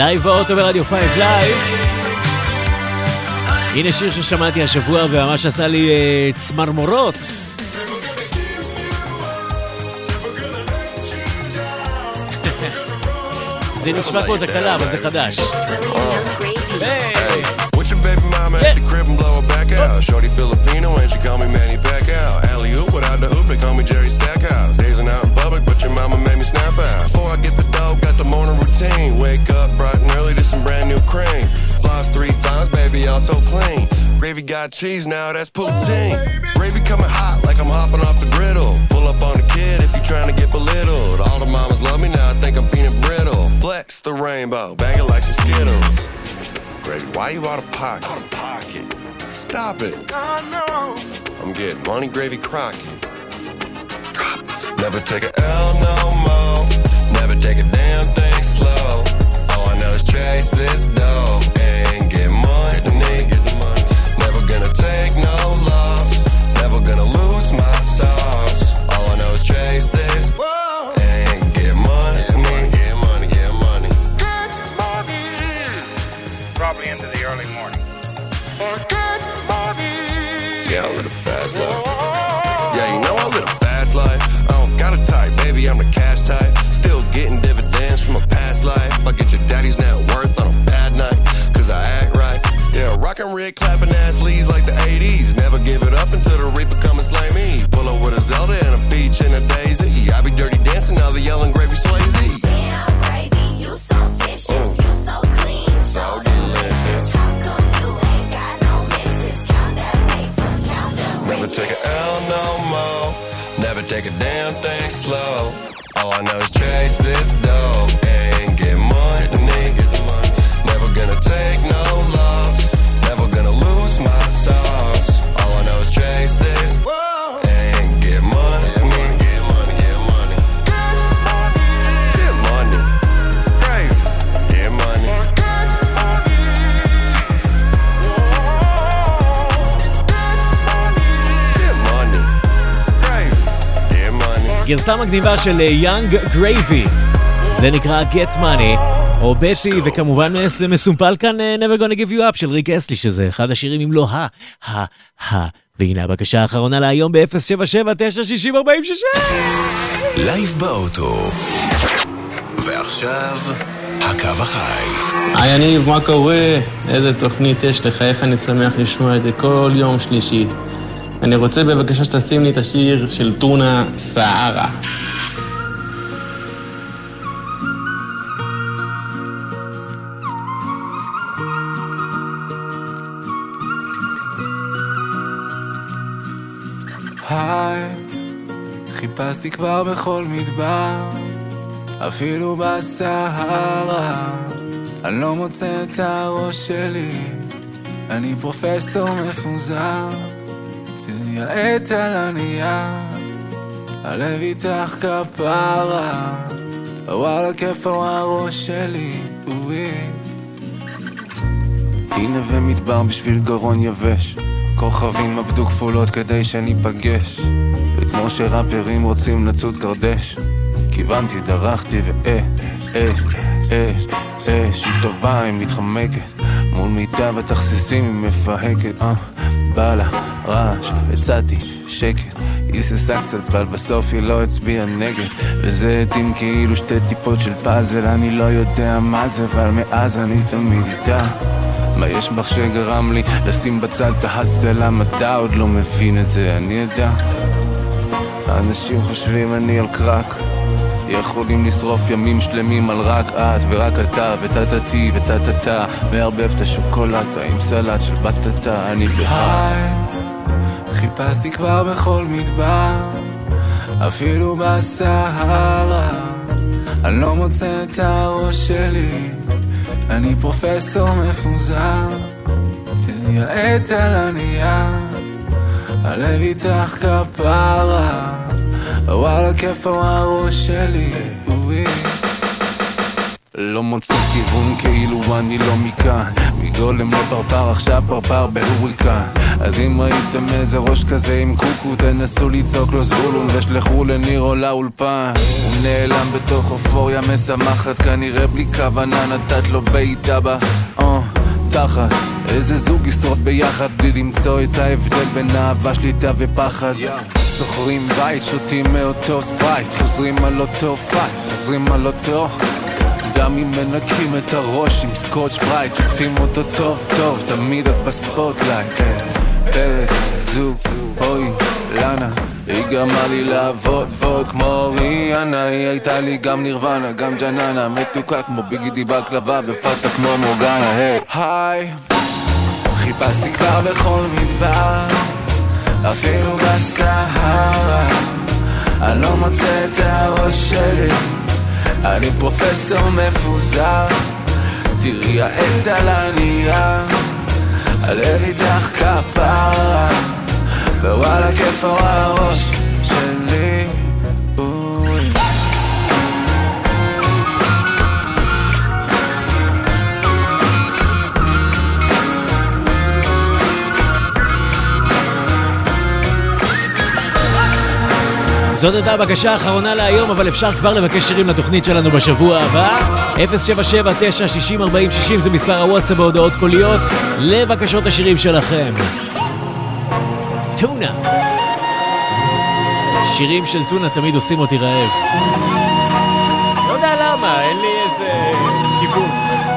לייב 0.00 0.22
באוטו 0.22 0.56
ברדיו 0.56 0.84
5 0.84 1.04
לייב. 1.16 1.56
הנה 3.74 3.92
שיר 3.92 4.10
ששמעתי 4.10 4.62
השבוע 4.62 5.04
וממש 5.10 5.46
עשה 5.46 5.66
לי 5.66 5.90
אה, 5.90 6.30
צמרמורות. 6.38 7.14
זה 13.76 13.92
נשמע 13.92 14.22
כמו 14.22 14.36
תקלה, 14.36 14.74
אבל 14.74 14.90
זה 14.90 14.98
חדש. 14.98 15.40
With 17.76 17.90
your 17.90 18.00
baby 18.06 18.26
mama 18.36 18.58
at 18.58 18.76
the 18.76 18.84
crib 18.90 19.06
and 19.10 19.18
blow 19.18 19.34
her 19.40 19.46
back 19.54 19.68
out. 19.72 20.02
Shorty 20.08 20.30
Filipino 20.38 20.88
and 21.00 21.08
she 21.12 21.18
call 21.24 21.38
me 21.42 21.46
Manny 21.56 21.78
Gravy 34.40 34.52
got 34.54 34.72
cheese 34.72 35.06
now, 35.06 35.34
that's 35.34 35.50
poutine. 35.50 36.16
Gravy 36.54 36.80
coming 36.80 37.04
hot 37.06 37.42
like 37.44 37.60
I'm 37.60 37.66
hopping 37.66 38.00
off 38.00 38.18
the 38.20 38.30
griddle. 38.34 38.74
Pull 38.88 39.06
up 39.06 39.20
on 39.20 39.36
the 39.36 39.46
kid 39.52 39.82
if 39.82 39.94
you're 39.94 40.04
trying 40.04 40.34
to 40.34 40.40
get 40.40 40.50
belittled. 40.50 41.20
All 41.20 41.38
the 41.38 41.44
mamas 41.44 41.82
love 41.82 42.00
me 42.00 42.08
now, 42.08 42.30
I 42.30 42.32
think 42.40 42.56
I'm 42.56 42.66
peanut 42.70 42.98
brittle. 43.02 43.48
Flex 43.60 44.00
the 44.00 44.14
rainbow, 44.14 44.74
bang 44.76 44.98
it 44.98 45.02
like 45.02 45.24
some 45.24 45.34
Skittles. 45.44 46.08
Gravy, 46.82 47.04
why 47.08 47.30
you 47.30 47.46
out 47.46 47.58
of 47.58 47.70
pocket? 47.72 48.08
Out 48.08 48.16
of 48.16 48.30
pocket. 48.30 48.86
Stop 49.20 49.82
it. 49.82 49.94
I'm 50.10 51.52
getting 51.52 51.82
money 51.82 52.08
gravy 52.08 52.38
crocky. 52.38 52.78
Drop. 54.14 54.40
Never 54.78 55.00
take 55.00 55.24
a 55.24 55.32
L 55.38 55.74
no 55.84 56.16
more. 56.24 56.64
Never 57.12 57.36
take 57.42 57.58
a 57.58 57.68
damn 57.70 58.06
thing 58.16 58.42
slow. 58.42 59.04
All 59.50 59.68
I 59.68 59.76
know 59.78 59.90
is 59.90 60.02
chase 60.02 60.48
this 60.48 60.86
dough 60.86 61.59
gonna 64.60 64.74
take 64.74 65.16
no 65.16 65.36
loss. 65.68 66.54
Never 66.60 66.80
gonna 66.80 67.04
lose 67.04 67.52
my 67.52 67.72
sauce. 67.96 68.88
All 68.90 69.06
I 69.10 69.16
know 69.16 69.32
is 69.32 69.42
chase 69.42 69.88
this 69.88 70.32
Probably 76.54 76.88
into 76.88 77.06
the 77.06 77.24
early 77.24 77.46
morning. 77.56 77.80
Yeah, 80.68 80.84
I 80.84 80.92
live 80.94 81.06
a 81.06 81.16
fast 81.24 81.56
life. 81.56 81.82
Yeah, 82.76 82.94
you 82.94 83.00
know 83.00 83.16
I 83.16 83.28
live 83.28 83.44
a 83.44 83.56
fast 83.64 83.94
life. 83.94 84.50
I 84.50 84.62
don't 84.62 84.76
got 84.76 84.92
type, 85.06 85.34
baby. 85.38 85.68
I'm 85.70 85.78
the 85.78 85.84
cash 85.84 86.20
type. 86.20 86.56
Still 86.70 87.00
getting 87.12 87.40
dividends 87.40 88.04
from 88.04 88.16
a 88.16 88.26
past 88.26 88.64
life. 88.64 89.06
I 89.06 89.12
get 89.12 89.32
your 89.32 89.40
daddy's 89.48 89.78
net 89.78 89.96
worth 90.14 90.38
on 90.38 90.48
a 90.54 90.66
bad 90.66 90.92
I 91.70 91.82
act 91.82 92.16
right. 92.16 92.40
Yeah, 92.74 92.96
red, 93.32 93.54
clapping 93.54 93.90
ass 93.90 94.20
leaves 94.22 94.49
גרסה 144.90 145.02
מגניבה 145.02 145.38
של 145.38 145.60
Yung 145.60 146.16
Gravy. 146.34 146.84
זה 147.60 147.70
נקרא 147.70 148.02
Get 148.12 148.36
Money, 148.36 148.78
או 149.22 149.34
Betty, 149.34 149.72
וכמובן 149.84 150.36
מס- 150.36 150.60
מסומפל 150.60 151.16
כאן 151.18 151.40
אה, 151.40 151.56
Never 151.60 151.80
Gonna 151.80 151.94
Give 151.94 152.10
You 152.10 152.34
Up 152.34 152.36
של 152.36 152.50
ריק 152.50 152.70
אסטלי, 152.70 152.96
שזה 152.96 153.28
אחד 153.28 153.50
השירים 153.50 153.80
אם 153.80 153.92
לא 153.92 154.08
ה, 154.10 154.26
ה, 154.68 154.84
ה. 155.30 155.46
והנה 155.78 156.04
הבקשה 156.04 156.42
האחרונה 156.42 156.80
להיום 156.80 157.12
ב-077-960-4066. 157.12 159.20
לייב 160.16 160.54
באוטו. 160.58 161.30
ועכשיו, 162.64 163.38
הקו 164.00 164.42
החי. 164.42 164.84
היי 165.34 165.54
יניב, 165.54 165.88
מה 165.88 166.00
קורה? 166.00 166.58
איזה 166.88 167.20
תוכנית 167.20 167.62
יש 167.64 167.86
לך, 167.86 168.02
איך 168.02 168.22
אני 168.22 168.36
שמח 168.36 168.72
לשמוע 168.78 169.16
את 169.16 169.22
זה 169.22 169.32
כל 169.32 169.72
יום 169.74 170.00
שלישי. 170.00 170.46
אני 171.22 171.36
רוצה 171.36 171.64
בבקשה 171.64 172.04
שתשים 172.04 172.44
לי 172.44 172.50
את 172.50 172.56
השיר 172.56 173.08
של 173.08 173.38
טונה. 173.38 173.86
היי, 187.28 187.90
חיפשתי 188.92 189.50
כבר 189.50 189.84
בכל 189.84 190.24
מדבר, 190.28 191.10
אפילו 191.98 192.56
בסהרה. 192.56 194.32
אני 195.04 195.20
לא 195.20 195.34
מוצא 195.34 195.82
את 195.82 195.98
הראש 195.98 196.66
שלי, 196.66 197.12
אני 198.10 198.34
פרופסור 198.40 199.08
מפוזר. 199.28 200.29
העט 201.42 201.92
על 201.92 202.16
הנייר, 202.16 202.66
הלב 204.04 204.40
איתך 204.40 204.96
כפרה. 205.00 206.34
וואלה 207.06 207.54
כיפה 207.54 208.08
הראש 208.08 208.66
שלי, 208.66 209.12
אוי. 209.46 209.90
הנה 212.10 212.40
ומדבר 212.48 213.02
בשביל 213.02 213.38
גרון 213.38 213.82
יבש. 213.82 214.36
כוכבים 214.76 215.38
עבדו 215.38 215.66
כפולות 215.66 216.10
כדי 216.10 216.44
שניפגש. 216.44 217.40
וכמו 217.96 218.30
שראפרים 218.30 219.02
רוצים 219.02 219.46
לצוד 219.46 219.76
קרדש 219.76 220.36
כיוונתי, 220.92 221.40
דרכתי 221.40 222.00
ואה, 222.04 222.40
אש, 222.92 223.20
אש, 223.66 224.06
אש. 224.46 224.84
היא 224.84 225.02
טובה, 225.02 225.42
היא 225.42 225.52
מתחמקת. 225.52 226.42
מול 226.72 226.88
מיטה 226.88 227.30
ותכסיסים 227.36 228.04
היא 228.04 228.28
מפהקת. 228.28 229.02
אה, 229.02 229.12
בא 229.74 229.94
לה 229.94 230.29
רעש, 230.46 230.90
הצעתי 231.12 231.56
שקט. 231.88 232.34
היא 232.66 232.74
היססה 232.74 233.22
קצת, 233.22 233.48
אבל 233.50 233.64
בסוף 233.64 234.12
היא 234.12 234.22
לא 234.22 234.42
הצביעה 234.42 234.86
נגד. 234.86 235.28
וזה 235.62 236.04
התאים 236.06 236.34
כאילו 236.34 236.76
שתי 236.76 237.00
טיפות 237.08 237.38
של 237.38 237.52
פאזל 237.62 238.06
אני 238.06 238.30
לא 238.30 238.44
יודע 238.44 238.98
מה 239.00 239.28
זה, 239.28 239.44
אבל 239.44 239.70
מאז 239.70 240.18
אני 240.18 240.36
תמיד 240.50 240.86
איתה. 240.86 241.26
מה 241.96 242.08
יש 242.08 242.30
בך 242.30 242.48
שגרם 242.48 243.12
לי 243.12 243.22
לשים 243.46 243.80
בצד 243.80 244.12
את 244.18 244.24
ההסל? 244.24 244.82
המדע 244.82 245.36
עוד 245.36 245.54
לא 245.54 245.66
מבין 245.66 246.20
את 246.20 246.30
זה, 246.30 246.56
אני 246.56 246.84
אדע. 246.84 247.10
האנשים 248.48 249.02
חושבים 249.02 249.54
אני 249.54 249.78
על 249.78 249.86
קרק. 249.92 250.34
יכולים 251.08 251.64
לשרוף 251.64 252.10
ימים 252.10 252.40
שלמים 252.40 252.90
על 252.90 253.00
רק 253.00 253.26
את 253.32 253.62
ורק 253.68 253.92
אתה 253.98 254.34
וטטטי 254.42 255.10
וטטטה 255.14 255.84
מערבב 256.12 256.50
את 256.56 256.60
השוקולטה 256.60 257.42
עם 257.42 257.58
סלט 257.58 258.02
של 258.02 258.14
בטטה. 258.14 258.92
אני 258.92 259.06
בהיי 259.06 260.29
חיפשתי 260.92 261.50
כבר 261.50 261.92
בכל 261.92 262.24
מדבר 262.28 263.10
אפילו 264.06 264.56
בסהרה. 264.56 266.08
אני 267.04 267.20
לא 267.20 267.34
מוצא 267.34 267.84
את 267.84 267.98
הראש 267.98 268.68
שלי 268.68 269.30
אני 270.10 270.34
פרופסור 270.40 271.08
מפוזר, 271.14 272.08
העט 273.36 273.90
על 273.90 274.14
הנייר, 274.14 274.66
הלב 276.04 276.40
איתך 276.40 276.96
כפרה, 277.00 278.32
וואלה 279.06 279.54
כיפה 279.54 280.02
הראש 280.02 280.66
שלי, 280.66 281.12
אוי. 281.48 281.84
לא 283.60 283.82
מוצא 283.82 284.14
כיוון 284.14 284.76
כאילו 284.78 285.38
אני 285.38 285.58
לא 285.58 285.76
מכאן. 285.76 286.32
מגולם 286.62 287.08
לפרפר 287.08 287.70
עכשיו 287.70 288.02
פרפר 288.06 288.46
בהוריקן 288.46 289.22
אז 289.60 289.80
אם 289.80 290.00
ראיתם 290.00 290.44
איזה 290.52 290.78
ראש 290.78 291.04
כזה 291.04 291.38
עם 291.38 291.56
קוקו 291.56 291.96
תנסו 291.96 292.48
לצעוק 292.48 292.92
לו 292.92 293.00
זבולון 293.00 293.46
ושלחו 293.46 294.04
לניר 294.04 294.40
או 294.40 294.54
לאולפן 294.54 295.32
הוא 295.36 295.82
נעלם 295.82 296.26
בתוך 296.34 296.70
אופוריה 296.70 297.20
משמחת 297.34 298.02
כנראה 298.02 298.46
בלי 298.46 298.66
כוונה 298.76 299.26
נתת 299.26 299.68
לו 299.68 299.82
בעיטה 299.82 300.40
בה 300.40 300.58
אה, 301.00 301.20
תחת 301.70 302.14
איזה 302.48 302.76
זוג 302.76 303.06
ישרוד 303.06 303.38
ביחד 303.38 303.88
בלי 303.96 304.12
למצוא 304.12 304.60
את 304.62 304.78
ההבדל 304.78 305.24
בין 305.34 305.46
אהבה, 305.56 305.94
שליטה 305.94 306.32
ופחד. 306.38 306.92
שוכרים 307.58 308.08
בית, 308.08 308.42
שותים 308.42 308.86
מאותו 308.92 309.42
ספרייט 309.42 309.88
חוזרים 309.98 310.44
על 310.44 310.60
אותו 310.60 310.96
פייט, 310.96 311.50
חוזרים 311.50 311.92
על 311.92 312.06
אותו 312.06 312.48
גם 313.34 313.58
אם 313.58 313.70
מנקים 313.70 314.36
את 314.38 314.54
הראש 314.54 315.04
עם 315.04 315.14
סקוץ' 315.14 315.58
ברייט 315.58 315.96
שוטפים 315.96 316.36
אותו 316.36 316.62
טוב 316.76 317.06
טוב, 317.16 317.42
תמיד 317.46 317.88
את 317.88 317.96
בספוטלייט 317.96 319.00
אה, 319.00 319.20
פרק, 319.72 320.10
זוג, 320.40 320.76
אוי, 321.20 321.50
לנה 321.94 322.28
היא 322.66 322.84
גרמה 322.90 323.26
לי 323.30 323.44
לעבוד 323.44 324.08
ועוד 324.18 324.48
כמו 324.48 324.94
ריאנה 324.98 325.64
היא 325.64 325.88
הייתה 325.88 326.20
לי 326.20 326.36
גם 326.36 326.62
נירוונה, 326.62 327.12
גם 327.12 327.36
ג'ננה 327.36 327.88
מתוקה 327.88 328.42
כמו 328.42 328.62
ביגידי 328.68 329.04
בקלבה 329.04 329.60
ופאטה 329.66 330.08
כמו 330.08 330.28
מורגנה, 330.38 330.90
היי. 330.96 331.20
היי. 331.34 331.92
חיפשתי 332.94 333.52
כבר 333.52 333.80
בכל 333.80 334.22
מדבר 334.34 335.06
אפילו 336.10 336.56
בסהרה. 336.56 338.08
אני 339.02 339.22
לא 339.22 339.36
מוצא 339.36 339.84
את 339.84 339.98
הראש 339.98 340.70
שלי 340.70 341.39
אני 342.04 342.30
פרופסור 342.38 343.10
מפוזר. 343.10 344.06
תראי 345.02 345.42
העט 345.42 345.86
על 345.86 346.08
הנייר. 346.08 346.74
הלב 348.02 348.42
איתך 348.44 348.88
כפרה. 348.96 350.08
ווואלה 351.00 351.50
כיף 351.56 351.84
הראש 351.84 352.68
שלי 353.02 353.49
זאת 368.80 368.94
הייתה 368.94 369.12
הבקשה 369.12 369.52
האחרונה 369.52 369.94
להיום, 369.94 370.30
אבל 370.30 370.48
אפשר 370.48 370.72
כבר 370.72 370.94
לבקש 370.94 371.24
שירים 371.24 371.48
לתוכנית 371.48 371.84
שלנו 371.84 372.10
בשבוע 372.10 372.58
הבא. 372.58 372.98
077-960-4060 373.36 373.40
זה 375.38 375.50
מספר 375.50 375.80
הוואטסאפ 375.80 376.16
בהודעות 376.16 376.52
קוליות 376.60 377.00
לבקשות 377.38 378.06
השירים 378.06 378.38
שלכם. 378.38 378.94
טונה. 380.80 381.10
שירים 383.36 383.66
של 383.66 383.84
טונה 383.88 384.08
תמיד 384.08 384.34
עושים 384.34 384.58
אותי 384.58 384.78
רעב. 384.78 385.10
לא 386.88 386.92
יודע 386.92 387.14
למה, 387.20 387.62
אין 387.62 387.76
לי 387.76 387.92
איזה 388.04 388.52
כיוון 389.00 389.30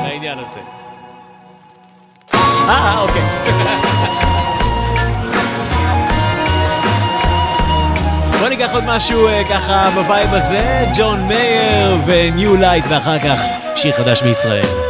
לעניין 0.04 0.38
הזה. 0.40 0.60
אה, 2.70 3.02
אוקיי. 3.02 3.84
בוא 8.44 8.50
ניקח 8.50 8.74
עוד 8.74 8.84
משהו 8.88 9.28
אה, 9.28 9.44
ככה 9.50 9.90
בווייב 9.96 10.34
הזה, 10.34 10.86
ג'ון 10.98 11.28
מאייר 11.28 11.98
ו 12.06 12.18
New 12.18 12.56
Light, 12.56 12.86
ואחר 12.90 13.20
כך 13.20 13.42
שיר 13.76 13.92
חדש 13.92 14.24
מישראל. 14.24 14.83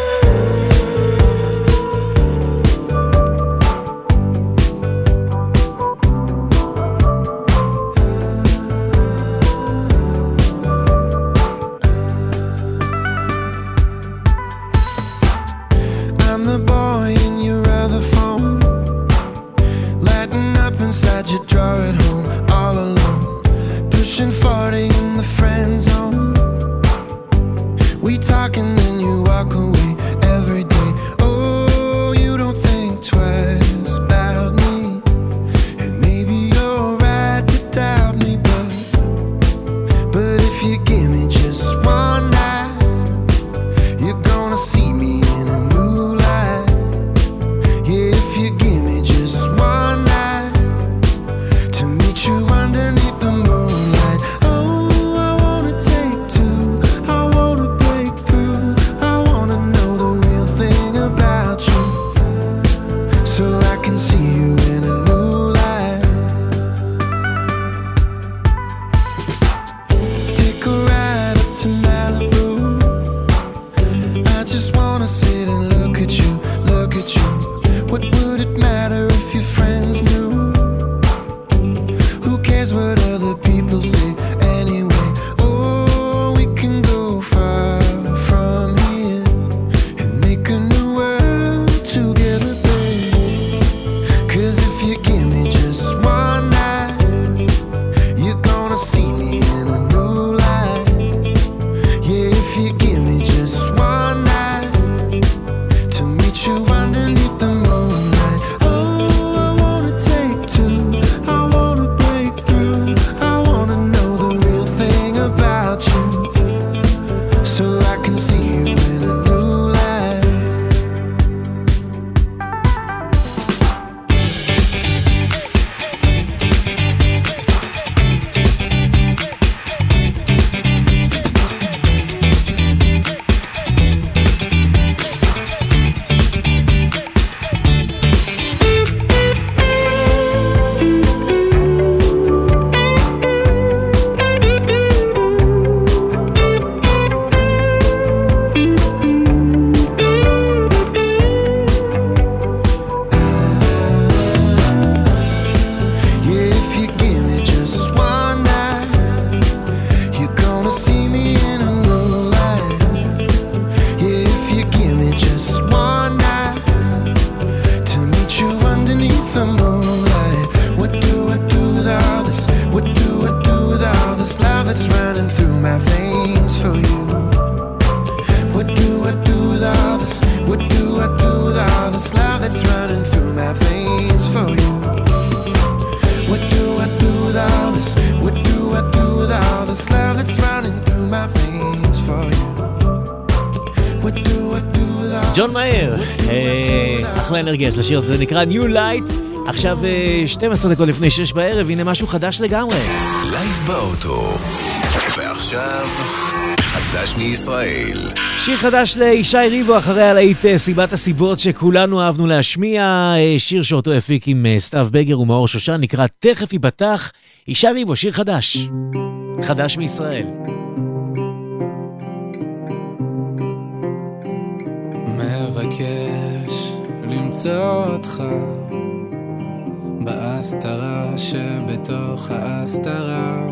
אחלה 197.53 197.61
אנרגיה 197.61 197.71
של 197.71 197.79
השיר 197.79 197.97
הזה 197.97 198.17
נקרא 198.17 198.45
New 198.45 198.73
Light. 198.73 199.11
עכשיו 199.47 199.85
אה, 199.85 200.23
12 200.25 200.73
דקות 200.73 200.87
לפני 200.87 201.09
6 201.09 201.33
בערב, 201.33 201.69
הנה 201.69 201.83
משהו 201.83 202.07
חדש 202.07 202.41
לגמרי. 202.41 202.77
לייב 203.31 203.63
באוטו. 203.67 204.33
ועכשיו, 205.17 205.87
חדש 206.59 207.15
מישראל. 207.17 208.09
שיר 208.39 208.57
חדש 208.57 208.97
לישי 208.97 209.37
ריבו 209.37 209.77
אחרי 209.77 210.03
הלהיט 210.03 210.45
אה, 210.45 210.57
סיבת 210.57 210.93
הסיבות 210.93 211.39
שכולנו 211.39 212.01
אהבנו 212.01 212.27
להשמיע, 212.27 212.83
אה, 213.17 213.35
שיר 213.37 213.63
שאותו 213.63 213.91
הפיק 213.93 214.27
עם 214.27 214.45
אה, 214.45 214.55
סתיו 214.59 214.87
בגר 214.91 215.19
ומאור 215.19 215.47
שושן, 215.47 215.77
נקרא 215.79 216.05
תכף 216.19 216.53
ייפתח. 216.53 217.11
ישי 217.47 217.67
ריבו, 217.67 217.95
שיר 217.95 218.11
חדש. 218.11 218.57
חדש 219.43 219.77
מישראל. 219.77 220.42
למצוא 227.45 227.93
אותך. 227.93 228.23
בהסתרה 229.99 231.13
שבתוך 231.17 232.31
ההסתרה 232.31 233.47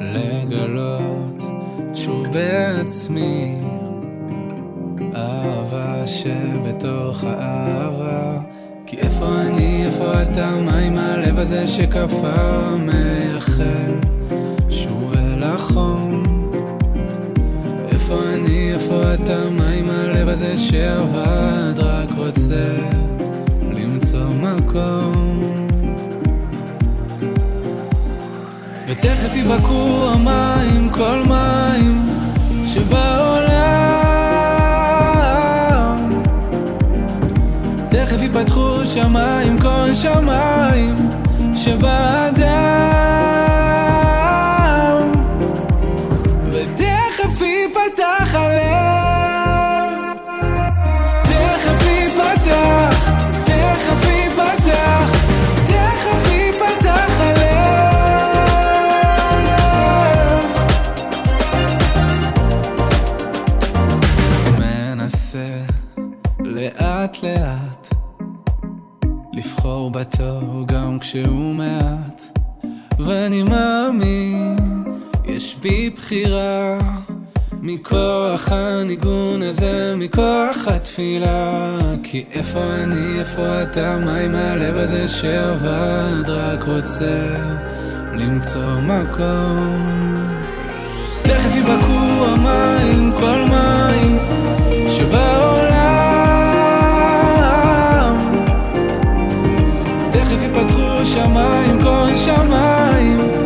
לגלות 0.00 1.44
שוב 1.94 2.26
בעצמי. 2.32 3.58
אהבה 5.14 6.06
שבתוך 6.06 7.24
האהבה. 7.24 8.38
כי 8.86 8.96
איפה 8.98 9.28
אני, 9.40 9.86
איפה 9.86 10.22
אתה, 10.22 10.50
מה 10.64 10.78
עם 10.78 10.98
הלב 10.98 11.38
הזה 11.38 11.68
שקפא 11.68 12.76
מייחל 12.76 13.92
שוב 14.68 15.12
אל 15.16 15.42
החום? 15.42 16.22
איפה 17.88 18.18
אני, 18.34 18.72
איפה 18.72 19.14
אתה, 19.14 19.50
מה 19.50 19.68
עם 19.68 19.90
הלב 19.90 20.28
הזה 20.28 20.58
שעבד, 20.58 21.78
רק 21.78 22.08
רוצה 22.16 22.76
מקום. 24.54 25.68
ותכף 28.86 29.34
ייבקעו 29.34 30.08
המים, 30.10 30.90
כל 30.90 31.22
מים 31.28 32.08
שבעולם. 32.64 33.56
תכף 37.90 38.22
ייפתחו 38.22 38.84
שמיים, 38.84 39.60
כל 39.60 39.94
שמיים 39.94 41.10
שבאדם. 41.54 43.35
בתור 70.06 70.64
גם 70.66 70.98
כשהוא 70.98 71.54
מעט. 71.54 72.22
ואני 72.98 73.42
מאמין 73.42 74.84
יש 75.24 75.56
בי 75.60 75.90
בחירה. 75.90 76.78
מכוח 77.62 78.52
הניגון 78.52 79.42
הזה, 79.42 79.94
מכוח 79.96 80.68
התפילה. 80.68 81.78
כי 82.02 82.24
איפה 82.32 82.60
אני, 82.60 83.18
איפה 83.18 83.62
אתה, 83.62 83.98
מה 84.04 84.16
עם 84.16 84.34
הלב 84.34 84.76
הזה 84.76 85.08
שעבד? 85.08 86.30
רק 86.30 86.64
רוצה 86.64 87.34
למצוא 88.12 88.80
מקום. 88.80 89.86
תכף 91.22 91.54
ייבקעו 91.54 92.26
המים, 92.26 93.12
כל 93.20 93.44
מים 93.50 94.05
ייפתחו 100.58 101.04
שמיים, 101.04 101.82
כל 101.82 102.16
שמיים 102.16 103.45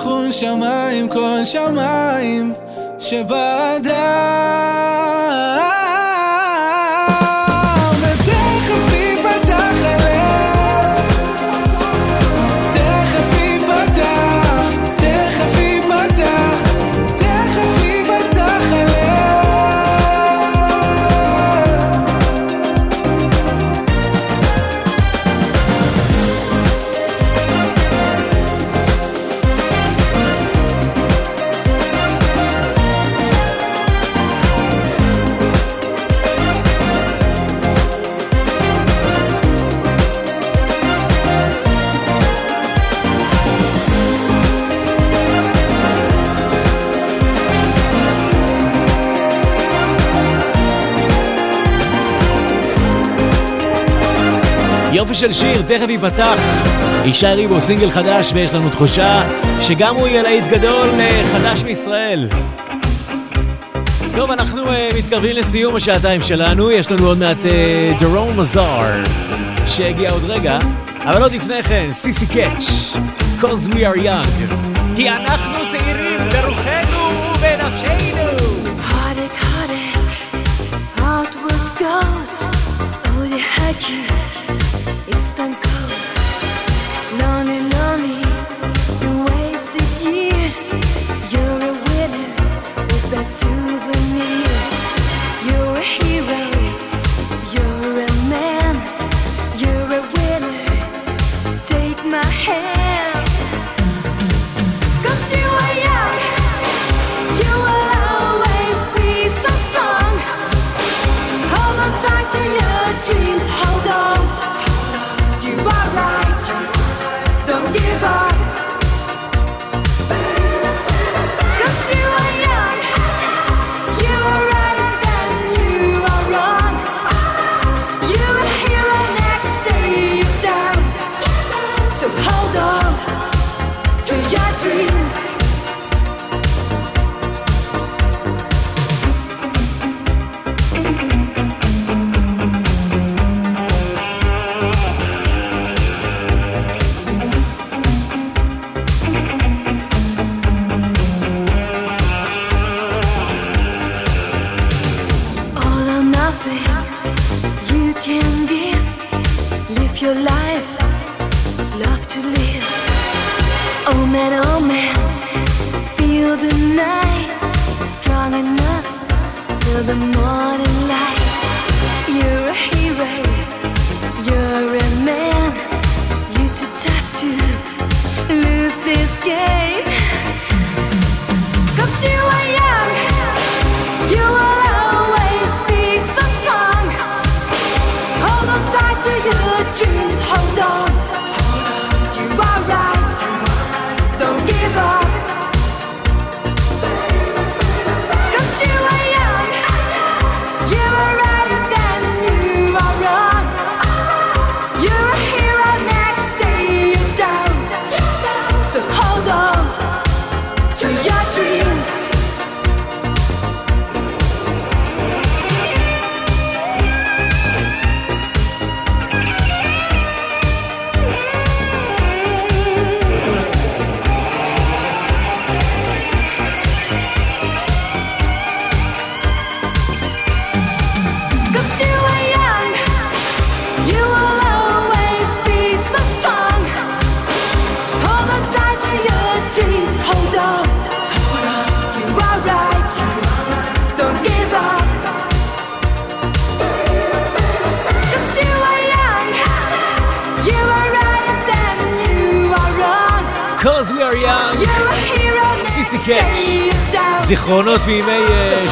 ישמחו 0.00 0.32
שמיים, 0.32 1.08
כל 1.08 1.44
שמיים 1.44 2.54
שבאדם 2.98 4.49
יופי 55.10 55.20
של 55.20 55.32
שיר, 55.32 55.62
תכף 55.62 55.88
ייפתח. 55.88 56.40
ישי 57.04 57.26
ריבו, 57.26 57.60
סינגל 57.60 57.90
חדש, 57.90 58.30
ויש 58.34 58.54
לנו 58.54 58.70
תחושה 58.70 59.22
שגם 59.62 59.96
הוא 59.96 60.08
יהיה 60.08 60.22
להיט 60.22 60.44
גדול 60.44 60.90
אה, 60.98 61.22
חדש 61.32 61.62
מישראל. 61.62 62.28
טוב, 64.14 64.30
אנחנו 64.30 64.64
uh, 64.64 64.98
מתקרבים 64.98 65.36
לסיום 65.36 65.76
השעתיים 65.76 66.22
שלנו, 66.22 66.70
יש 66.70 66.90
לנו 66.92 67.06
עוד 67.06 67.18
מעט 67.18 67.36
uh, 67.42 68.00
דרום 68.00 68.40
מזאר, 68.40 69.04
שהגיע 69.66 70.10
עוד 70.10 70.24
רגע, 70.24 70.58
אבל 71.04 71.22
עוד 71.22 71.32
לפני 71.32 71.62
כן, 71.62 71.88
סיסי 71.92 72.26
קאץ', 72.26 72.96
Cause 73.40 73.68
we 73.68 73.76
are 73.76 74.02
young, 74.02 74.54
כי 74.96 75.10
אנחנו 75.10 75.58
צעירים 75.70 76.20
ברוחנו 76.28 77.10
ובנפשנו. 77.34 78.30
Heartache, 78.90 79.36
heartache, 79.42 80.18
heart 81.00 81.34
was 81.44 81.64
gold. 81.82 82.36
Oh, 83.08 83.28
they 83.30 83.38
had 83.38 83.76
you, 83.88 84.09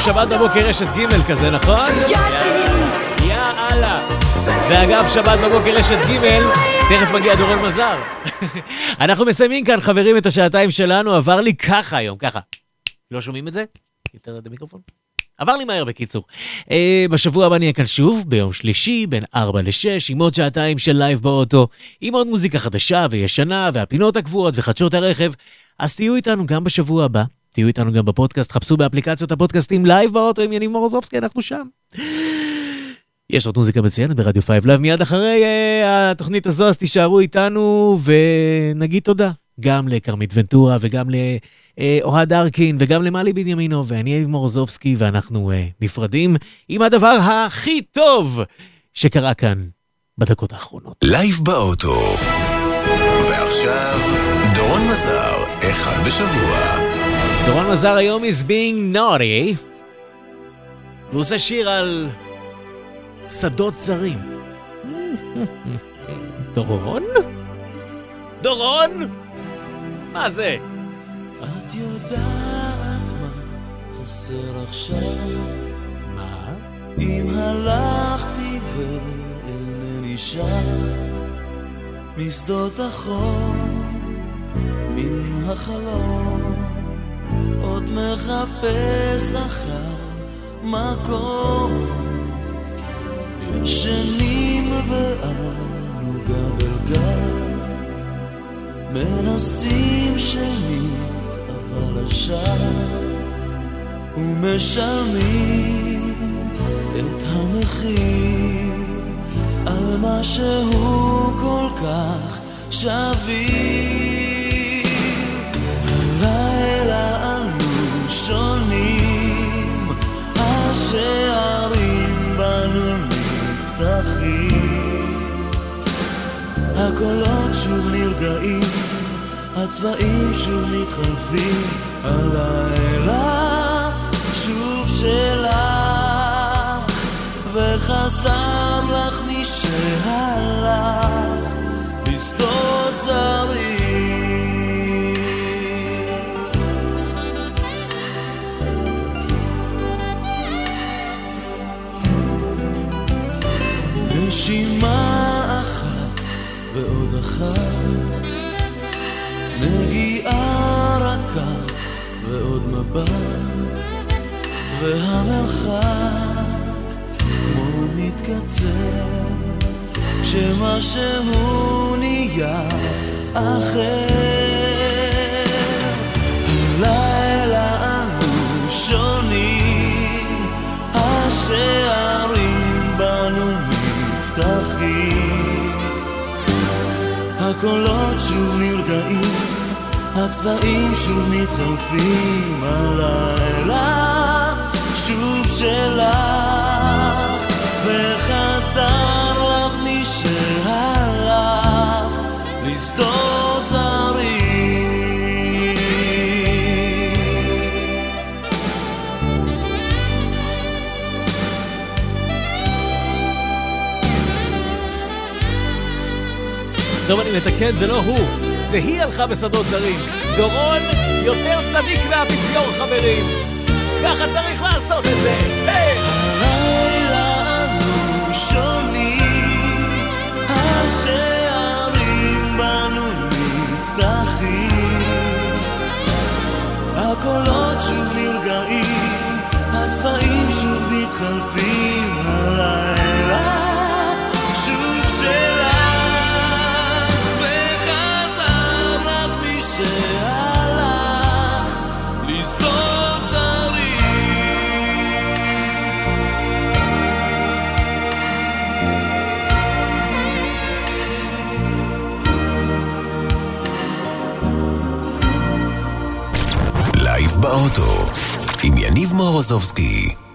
שבת 0.09 0.29
בבוקר 0.29 0.69
רשת 0.69 0.87
ג' 0.87 1.31
כזה, 1.31 1.51
נכון? 1.51 1.81
יאללה. 3.29 4.09
ואגב, 4.71 5.05
שבת 5.15 5.39
בבוקר 5.39 5.77
רשת 5.77 5.99
ג', 6.11 6.43
תכף 6.89 7.15
מגיע 7.15 7.35
דורון 7.35 7.59
מזר. 7.59 7.99
אנחנו 9.05 9.25
מסיימים 9.25 9.65
כאן, 9.65 9.81
חברים, 9.81 10.17
את 10.17 10.27
השעתיים 10.27 10.71
שלנו. 10.71 11.15
עבר 11.15 11.41
לי 11.41 11.55
ככה 11.55 11.97
היום, 11.97 12.19
ככה. 12.19 12.41
לא 13.11 13.21
שומעים 13.21 13.49
את 13.49 13.53
זה? 13.55 13.65
יותר 14.15 14.39
את 14.39 14.47
המיקרופון? 14.47 14.81
עבר 15.39 15.57
לי 15.57 15.65
מהר 15.65 15.85
בקיצור. 15.85 16.25
אה, 16.71 17.07
בשבוע 17.11 17.47
הבא 17.47 17.59
נהיה 17.59 17.73
כאן 17.73 17.87
שוב, 17.87 18.25
ביום 18.29 18.53
שלישי, 18.53 19.07
בין 19.07 19.23
4 19.35 19.63
ל-6, 19.63 19.87
עם 20.09 20.19
עוד 20.19 20.35
שעתיים 20.35 20.79
של 20.79 20.93
לייב 20.93 21.21
באוטו, 21.21 21.69
עם 22.01 22.15
עוד 22.15 22.27
מוזיקה 22.27 22.59
חדשה 22.59 23.07
וישנה, 23.11 23.71
והפינות 23.73 24.17
הקבועות 24.17 24.55
וחדשות 24.57 24.95
הרכב. 24.95 25.33
אז 25.79 25.97
תהיו 25.97 26.15
איתנו 26.15 26.47
גם 26.47 26.65
בשבוע 26.65 27.05
הבא, 27.05 27.23
תהיו 27.53 27.67
איתנו 27.67 27.93
גם 27.93 28.05
בפודקאסט, 28.05 28.53
חפשו 28.53 28.77
באפליקציות 28.77 29.33
הפודקאסטים 29.33 29.87
לייב 29.87 30.13
באוטו 30.13 30.43
עם 30.43 30.53
יניב 30.53 30.71
מורוזובסקי, 30.71 31.19
אנחנו 31.19 31.43
שם. 31.43 31.67
יש 33.31 33.47
עוד 33.47 33.57
מוזיקה 33.57 33.83
מצוינת 33.83 34.17
ברדיו 34.17 34.43
5 34.43 34.65
לייב 34.65 34.81
מיד 34.81 35.03
אחרי 35.03 35.45
אה, 35.45 36.11
התוכנית 36.11 36.47
הזו, 36.47 36.69
אז 36.69 36.79
תישארו 36.79 37.21
איתנו 37.21 37.99
ונגיד 38.05 39.03
תודה. 39.03 39.31
גם 39.61 39.89
לכרמית 39.89 40.31
ונטורה 40.35 40.77
וגם 40.81 41.07
לאוהד 41.11 42.33
ארקין 42.33 42.77
וגם 42.81 43.03
למלי 43.03 43.33
בנימינו 43.33 43.87
ואני 43.87 44.17
יניב 44.17 44.29
מורוזובסקי 44.29 44.95
ואנחנו 44.99 45.51
אה, 45.51 45.67
נפרדים 45.81 46.37
עם 46.69 46.83
הדבר 46.83 47.19
הכי 47.47 47.83
טוב 47.83 48.41
שקרה 48.95 49.35
כאן 49.35 49.67
בדקות 50.19 50.53
האחרונות. 50.53 50.97
לייב 51.05 51.41
באוטו. 51.43 52.17
ועכשיו, 53.31 54.01
דורון 54.55 54.81
מזר, 54.91 55.45
אחד 55.71 56.07
בשבוע. 56.07 56.98
דורון 57.49 57.71
מזר 57.71 57.97
היום 57.97 58.23
is 58.25 58.45
being 58.45 58.95
naughty 58.97 59.57
והוא 61.11 61.21
עושה 61.21 61.39
שיר 61.39 61.69
על 61.71 62.09
שדות 63.29 63.79
זרים. 63.79 64.19
דורון? 66.55 67.03
דורון? 68.43 68.91
מה 70.13 70.31
זה? 70.31 70.57
את 71.41 71.75
יודעת 71.75 73.03
מה 73.21 73.31
חסר 74.03 74.63
עכשיו? 74.69 75.17
מה? 76.15 76.55
אם 77.01 77.27
הלכתי 77.35 78.61
ואינני 78.77 80.17
שם 80.17 80.65
משדות 82.17 82.79
החום 82.79 83.85
מן 84.95 85.51
החלום 85.51 86.48
עוד 87.63 87.83
מחפש 87.91 89.33
אחר 89.33 89.95
מקום. 90.63 91.87
ישנים 93.63 94.71
ואנו 94.89 96.13
גב 96.27 96.63
אל 96.63 96.93
גב. 96.93 97.39
מנסים 98.93 100.19
שנית 100.19 101.39
אבל 101.77 102.07
השאר 102.07 102.57
ומשלמים 104.17 106.15
את 106.97 107.23
המחיר 107.27 108.75
על 109.67 109.97
מה 110.01 110.23
שהוא 110.23 111.33
כל 111.41 111.67
כך 111.83 112.41
שביר. 112.71 114.18
אנו 117.23 118.09
שונים, 118.09 119.89
השערים 120.37 122.37
בנו 122.37 122.97
נפתחים. 123.09 124.69
הקולות 126.77 127.55
שוב 127.65 127.91
נרגעים, 127.91 128.71
הצבעים 129.57 130.31
שוב 130.33 130.75
מתחלפים, 130.75 131.63
הלילה 132.05 133.91
שוב 134.33 134.89
שלך, 135.01 135.49
וחזר 137.53 138.81
לך 138.93 139.21
מי 139.27 139.45
שהלך 139.45 141.41
בשדות 142.03 142.97
זרים. 142.97 143.78
נשימה 154.29 155.61
אחת 155.63 156.21
ועוד 156.75 157.15
אחת, 157.21 158.27
נגיעה 159.61 160.99
רכה 161.01 161.53
ועוד 162.29 162.63
מבט, 162.69 163.81
והמרחק 164.81 165.79
כמו 167.29 167.65
מתקצר, 167.97 169.07
כשמשהו 170.23 171.97
נהיה 171.97 172.69
אחר. 173.35 174.09
הלילה 176.49 178.01
אנו 178.01 178.71
שונים, 178.71 180.27
השערים 180.95 182.38
נפתחים. 184.39 185.73
הקולות 187.39 188.21
שוב 188.29 188.59
נרגעים, 188.59 189.35
הצבעים 190.17 190.93
שוב 190.95 191.35
מתחלפים, 191.35 192.61
הלילה 192.63 194.55
שוב 194.95 195.47
שלך, 195.47 196.17
וחזר 197.85 199.67
לך 199.67 199.77
מי 199.83 200.05
שהלך 200.05 201.49
זרים. 203.63 204.38
טוב, 217.09 217.21
אני 217.21 217.31
מתקן, 217.37 217.77
זה 217.77 217.87
לא 217.87 218.01
הוא, 218.01 218.19
זה 218.65 218.77
היא 218.77 219.03
הלכה 219.03 219.27
בשדות 219.27 219.69
זרים. 219.69 220.01
דורון 220.37 220.83
יותר 221.25 221.61
צדיק 221.73 222.01
מהאפיפיור, 222.11 222.67
חברים. 222.79 223.27
ככה 224.05 224.25
צריך 224.33 224.63
לעשות 224.63 225.07
את 225.07 225.21
זה. 225.23 225.39
נפתחים, 233.73 235.03
הקולות 236.97 237.83
שוב 237.83 238.17
נרגעים, 238.17 239.39
הצבעים 239.73 240.49
שוב 240.51 240.93
מתחלפים, 240.93 242.15
הלילה 242.27 243.58
באוטו, 267.59 268.11
עם 268.63 268.73
יניב 268.77 269.13
מורוזובסקי. 269.13 270.28